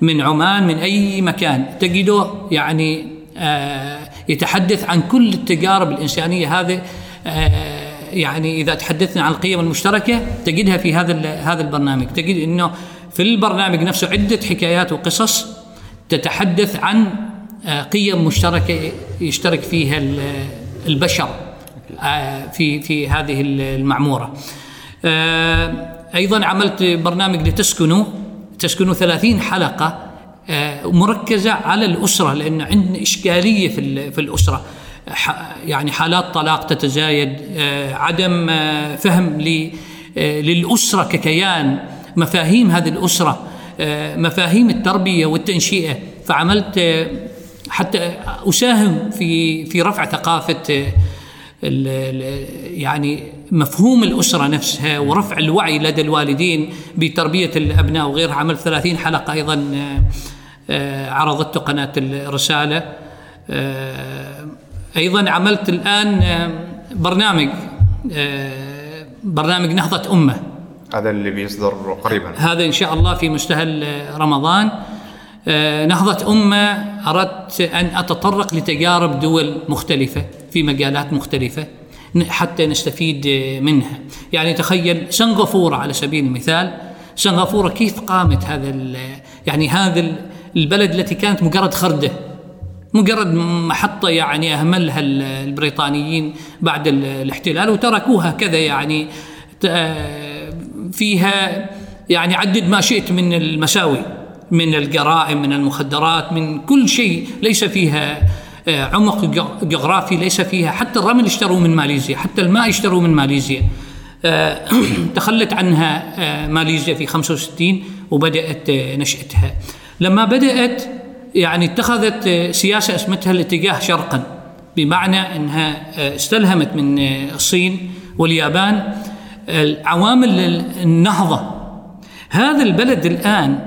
من 0.00 0.20
عمان 0.20 0.66
من 0.66 0.78
أي 0.78 1.20
مكان. 1.22 1.66
تجده 1.80 2.26
يعني 2.50 3.06
آه، 3.38 3.98
يتحدث 4.28 4.84
عن 4.84 5.00
كل 5.02 5.28
التجارب 5.28 5.90
الإنسانية 5.90 6.60
هذه 6.60 6.82
آه، 7.26 8.10
يعني 8.12 8.60
إذا 8.60 8.74
تحدثنا 8.74 9.22
عن 9.22 9.32
القيم 9.32 9.60
المشتركة 9.60 10.20
تجدها 10.46 10.76
في 10.76 10.94
هذا 10.94 11.34
هذا 11.34 11.62
البرنامج. 11.62 12.06
تجد 12.06 12.36
إنه 12.42 12.70
في 13.12 13.22
البرنامج 13.22 13.82
نفسه 13.82 14.08
عدة 14.10 14.40
حكايات 14.50 14.92
وقصص 14.92 15.46
تتحدث 16.08 16.76
عن 16.76 17.06
آه، 17.66 17.82
قيم 17.82 18.24
مشتركة 18.24 18.92
يشترك 19.20 19.60
فيها 19.62 19.98
ال- 19.98 20.44
البشر 20.86 21.28
في 22.52 22.80
في 22.82 23.08
هذه 23.08 23.40
المعمورة. 23.40 24.32
آه، 25.04 25.74
أيضا 26.14 26.44
عملت 26.44 26.82
برنامج 26.82 27.48
لتسكنوا. 27.48 28.04
تسكنوا 28.60 28.94
30 28.94 29.40
حلقة 29.40 30.10
آه، 30.50 30.86
مركزة 30.86 31.52
على 31.52 31.84
الأسرة 31.84 32.32
لأن 32.32 32.60
عندنا 32.60 33.02
إشكالية 33.02 33.68
في 33.68 34.10
في 34.10 34.20
الأسرة. 34.20 34.64
يعني 35.66 35.92
حالات 35.92 36.34
طلاق 36.34 36.66
تتزايد 36.66 37.36
آه، 37.56 37.94
عدم 37.94 38.46
آه، 38.50 38.96
فهم 38.96 39.40
للأسرة 40.16 41.04
ككيان 41.04 41.78
مفاهيم 42.16 42.70
هذه 42.70 42.88
الأسرة 42.88 43.46
مفاهيم 44.16 44.70
التربية 44.70 45.26
والتنشئة. 45.26 45.96
فعملت 46.26 47.06
حتى 47.68 48.12
أساهم 48.48 49.10
في 49.10 49.64
في 49.66 49.82
رفع 49.82 50.04
ثقافة 50.04 50.86
يعني 52.74 53.22
مفهوم 53.52 54.04
الأسرة 54.04 54.46
نفسها 54.46 54.98
ورفع 54.98 55.38
الوعي 55.38 55.78
لدى 55.78 56.00
الوالدين 56.00 56.72
بتربية 56.96 57.50
الأبناء 57.56 58.08
وغيرها. 58.08 58.34
عمل 58.34 58.58
30 58.58 58.96
حلقة 58.96 59.32
أيضا 59.32 59.54
آه، 59.54 60.02
آه، 60.70 61.10
عرضته 61.10 61.60
قناة 61.60 61.92
الرسالة. 61.96 62.82
آه، 63.50 64.46
أيضا 64.96 65.30
عملت 65.30 65.68
الآن 65.68 66.20
برنامج 66.94 67.48
برنامج 69.24 69.72
نهضة 69.72 70.12
أمة. 70.12 70.36
هذا 70.94 71.10
اللي 71.10 71.30
بيصدر 71.30 71.68
قريبا. 72.04 72.32
هذا 72.36 72.64
إن 72.64 72.72
شاء 72.72 72.94
الله 72.94 73.14
في 73.14 73.28
مستهل 73.28 73.86
رمضان. 74.18 74.70
نهضة 75.88 76.32
أمة 76.32 76.72
أردت 77.10 77.60
أن 77.60 77.86
أتطرق 77.86 78.54
لتجارب 78.54 79.20
دول 79.20 79.56
مختلفة 79.68 80.24
في 80.50 80.62
مجالات 80.62 81.12
مختلفة. 81.12 81.66
حتى 82.28 82.66
نستفيد 82.66 83.26
آه، 83.26 83.60
منها. 83.60 83.98
يعني 84.32 84.54
تخيل 84.54 85.06
سنغافورة 85.10 85.76
على 85.76 85.92
سبيل 85.92 86.24
المثال. 86.24 86.72
سنغافورة 87.16 87.68
كيف 87.68 88.00
قامت 88.00 88.44
هذا 88.44 88.74
يعني 89.46 89.68
هذا 89.68 90.00
ال- 90.00 90.16
البلد 90.56 90.94
التي 90.94 91.14
كانت 91.14 91.42
مجرد 91.42 91.74
خردة 91.74 92.10
مجرد 92.94 93.34
محطة 93.68 94.08
يعني 94.08 94.54
أهملها 94.54 95.00
ال- 95.00 95.22
البريطانيين 95.22 96.34
بعد 96.60 96.86
ال- 96.88 97.04
الاحتلال 97.04 97.70
وتركوها 97.70 98.30
كذا 98.30 98.58
يعني 98.58 99.06
آه، 99.64 100.52
فيها 100.92 101.68
يعني 102.10 102.34
عدد 102.34 102.68
ما 102.68 102.80
شئت 102.80 103.12
من 103.12 103.32
المساوي 103.32 103.98
من 104.50 104.74
الجرائم 104.74 105.42
من 105.42 105.52
المخدرات 105.52 106.32
من 106.32 106.60
كل 106.60 106.88
شيء 106.88 107.28
ليس 107.42 107.64
فيها 107.64 108.22
عمق 108.76 109.24
جغ- 109.24 109.64
جغرافي 109.64 110.16
ليس 110.16 110.40
فيها. 110.40 110.70
حتى 110.70 110.98
الرمل 110.98 111.24
اشتروا 111.24 111.60
من 111.60 111.76
ماليزيا 111.76 112.16
حتى 112.16 112.40
الماء 112.42 112.68
اشتروا 112.68 113.00
من 113.00 113.10
ماليزيا. 113.10 113.62
آه، 114.24 114.68
تخلت 115.16 115.52
عنها 115.52 116.02
آه، 116.18 116.46
ماليزيا 116.46 116.94
في 116.94 117.06
65 117.06 117.82
وبدأت 118.10 118.70
آه، 118.70 118.96
نشأتها. 118.96 119.54
لما 120.00 120.24
بدأت 120.24 120.82
يعني 121.34 121.64
اتخذت 121.64 122.26
آه، 122.26 122.50
سياسة 122.50 122.94
أسمتها 122.94 123.30
الاتجاه 123.30 123.78
شرقا 123.78 124.22
بمعنى 124.76 125.36
أنها 125.36 125.76
آه، 125.98 126.16
استلهمت 126.16 126.74
من 126.74 126.98
آه، 126.98 127.34
الصين 127.34 127.90
واليابان 128.18 128.92
آه، 129.48 129.76
عوامل 129.84 130.28
النهضة. 130.82 131.50
هذا 132.30 132.62
البلد 132.62 133.06
الآن 133.06 133.58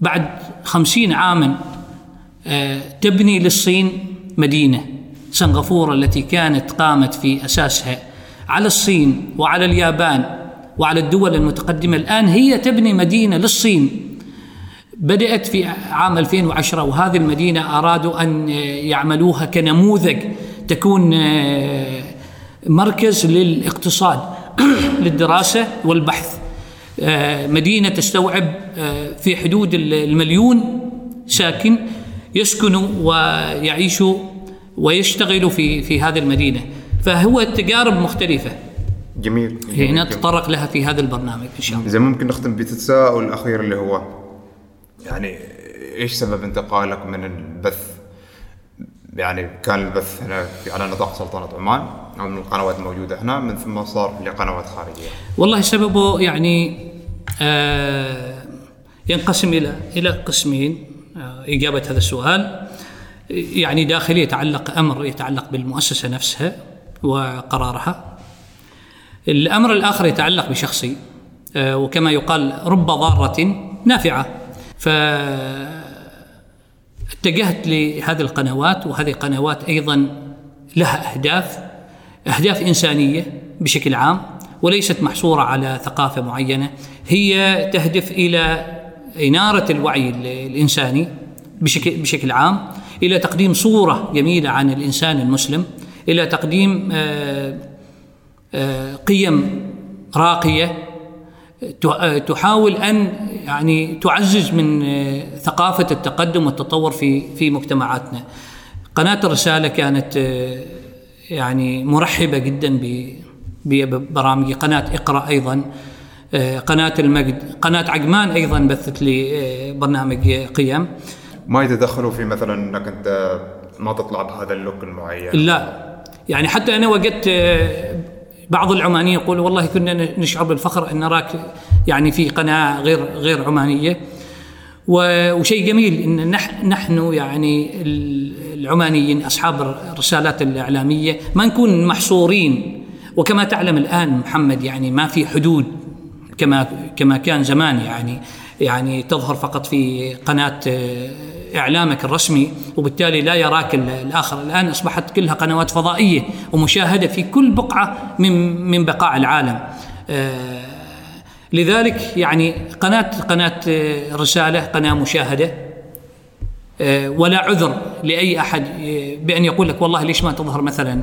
بعد 0.00 0.28
خمسين 0.64 1.12
عاما 1.12 1.56
آه، 2.46 2.80
تبني 3.00 3.38
للصين 3.38 4.09
مدينة 4.40 4.86
سنغافورة 5.32 5.94
التي 5.94 6.22
كانت 6.22 6.70
قامت 6.70 7.14
في 7.14 7.44
أساسها 7.44 7.98
على 8.48 8.66
الصين 8.66 9.34
وعلى 9.38 9.64
اليابان 9.64 10.24
وعلى 10.78 11.00
الدول 11.00 11.34
المتقدمة 11.34 11.96
الآن 11.96 12.28
هي 12.28 12.58
تبني 12.58 12.92
مدينة 12.92 13.36
للصين. 13.36 14.16
بدأت 14.96 15.46
في 15.46 15.64
عام 15.90 16.18
2010 16.18 16.82
وهذه 16.82 17.16
المدينة 17.16 17.78
أرادوا 17.78 18.22
أن 18.22 18.48
يعملوها 18.48 19.44
كنموذج 19.44 20.16
تكون 20.68 21.14
آه، 21.14 22.02
مركز 22.66 23.26
للاقتصاد 23.26 24.20
للدراسة 25.04 25.66
والبحث. 25.84 26.38
آه، 27.00 27.46
مدينة 27.46 27.88
تستوعب 27.88 28.54
آه، 28.78 29.12
في 29.12 29.36
حدود 29.36 29.74
المليون 29.74 30.80
ساكن 31.26 31.78
يسكنوا 32.34 32.88
ويعيشوا 33.02 34.29
ويشتغلوا 34.80 35.50
في 35.50 35.82
في 35.82 36.00
هذه 36.00 36.18
المدينة. 36.18 36.60
فهو 37.02 37.42
تجارب 37.42 37.92
مختلفة. 37.94 38.50
جميل. 39.16 39.58
هي 39.72 39.86
جميل. 39.86 40.02
نتطرق 40.02 40.48
لها 40.50 40.66
في 40.66 40.84
هذا 40.84 41.00
البرنامج 41.00 41.46
إن 41.56 41.62
شاء 41.62 41.78
الله. 41.78 41.88
إذا 41.90 41.98
ممكن 41.98 42.26
نختم 42.26 42.56
بتساؤل 42.56 43.24
الأخير 43.24 43.60
اللي 43.60 43.76
هو؟ 43.76 44.02
يعني 45.06 45.38
إيش 45.96 46.12
سبب 46.12 46.44
انتقالك 46.44 47.06
من 47.06 47.24
البث؟ 47.24 47.90
يعني 49.16 49.50
كان 49.62 49.86
البث 49.86 50.22
هنا 50.22 50.44
في- 50.44 50.70
على 50.72 50.86
نطاق 50.90 51.14
سلطنة 51.18 51.48
عمان 51.58 51.86
أو 52.20 52.28
من 52.28 52.38
القنوات 52.38 52.78
الموجودة 52.78 53.22
هنا 53.22 53.40
من 53.40 53.56
ثم 53.56 53.84
صار 53.84 54.22
لقنوات 54.26 54.66
خارجية. 54.66 55.08
والله 55.38 55.60
سببه 55.60 56.20
يعني 56.20 56.76
آه 57.42 58.42
ينقسم 59.08 59.48
إلى 59.48 59.72
إلى 59.96 60.10
قسمين 60.10 60.84
آه 61.16 61.44
إجابة 61.48 61.82
هذا 61.90 61.98
السؤال. 61.98 62.66
يعني 63.30 63.84
داخلي 63.84 64.20
يتعلق 64.20 64.78
أمر 64.78 65.04
يتعلق 65.04 65.50
بالمؤسسة 65.50 66.08
نفسها 66.08 66.56
وقرارها. 67.02 68.18
الأمر 69.28 69.72
الآخر 69.72 70.06
يتعلق 70.06 70.48
بشخصي 70.48 70.96
آه 71.56 71.76
وكما 71.76 72.10
يقال 72.10 72.60
رب 72.64 72.86
ضارة 72.86 73.56
نافعة. 73.84 74.26
ف 74.78 74.88
اتجهت 77.12 77.66
لهذه 77.66 78.20
القنوات 78.20 78.86
وهذه 78.86 79.12
قنوات 79.12 79.64
أيضا 79.64 80.06
لها 80.76 81.14
أهداف 81.14 81.58
أهداف 82.26 82.62
إنسانية 82.62 83.42
بشكل 83.60 83.94
عام 83.94 84.22
وليست 84.62 85.02
محصورة 85.02 85.42
على 85.42 85.80
ثقافة 85.84 86.22
معينة. 86.22 86.70
هي 87.08 87.56
تهدف 87.72 88.10
إلى 88.10 88.66
إنارة 89.22 89.72
الوعي 89.72 90.10
الإنساني 90.46 91.08
بشكل 91.60 91.90
بشكل 91.90 92.30
عام. 92.30 92.79
إلى 93.02 93.18
تقديم 93.18 93.54
صورة 93.54 94.10
جميلة 94.14 94.50
عن 94.50 94.70
الإنسان 94.70 95.20
المسلم 95.20 95.64
إلى 96.08 96.26
تقديم 96.26 96.88
آه، 96.92 97.58
آه، 98.54 98.96
قيم 98.96 99.62
راقية 100.16 100.86
تحاول 102.26 102.76
أن 102.76 103.12
يعني 103.44 103.94
تعزز 103.94 104.50
من 104.50 104.82
ثقافة 105.36 105.86
التقدم 105.90 106.46
والتطور 106.46 106.90
في 106.90 107.36
في 107.36 107.50
مجتمعاتنا. 107.50 108.24
قناة 108.94 109.20
الرسالة 109.24 109.68
كانت 109.68 110.16
يعني 111.30 111.84
مرحبة 111.84 112.38
جدا 112.38 112.80
ببرامج 113.64 114.52
قناة 114.52 114.94
اقرأ 114.94 115.28
أيضا 115.28 115.62
قناة 116.66 116.94
المجد 116.98 117.42
قناة 117.62 117.90
عجمان 117.90 118.30
أيضا 118.30 118.58
بثت 118.58 119.02
لي 119.02 119.72
برنامج 119.72 120.30
قيم 120.30 120.86
ما 121.46 121.62
يتدخلوا 121.62 122.10
في 122.10 122.24
مثلا 122.24 122.54
إنك 122.54 122.88
أنت 122.88 123.38
ما 123.78 123.92
تطلع 123.92 124.22
بهذا 124.22 124.52
اللوك 124.52 124.84
المعين؟ 124.84 125.30
لا. 125.32 125.90
يعني 126.28 126.48
حتى 126.48 126.76
أنا 126.76 126.88
وجدت 126.88 127.30
بعض 128.50 128.72
العمانيين 128.72 129.20
يقول 129.20 129.38
والله 129.38 129.66
كنا 129.66 130.18
نشعر 130.18 130.44
بالفخر 130.44 130.90
أن 130.90 131.00
نراك 131.00 131.28
يعني 131.86 132.12
في 132.12 132.28
قناة 132.28 132.80
غير 132.80 133.04
غير 133.04 133.44
عمانية. 133.44 134.00
وشيء 134.88 135.66
جميل 135.66 136.02
إن 136.02 136.30
نحن 136.68 137.12
يعني 137.12 137.70
العمانيين 138.54 139.24
أصحاب 139.24 139.76
الرسالات 139.92 140.42
الإعلامية 140.42 141.20
ما 141.34 141.46
نكون 141.46 141.86
محصورين. 141.86 142.84
وكما 143.16 143.44
تعلم 143.44 143.76
الآن 143.76 144.18
محمد 144.18 144.64
يعني 144.64 144.90
ما 144.90 145.06
في 145.06 145.26
حدود 145.26 145.64
كما 146.38 146.66
كما 146.96 147.16
كان 147.16 147.42
زمان 147.42 147.80
يعني. 147.80 148.18
يعني 148.60 149.02
تظهر 149.02 149.34
فقط 149.34 149.66
في 149.66 150.14
قناة 150.14 150.60
إعلامك 151.56 152.04
الرسمي 152.04 152.52
وبالتالي 152.76 153.20
لا 153.20 153.34
يراك 153.34 153.74
الآخر. 153.74 154.42
الآن 154.42 154.68
أصبحت 154.68 155.10
كلها 155.10 155.34
قنوات 155.34 155.70
فضائية 155.70 156.22
ومشاهدة 156.52 157.06
في 157.06 157.22
كل 157.22 157.50
بقعة 157.50 158.14
من 158.18 158.60
من 158.60 158.84
بقاع 158.84 159.16
العالم. 159.16 159.60
آه، 160.10 160.60
لذلك 161.52 162.16
يعني 162.16 162.54
قناة 162.80 163.10
قناة 163.20 163.60
آه، 163.68 164.16
رسالة 164.16 164.60
قناة 164.60 164.94
مشاهدة 164.94 165.54
آه، 166.80 167.08
ولا 167.08 167.38
عذر 167.38 167.80
لأي 168.02 168.40
أحد 168.40 168.64
بأن 169.22 169.44
يقول 169.44 169.68
لك 169.68 169.82
والله 169.82 170.02
ليش 170.02 170.24
ما 170.24 170.32
تظهر 170.32 170.62
مثلا 170.62 171.02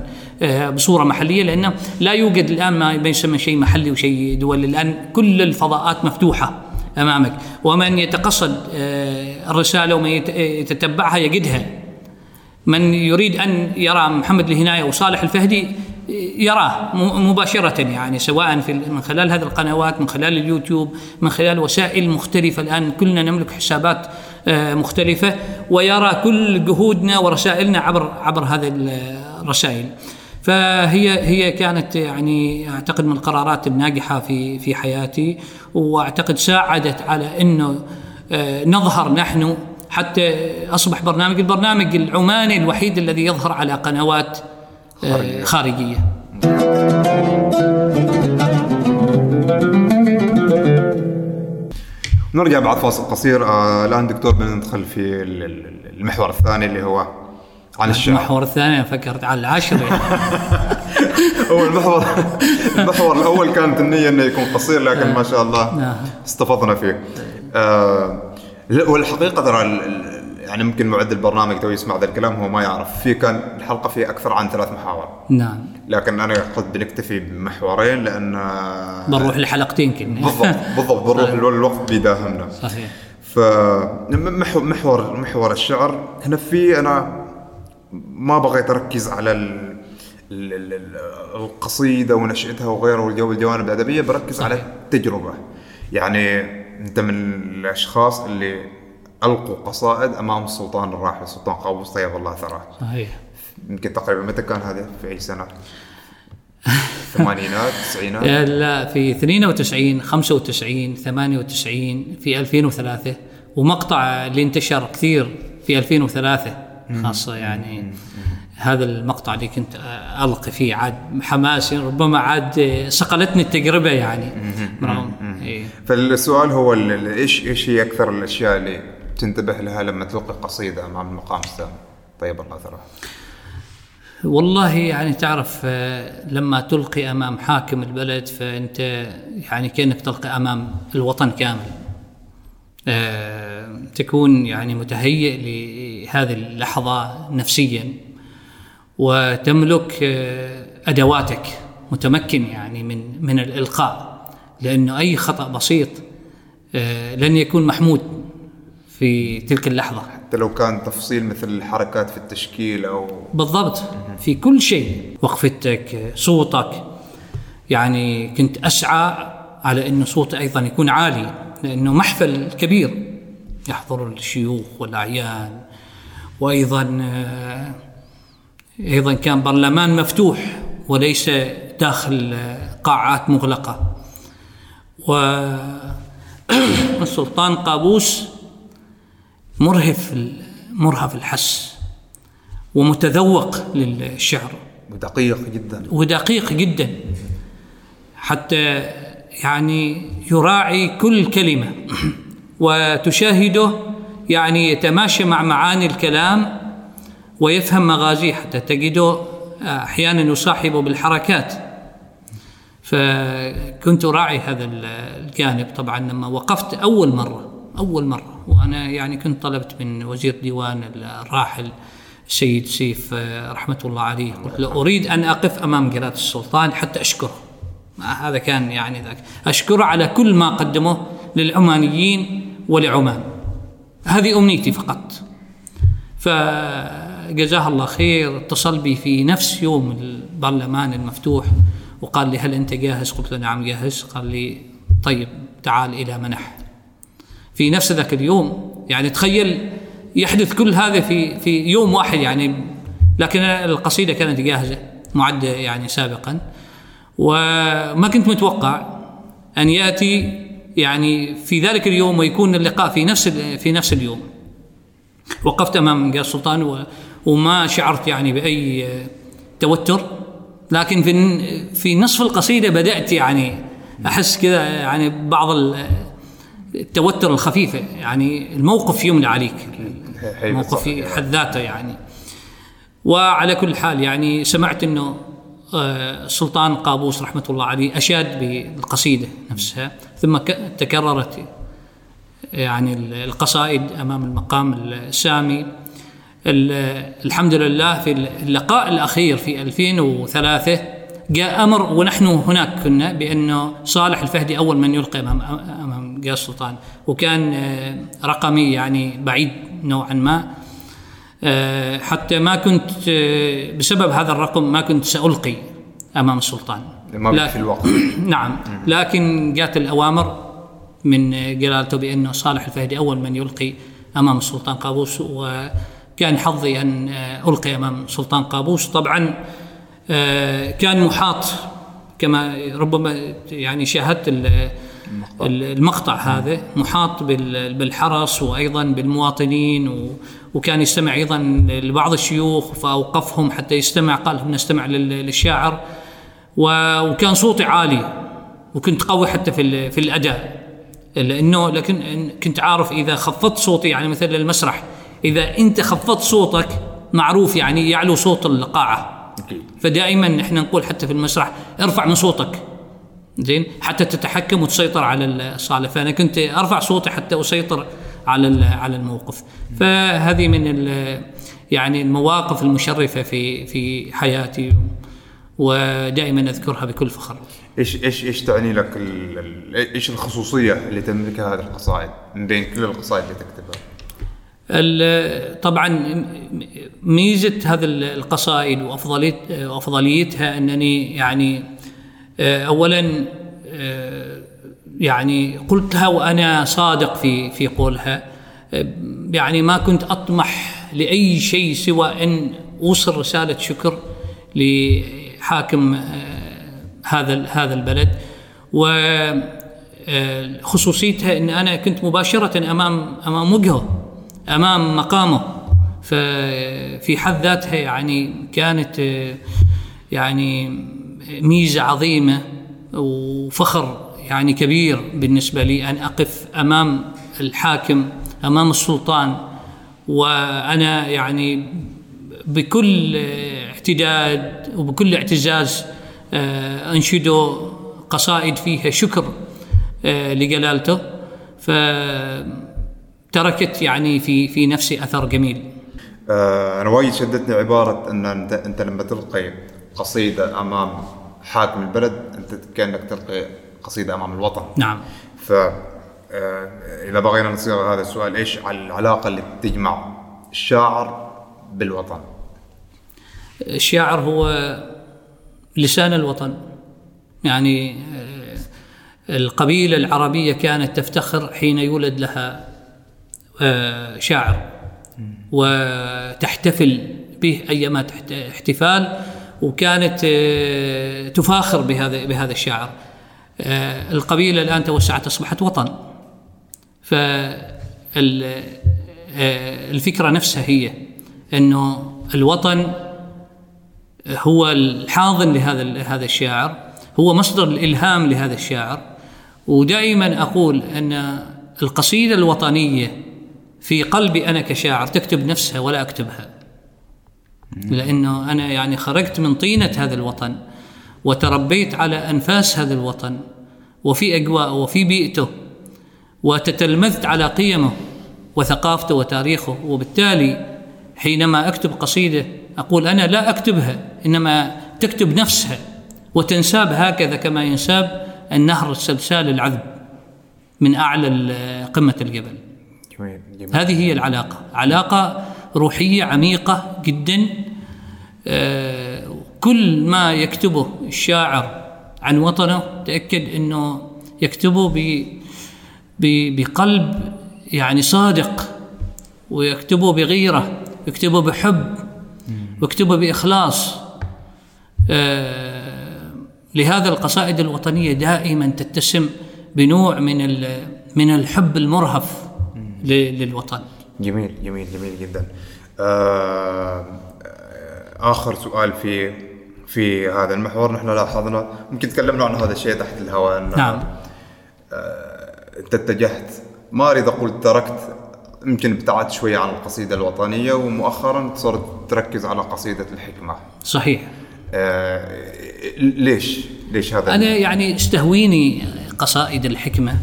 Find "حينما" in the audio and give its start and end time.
521.15-521.67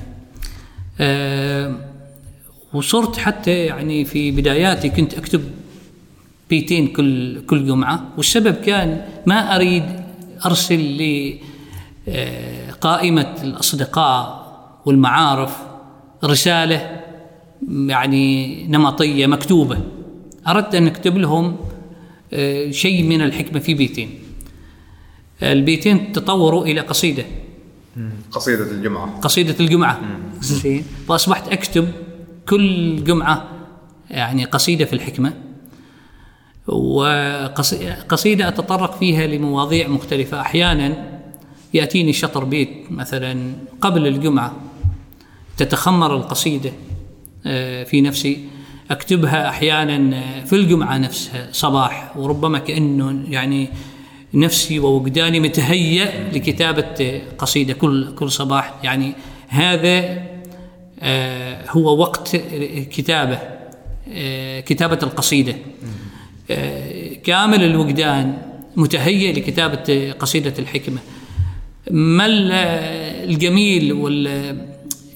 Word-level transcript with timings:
أه 1.00 1.74
وصرت 2.72 3.16
حتى 3.16 3.50
يعني 3.50 4.04
في 4.04 4.30
بداياتي 4.30 4.88
كنت 4.88 5.14
أكتب 5.14 5.50
بيتين 6.50 6.86
كل 6.86 7.40
كل 7.46 7.66
جمعة 7.66 8.00
والسبب 8.16 8.54
كان 8.54 9.02
ما 9.26 9.56
أريد 9.56 9.84
أرسل 10.46 10.98
لقائمة 12.08 13.34
الأصدقاء 13.42 14.44
والمعارف 14.86 15.56
رسالة 16.24 17.00
يعني 17.68 18.66
نمطية 18.66 19.26
مكتوبة. 19.26 19.78
أردت 20.48 20.74
أن 20.74 20.86
أكتب 20.86 21.18
لهم 21.18 21.56
آه، 22.32 22.70
شيء 22.70 23.02
من 23.02 23.22
الحكمة 23.22 23.58
في 23.60 23.74
بيتين. 23.74 24.10
البيتين 25.42 26.12
تطوروا 26.12 26.66
إلى 26.66 26.80
قصيدة. 26.80 27.24
قصيدة 28.32 28.70
الجمعة. 28.70 29.20
قصيدة 29.20 29.54
الجمعة. 29.60 30.00
زين. 30.40 30.84
فأصبحت 31.08 31.48
أكتب 31.48 31.88
كل 32.48 33.04
جمعة 33.04 33.48
يعني 34.10 34.44
قصيدة 34.44 34.84
في 34.84 34.92
الحكمة. 34.92 35.32
وقصيدة 36.66 38.48
أتطرق 38.48 38.98
فيها 38.98 39.26
لمواضيع 39.26 39.88
مختلفة. 39.88 40.40
أحيانا 40.40 41.20
يأتيني 41.74 42.12
شطر 42.12 42.44
بيت 42.44 42.70
مثلا 42.90 43.52
قبل 43.80 44.06
الجمعة 44.06 44.56
تتخمر 45.56 46.16
القصيدة 46.16 46.72
آه، 47.46 47.84
في 47.84 48.00
نفسي. 48.00 48.44
أكتبها 48.90 49.48
أحيانا 49.48 50.16
آه، 50.16 50.44
في 50.44 50.56
الجمعة 50.56 50.98
نفسها 50.98 51.48
صباح 51.52 52.16
وربما 52.16 52.58
كأنه 52.58 53.24
يعني 53.28 53.68
نفسي 54.34 54.78
ووجداني 54.78 55.40
متهيأ 55.40 56.30
لكتابة 56.32 57.22
قصيدة 57.38 57.72
كل 57.74 58.14
كل 58.14 58.30
صباح. 58.30 58.74
يعني 58.82 59.12
هذا 59.48 60.22
آه، 61.00 61.70
هو 61.70 61.98
وقت 61.98 62.36
كتابة 62.90 63.38
آه، 64.12 64.60
كتابة 64.60 64.98
القصيدة. 65.02 65.52
آه، 65.52 66.03
كامل 67.24 67.64
الوجدان 67.64 68.36
متهيئ 68.76 69.32
لكتابة 69.32 70.12
قصيدة 70.18 70.54
الحكمة 70.58 70.98
ما 71.90 72.26
ال- 72.26 72.52
الجميل 73.30 73.92
وال 73.92 74.56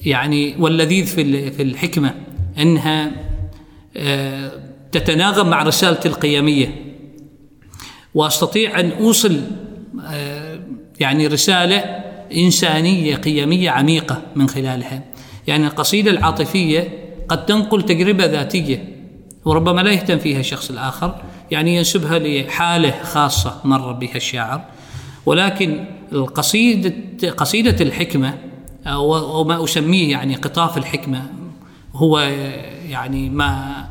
يعني 0.05 0.55
واللذيذ 0.59 1.05
في 1.05 1.51
في 1.51 1.61
الحكمة 1.63 2.13
أنها 2.59 3.11
آه، 3.97 4.51
تتناغم 4.91 5.49
مع 5.49 5.63
رسالتي 5.63 6.07
القيمية 6.07 6.75
وأستطيع 8.15 8.79
أن 8.79 8.91
أوصل 8.91 9.41
آه، 10.07 10.59
يعني 10.99 11.27
رسالة 11.27 11.77
إنسانية 12.35 13.15
قيمية 13.15 13.69
عميقة 13.69 14.21
من 14.35 14.49
خلالها. 14.49 15.03
يعني 15.47 15.67
القصيدة 15.67 16.11
العاطفية 16.11 16.87
قد 17.27 17.45
تنقل 17.45 17.81
تجربة 17.81 18.25
ذاتية 18.25 18.83
وربما 19.49 19.81
لا 19.81 19.91
يهتم 19.91 20.17
فيها 20.17 20.39
الشخص 20.39 20.69
الآخر، 20.69 21.15
يعني 21.51 21.75
ينسبها 21.75 22.19
لحالة 22.19 23.03
خاصة 23.03 23.61
مر 23.63 23.91
بها 23.91 24.15
الشاعر. 24.15 24.61
ولكن 25.25 25.85
القصيده 26.11 26.93
قصيدة 27.37 27.85
الحكمة 27.85 28.37
أو 28.87 29.17
أو 29.17 29.43
ما 29.43 29.63
أسميه 29.63 30.11
يعني 30.11 30.35
قطاف 30.35 30.77
الحكمة 30.77 31.25
هو 31.93 32.19
يعني 32.89 33.29
ما 33.29 33.85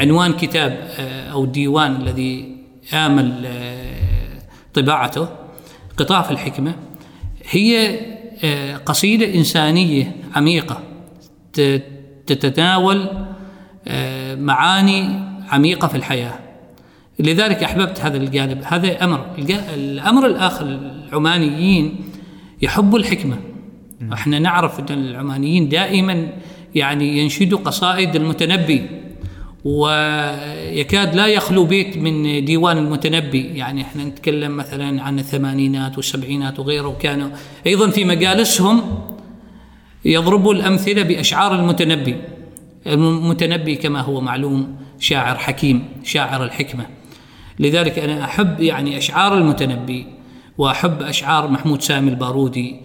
عنوان 0.00 0.32
كتاب 0.32 0.88
آه، 0.98 1.30
أو 1.30 1.44
الديوان 1.44 1.96
الذي 1.96 2.56
آمل 2.94 3.46
آه، 3.46 4.42
طباعته 4.74 5.28
قطاف 5.96 6.30
الحكمة 6.30 6.74
هي 7.50 8.00
آه، 8.44 8.76
قصيدة 8.76 9.34
إنسانية 9.34 10.16
عميقة 10.34 10.80
تتناول 12.26 13.08
معاني 14.36 15.20
عميقة 15.48 15.88
في 15.88 15.94
الحياة. 15.96 16.34
لذلك 17.18 17.64
أحببت 17.64 18.00
هذا 18.00 18.16
الجانب. 18.16 18.62
هذا 18.64 19.04
أمر. 19.04 19.26
الج- 19.38 19.60
الأمر 19.74 20.26
الآخر 20.26 20.66
العمانيين 20.66 21.96
يحبوا 22.62 22.98
الحكمة. 22.98 23.36
إحنا 24.12 24.38
نعرف 24.38 24.80
أن 24.80 24.84
العمانيين 24.98 25.68
دائما 25.68 26.28
يعني 26.74 27.18
ينشدوا 27.18 27.58
قصائد 27.58 28.16
المتنبي 28.16 28.86
ويكاد 29.64 31.14
لا 31.14 31.26
يخلو 31.26 31.64
بيت 31.64 31.96
من 31.96 32.44
ديوان 32.44 32.78
المتنبي. 32.78 33.42
يعني 33.42 33.82
إحنا 33.82 34.04
نتكلم 34.04 34.56
مثلا 34.56 35.02
عن 35.02 35.18
الثمانينات 35.18 35.96
والسبعينات 35.96 36.58
وغيره. 36.58 36.86
وكانوا 36.88 37.28
أيضا 37.66 37.90
في 37.90 38.04
مجالسهم 38.04 38.82
يضربوا 40.04 40.54
الأمثلة 40.54 41.02
بأشعار 41.02 41.54
المتنبي. 41.54 42.16
المتنبي 42.86 43.76
كما 43.76 44.00
هو 44.00 44.20
معلوم 44.20 44.76
شاعر 44.98 45.38
حكيم 45.38 45.88
شاعر 46.04 46.44
الحكمة. 46.44 46.86
لذلك 47.58 47.98
أنا 47.98 48.24
أحب 48.24 48.60
يعني 48.60 48.98
أشعار 48.98 49.38
المتنبي 49.38 50.06
وأحب 50.58 51.02
أشعار 51.02 51.48
محمود 51.48 51.82
سامي 51.82 52.10
البارودي 52.10 52.76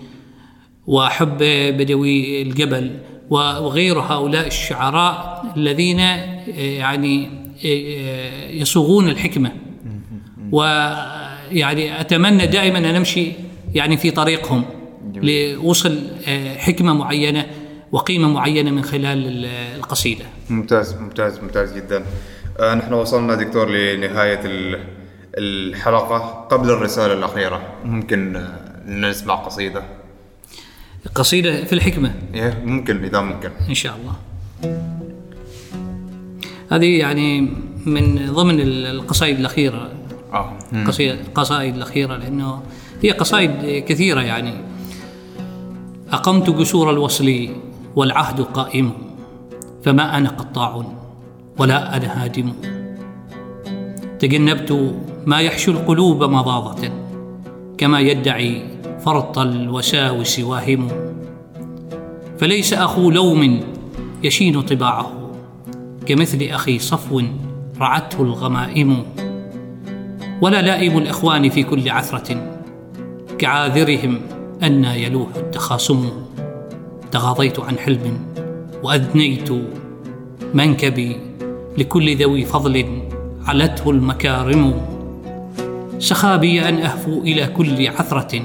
وأحب 0.88 1.38
بدوي 1.78 2.42
الجبل 2.42 3.00
وغير 3.30 4.00
هؤلاء 4.00 4.48
الشعراء 4.48 5.46
الذين 5.58 6.00
يعني 6.58 7.30
يصوغون 8.50 9.10
الحكمة. 9.10 9.52
ويعني 10.52 12.02
أتمنى 12.02 12.48
دائما 12.48 12.78
أن 12.78 12.86
أمشي 12.86 13.32
يعني 13.76 13.98
في 13.98 14.12
طريقهم 14.12 14.66
لاوصل 15.16 16.00
حكمة 16.58 16.94
معينة 16.94 17.46
وقيمة 17.94 18.28
معينة 18.28 18.72
من 18.72 18.82
خلال 18.82 19.46
القصيدة. 19.76 20.26
ممتاز 20.50 20.94
ممتاز 20.94 21.40
ممتاز 21.40 21.74
جدا. 21.74 22.06
آه 22.60 22.76
نحن 22.76 22.94
وصلنا 22.94 23.36
دكتور 23.36 23.70
لنهاية 23.70 24.42
الحلقة. 25.38 26.18
قبل 26.52 26.70
الرسالة 26.70 27.14
الأخيرة 27.14 27.62
ممكن 27.86 28.46
نسمع 28.86 29.36
قصيدة؟ 29.36 29.84
قصيدة 31.16 31.64
في 31.64 31.74
الحكمة. 31.74 32.14
إيه 32.34 32.62
ممكن 32.66 33.04
إذا 33.04 33.22
ممكن. 33.22 33.50
إن 33.70 33.74
شاء 33.74 33.96
الله. 33.98 34.16
هذه 36.72 37.00
يعني 37.00 37.42
من 37.86 38.32
ضمن 38.32 38.60
القصائد 38.62 39.40
الأخيرة. 39.40 39.92
آه. 40.34 40.54
قصيدة 40.88 41.14
القصائد 41.14 41.76
الأخيرة 41.76 42.18
لأنه 42.18 42.64
هي 43.04 43.12
قصائد 43.12 43.84
كثيرة 43.86 44.22
يعني. 44.22 44.54
أقمت 46.12 46.50
جسور 46.50 46.92
الوصل 46.92 47.50
والعهد 47.96 48.42
قائم 48.42 48.92
فما 49.84 50.18
أنا 50.18 50.30
قطاع 50.30 50.84
ولا 51.58 51.98
أنا 51.98 52.24
هادم. 52.24 52.54
تجنبت 54.20 54.96
ما 55.26 55.42
يحشو 55.42 55.72
القلوب 55.72 56.24
مضاضة 56.24 56.90
كما 57.78 58.00
يدعي 58.00 58.66
فرط 59.06 59.38
الوساوس 59.38 60.40
واهم. 60.40 60.88
فليس 62.40 62.74
أخو 62.74 63.12
لوم 63.12 63.60
يشين 64.24 64.62
طباعه 64.62 65.12
كمثل 66.06 66.42
أخي 66.42 66.80
صفو 66.80 67.22
رعته 67.80 68.22
الغمائم. 68.22 69.04
ولا 70.42 70.62
لائم 70.62 70.98
الإخوان 70.98 71.50
في 71.50 71.64
كل 71.64 71.90
عثرة 71.90 72.54
كعاذرهم 73.38 74.22
أن 74.64 74.86
يلوح 74.86 75.30
التخاصم. 75.36 76.23
تغاضيت 77.14 77.60
عن 77.60 77.78
حلم 77.78 78.20
وأدنيت 78.84 79.50
منكبي 80.54 81.18
لكل 81.78 82.18
ذوي 82.18 82.46
فضل 82.46 82.86
علته 83.46 83.90
المكارم. 83.90 84.82
سخابي 86.00 86.70
أن 86.70 86.78
أهفو 86.78 87.22
إلى 87.22 87.48
كل 87.48 87.88
عثرة. 87.88 88.42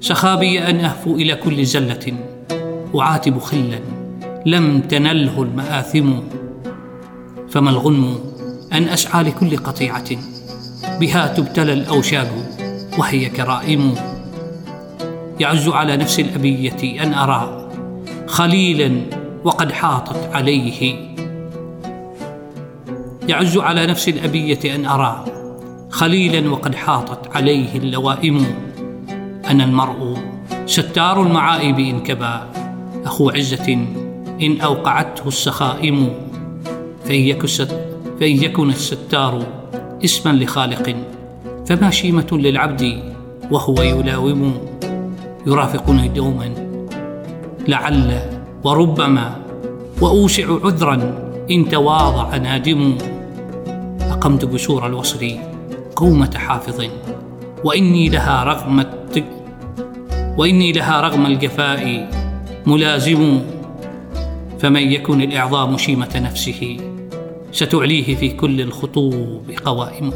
سخابي 0.00 0.58
أن 0.70 0.80
أهفو 0.80 1.14
إلى 1.14 1.34
كل 1.34 1.64
زلة 1.64 2.12
أعاتب 2.96 3.38
خلا 3.38 3.80
لم 4.46 4.80
تنله 4.80 5.42
المآثم. 5.42 6.12
فما 7.48 7.70
الغنم 7.70 8.18
أن 8.72 8.82
أسعى 8.82 9.22
لكل 9.22 9.56
قطيعة. 9.56 10.10
بها 11.00 11.26
تبتلى 11.26 11.72
الأوشاق 11.72 12.28
وهي 12.98 13.28
كرائم. 13.28 13.94
يعز 15.40 15.68
على 15.68 15.96
نفس 15.96 16.20
الأبية 16.20 17.02
أن 17.02 17.14
أرى 17.14 17.68
خليلا 18.26 19.00
وقد 19.44 19.72
حاطت 19.72 20.30
عليه. 20.32 20.94
يعز 23.28 23.58
على 23.58 23.86
نفس 23.86 24.08
الأبية 24.08 24.74
أن 24.74 24.86
أرى 24.86 25.24
خليلا 25.90 26.50
وقد 26.50 26.74
حاطت 26.74 27.36
عليه 27.36 27.78
اللوائم. 27.78 28.46
أنا 29.50 29.64
المرء 29.64 30.18
ستار 30.66 31.22
المعائب 31.22 31.78
إن 31.78 32.00
كبا. 32.00 32.50
أخو 33.04 33.30
عزة 33.30 33.72
إن 34.42 34.60
أوقعته 34.60 35.28
السخائم. 35.28 36.10
فإن 37.04 37.20
فإن 38.20 38.42
يكن 38.42 38.70
الستار 38.70 39.46
اسما 40.04 40.30
لخالق 40.30 40.96
فما 41.66 41.90
شيمة 41.90 42.28
للعبد 42.32 43.14
وهو 43.50 43.82
يلاوم. 43.82 44.75
يرافقني 45.46 46.08
دوما 46.08 46.54
لعل 47.68 48.20
وربما 48.64 49.42
وأوسع 50.00 50.46
عذرا 50.64 50.94
إن 51.50 51.68
تواضع 51.68 52.36
نادم. 52.36 52.98
أقمت 54.00 54.44
بشور 54.44 54.86
الوصل 54.86 55.38
قومة 55.96 56.38
حافظ 56.38 56.84
وإني 57.64 58.08
لها 58.08 58.44
رغم 58.44 58.80
الت... 58.80 59.24
وإني 60.38 60.72
لها 60.72 61.00
رغم 61.00 61.26
الجفاء 61.26 62.10
ملازم. 62.66 63.40
فمن 64.58 64.92
يكن 64.92 65.22
الإعظام 65.22 65.76
شيمة 65.76 66.12
نفسه 66.16 66.76
ستعليه 67.52 68.16
في 68.16 68.28
كل 68.28 68.60
الخطوب 68.60 69.50
قوائم. 69.64 70.12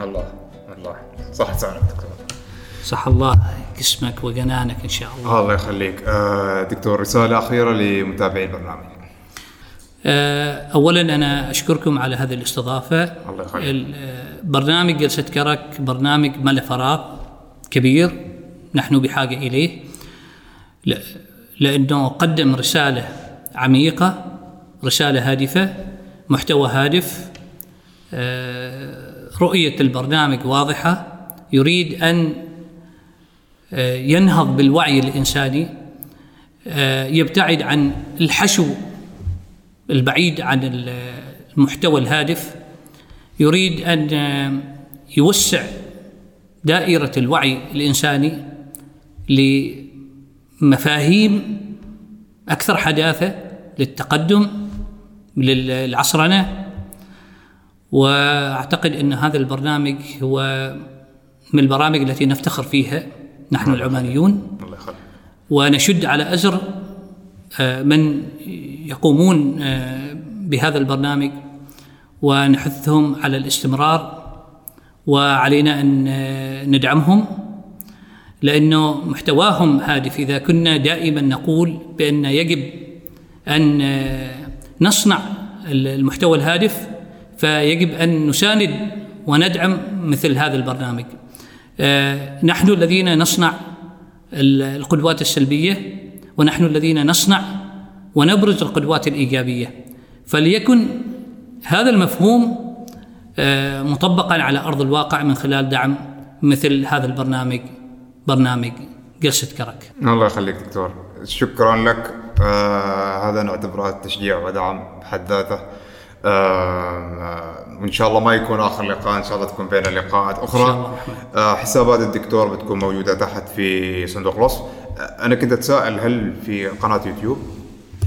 الله 0.00 0.24
الله. 0.78 0.96
صح 1.32 1.52
سعادة 1.52 1.80
دكتور 1.80 2.10
صح 2.84 3.06
الله. 3.06 3.40
جسمك 3.80 4.24
وجنانك 4.24 4.76
إن 4.84 4.88
شاء 4.88 5.08
الله. 5.18 5.40
الله 5.40 5.54
يخليك. 5.54 6.02
آه 6.06 6.62
دكتور 6.62 7.00
رسالة 7.00 7.38
أخيرة 7.38 7.72
لمتابعي 7.72 8.44
البرنامج 8.44 8.84
آه، 10.06 10.66
أولا 10.74 11.00
أنا 11.00 11.50
أشكركم 11.50 11.98
على 11.98 12.16
هذه 12.16 12.34
الاستضافة. 12.34 13.02
الله 13.04 13.44
يخليك. 13.44 13.86
آه، 13.94 14.22
برنامج 14.44 14.96
جلسة 14.96 15.22
كرك 15.22 15.80
برنامج 15.80 16.32
ما 16.42 16.50
له 16.50 16.60
فراغ 16.60 17.00
كبير. 17.70 18.10
نحن 18.74 18.98
بحاجة 19.00 19.36
إليه. 19.36 19.78
ل- 20.86 20.94
لأنه 21.60 22.08
قدم 22.08 22.54
رسالة 22.54 23.08
عميقة 23.54 24.24
رسالة 24.84 25.30
هادفة 25.30 25.74
محتوى 26.28 26.68
هادف. 26.68 27.30
آه، 28.14 29.28
رؤية 29.40 29.80
البرنامج 29.80 30.46
واضحة. 30.46 31.06
يريد 31.52 32.02
آه، 32.02 32.32
ينهض 33.72 34.56
بالوعي 34.56 34.98
الإنساني 34.98 35.66
آه، 36.66 37.06
يبتعد 37.06 37.62
عن 37.62 37.92
الحشو 38.20 38.66
البعيد 39.90 40.40
عن 40.40 40.64
ال- 40.64 40.94
المحتوى 41.56 42.00
الهادف 42.00 42.54
يريد 43.40 43.80
أن 43.80 44.08
آه، 44.14 44.52
يوسع 45.16 45.62
دائرة 46.64 47.12
الوعي 47.16 47.58
الإنساني 47.74 48.32
لمفاهيم 50.62 51.60
أكثر 52.48 52.76
حداثة 52.76 53.34
للتقدم 53.78 54.48
للعصرنة. 55.36 56.66
وأعتقد 57.92 58.92
أن 58.92 59.12
هذا 59.12 59.36
البرنامج 59.36 59.96
هو 60.22 60.40
من 61.52 61.60
البرامج 61.60 62.00
التي 62.00 62.26
نفتخر 62.26 62.62
فيها. 62.62 63.02
نحن 63.52 63.72
العمانيون. 63.72 64.58
ونشد 65.50 66.04
على 66.04 66.34
أزر 66.34 66.60
آه، 67.60 67.82
من 67.82 68.22
يقومون 68.86 69.62
آه، 69.62 70.16
بهذا 70.24 70.78
البرنامج 70.78 71.30
ونحثهم 72.22 73.16
على 73.22 73.36
الاستمرار 73.36 74.20
وعلينا 75.06 75.80
أن 75.80 76.08
آه، 76.08 76.64
ندعمهم 76.64 77.24
لأنه 78.42 79.04
محتواهم 79.04 79.80
هادف. 79.80 80.18
إذا 80.18 80.38
كنا 80.38 80.76
دائما 80.76 81.20
نقول 81.20 81.78
بأن 81.98 82.24
يجب 82.24 82.70
أن 83.48 83.82
نصنع 84.80 85.20
المحتوى 85.70 86.38
الهادف 86.38 86.88
فيجب 87.38 87.90
أن 87.90 88.26
نساند 88.26 88.70
وندعم 89.26 89.78
مثل 90.04 90.38
هذا 90.38 90.56
البرنامج. 90.56 91.04
نحن 92.44 92.68
الذين 92.68 93.18
نصنع 93.18 93.52
ال- 94.32 94.62
القدوات 94.62 95.20
السلبية 95.20 96.00
ونحن 96.36 96.64
الذين 96.64 97.06
نصنع 97.06 97.42
ونبرز 98.14 98.62
القدوات 98.62 99.08
الإيجابية. 99.08 99.84
فليكن 100.26 100.86
هذا 101.64 101.90
المفهوم 101.90 102.70
آه، 103.38 103.82
مطبقا 103.82 104.34
على 104.42 104.58
أرض 104.58 104.80
الواقع 104.80 105.22
من 105.22 105.34
خلال 105.34 105.68
دعم 105.68 105.96
مثل 106.42 106.86
هذا 106.86 107.06
البرنامج 107.06 107.60
برنامج 108.26 108.72
جلسة 109.22 109.56
كرك. 109.56 109.92
الله 110.02 110.26
يخليك 110.26 110.56
دكتور. 110.56 110.90
شكرا 111.24 111.76
لك. 111.76 112.14
آه 112.42 113.30
هذا 113.30 113.42
نعتبره 113.42 113.90
تشجيع 113.90 114.38
ودعم 114.38 115.00
بحد 115.00 115.28
ذاته. 115.28 115.54
آه 115.54 115.60
وإن 116.24 117.92
شاء 117.92 118.08
الله 118.08 118.20
ما 118.20 118.34
يكون 118.34 118.60
آخر 118.60 118.84
لقاء 118.84 119.18
إن 119.18 119.24
شاء 119.24 119.34
الله 119.36 119.46
تكون 119.46 119.66
بين 119.66 119.82
لقاءات 119.82 120.38
أخرى. 120.38 120.94
آه 121.34 121.54
حسابات 121.54 122.00
الدكتور 122.00 122.56
بتكون 122.56 122.78
موجودة 122.78 123.14
تحت 123.14 123.48
في 123.48 124.06
صندوق 124.06 124.36
الوصف. 124.36 124.60
آه 124.60 125.00
أنا 125.00 125.34
كنت 125.34 125.52
أتساءل 125.52 126.00
هل 126.00 126.34
في 126.46 126.68
قناة 126.68 127.00
يوتيوب؟ 127.06 127.38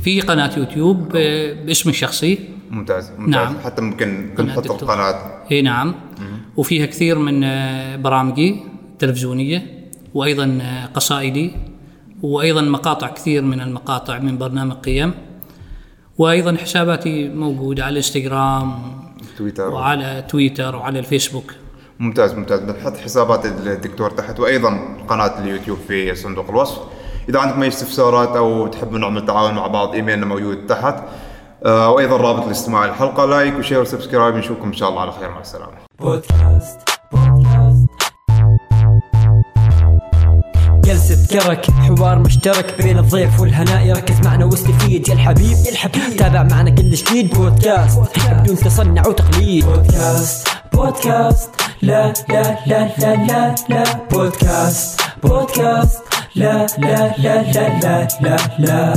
في 0.04 0.22
قناة 0.22 0.52
يوتيوب 0.58 1.16
آه، 1.16 1.54
باسمي 1.54 1.92
الشخصي. 1.92 2.40
ممتاز 2.72 3.12
ممتاز. 3.18 3.34
نعم. 3.34 3.56
حتى 3.64 3.82
ممكن 3.82 4.36
نحط. 4.40 4.72
القناة. 4.72 5.16
إي 5.52 5.62
نعم. 5.62 5.96
وفيها 6.58 6.86
كثير 6.86 7.20
من 7.20 7.40
برامجي 8.02 8.64
التلفزيونيه 8.92 9.90
وأيضا 10.14 10.60
قصائدي 10.94 11.52
وأيضا 12.22 12.62
مقاطع 12.62 13.08
كثير 13.08 13.42
من 13.42 13.62
المقاطع 13.62 14.20
من 14.20 14.38
برنامج 14.38 14.76
قيم. 14.76 15.14
وأيضا 16.18 16.58
حساباتي 16.58 17.30
موجودة 17.30 17.84
على 17.84 17.92
الإنستغرام 17.92 18.74
تويتر. 19.38 19.70
وعلى 19.70 20.26
تويتر 20.30 20.76
وعلى 20.76 21.00
الفيسبوك. 21.00 21.54
ممتاز 22.00 22.34
ممتاز. 22.34 22.60
بنحط 22.60 22.98
حسابات 22.98 23.46
الدكتور 23.46 24.10
تحت 24.10 24.40
وأيضا 24.40 24.98
قناة 25.08 25.40
اليوتيوب 25.40 25.78
في 25.88 26.16
صندوق 26.16 26.50
الوصف. 26.50 26.80
إذا 27.30 27.40
عندكم 27.40 27.62
أي 27.62 27.68
استفسارات 27.68 28.36
أو 28.36 28.68
تحبوا 28.68 29.00
نعمل 29.00 29.26
تعاون 29.26 29.54
مع 29.54 29.68
بعض 29.68 29.94
إيميلنا 29.94 30.26
موجود 30.26 30.68
تحت. 30.68 30.96
آه 31.66 31.90
وأيضا 31.90 32.18
رابط 32.18 32.46
الاستماع 32.46 32.86
الحلقة 32.86 33.26
like 33.26 33.60
و 33.60 33.63
share 33.63 33.82
و 33.82 33.87
subscribe. 33.87 34.36
نشوفكم 34.36 34.68
إن 34.68 34.74
شاء 34.74 34.90
الله 34.90 35.02
على 35.02 35.12
خير. 35.12 35.30
مع 35.30 35.42
السلامة. 35.42 35.74
بودكاست 36.00 36.80
بودكاست. 37.12 37.73
جلسة 41.24 41.40
كرك 41.40 41.72
حوار 41.72 42.20
مشترك 42.20 42.82
بين 42.82 42.98
الضيف 43.00 43.40
والهناء 43.40 43.86
يركز 43.86 44.20
معنا 44.26 44.46
واستفيد 44.46 45.08
يا 45.10 45.14
الحبيب 45.14 45.58
يا 45.66 45.72
الحبيب. 45.72 46.18
تابع 46.18 46.44
معنا 46.44 46.70
كل 46.70 46.92
جديد. 46.92 47.34
بودكاست. 47.34 48.00
بدون 48.32 48.56
تصنع 48.56 49.08
وتقليد. 49.08 49.66
بودكاست. 49.66 50.48
بودكاست. 50.74 51.50
لا 51.82 52.14
لا 52.30 52.58
لا 52.68 52.90
لا 52.98 53.16
لا 53.28 53.56
لا. 53.70 53.84
بودكاست. 54.12 55.02
بودكاست. 55.24 56.02
لا 56.36 56.68
لا 56.78 57.16
لا 57.18 57.42
لا 57.52 57.80
لا 57.82 58.08
لا 58.22 58.38
لا. 58.60 58.94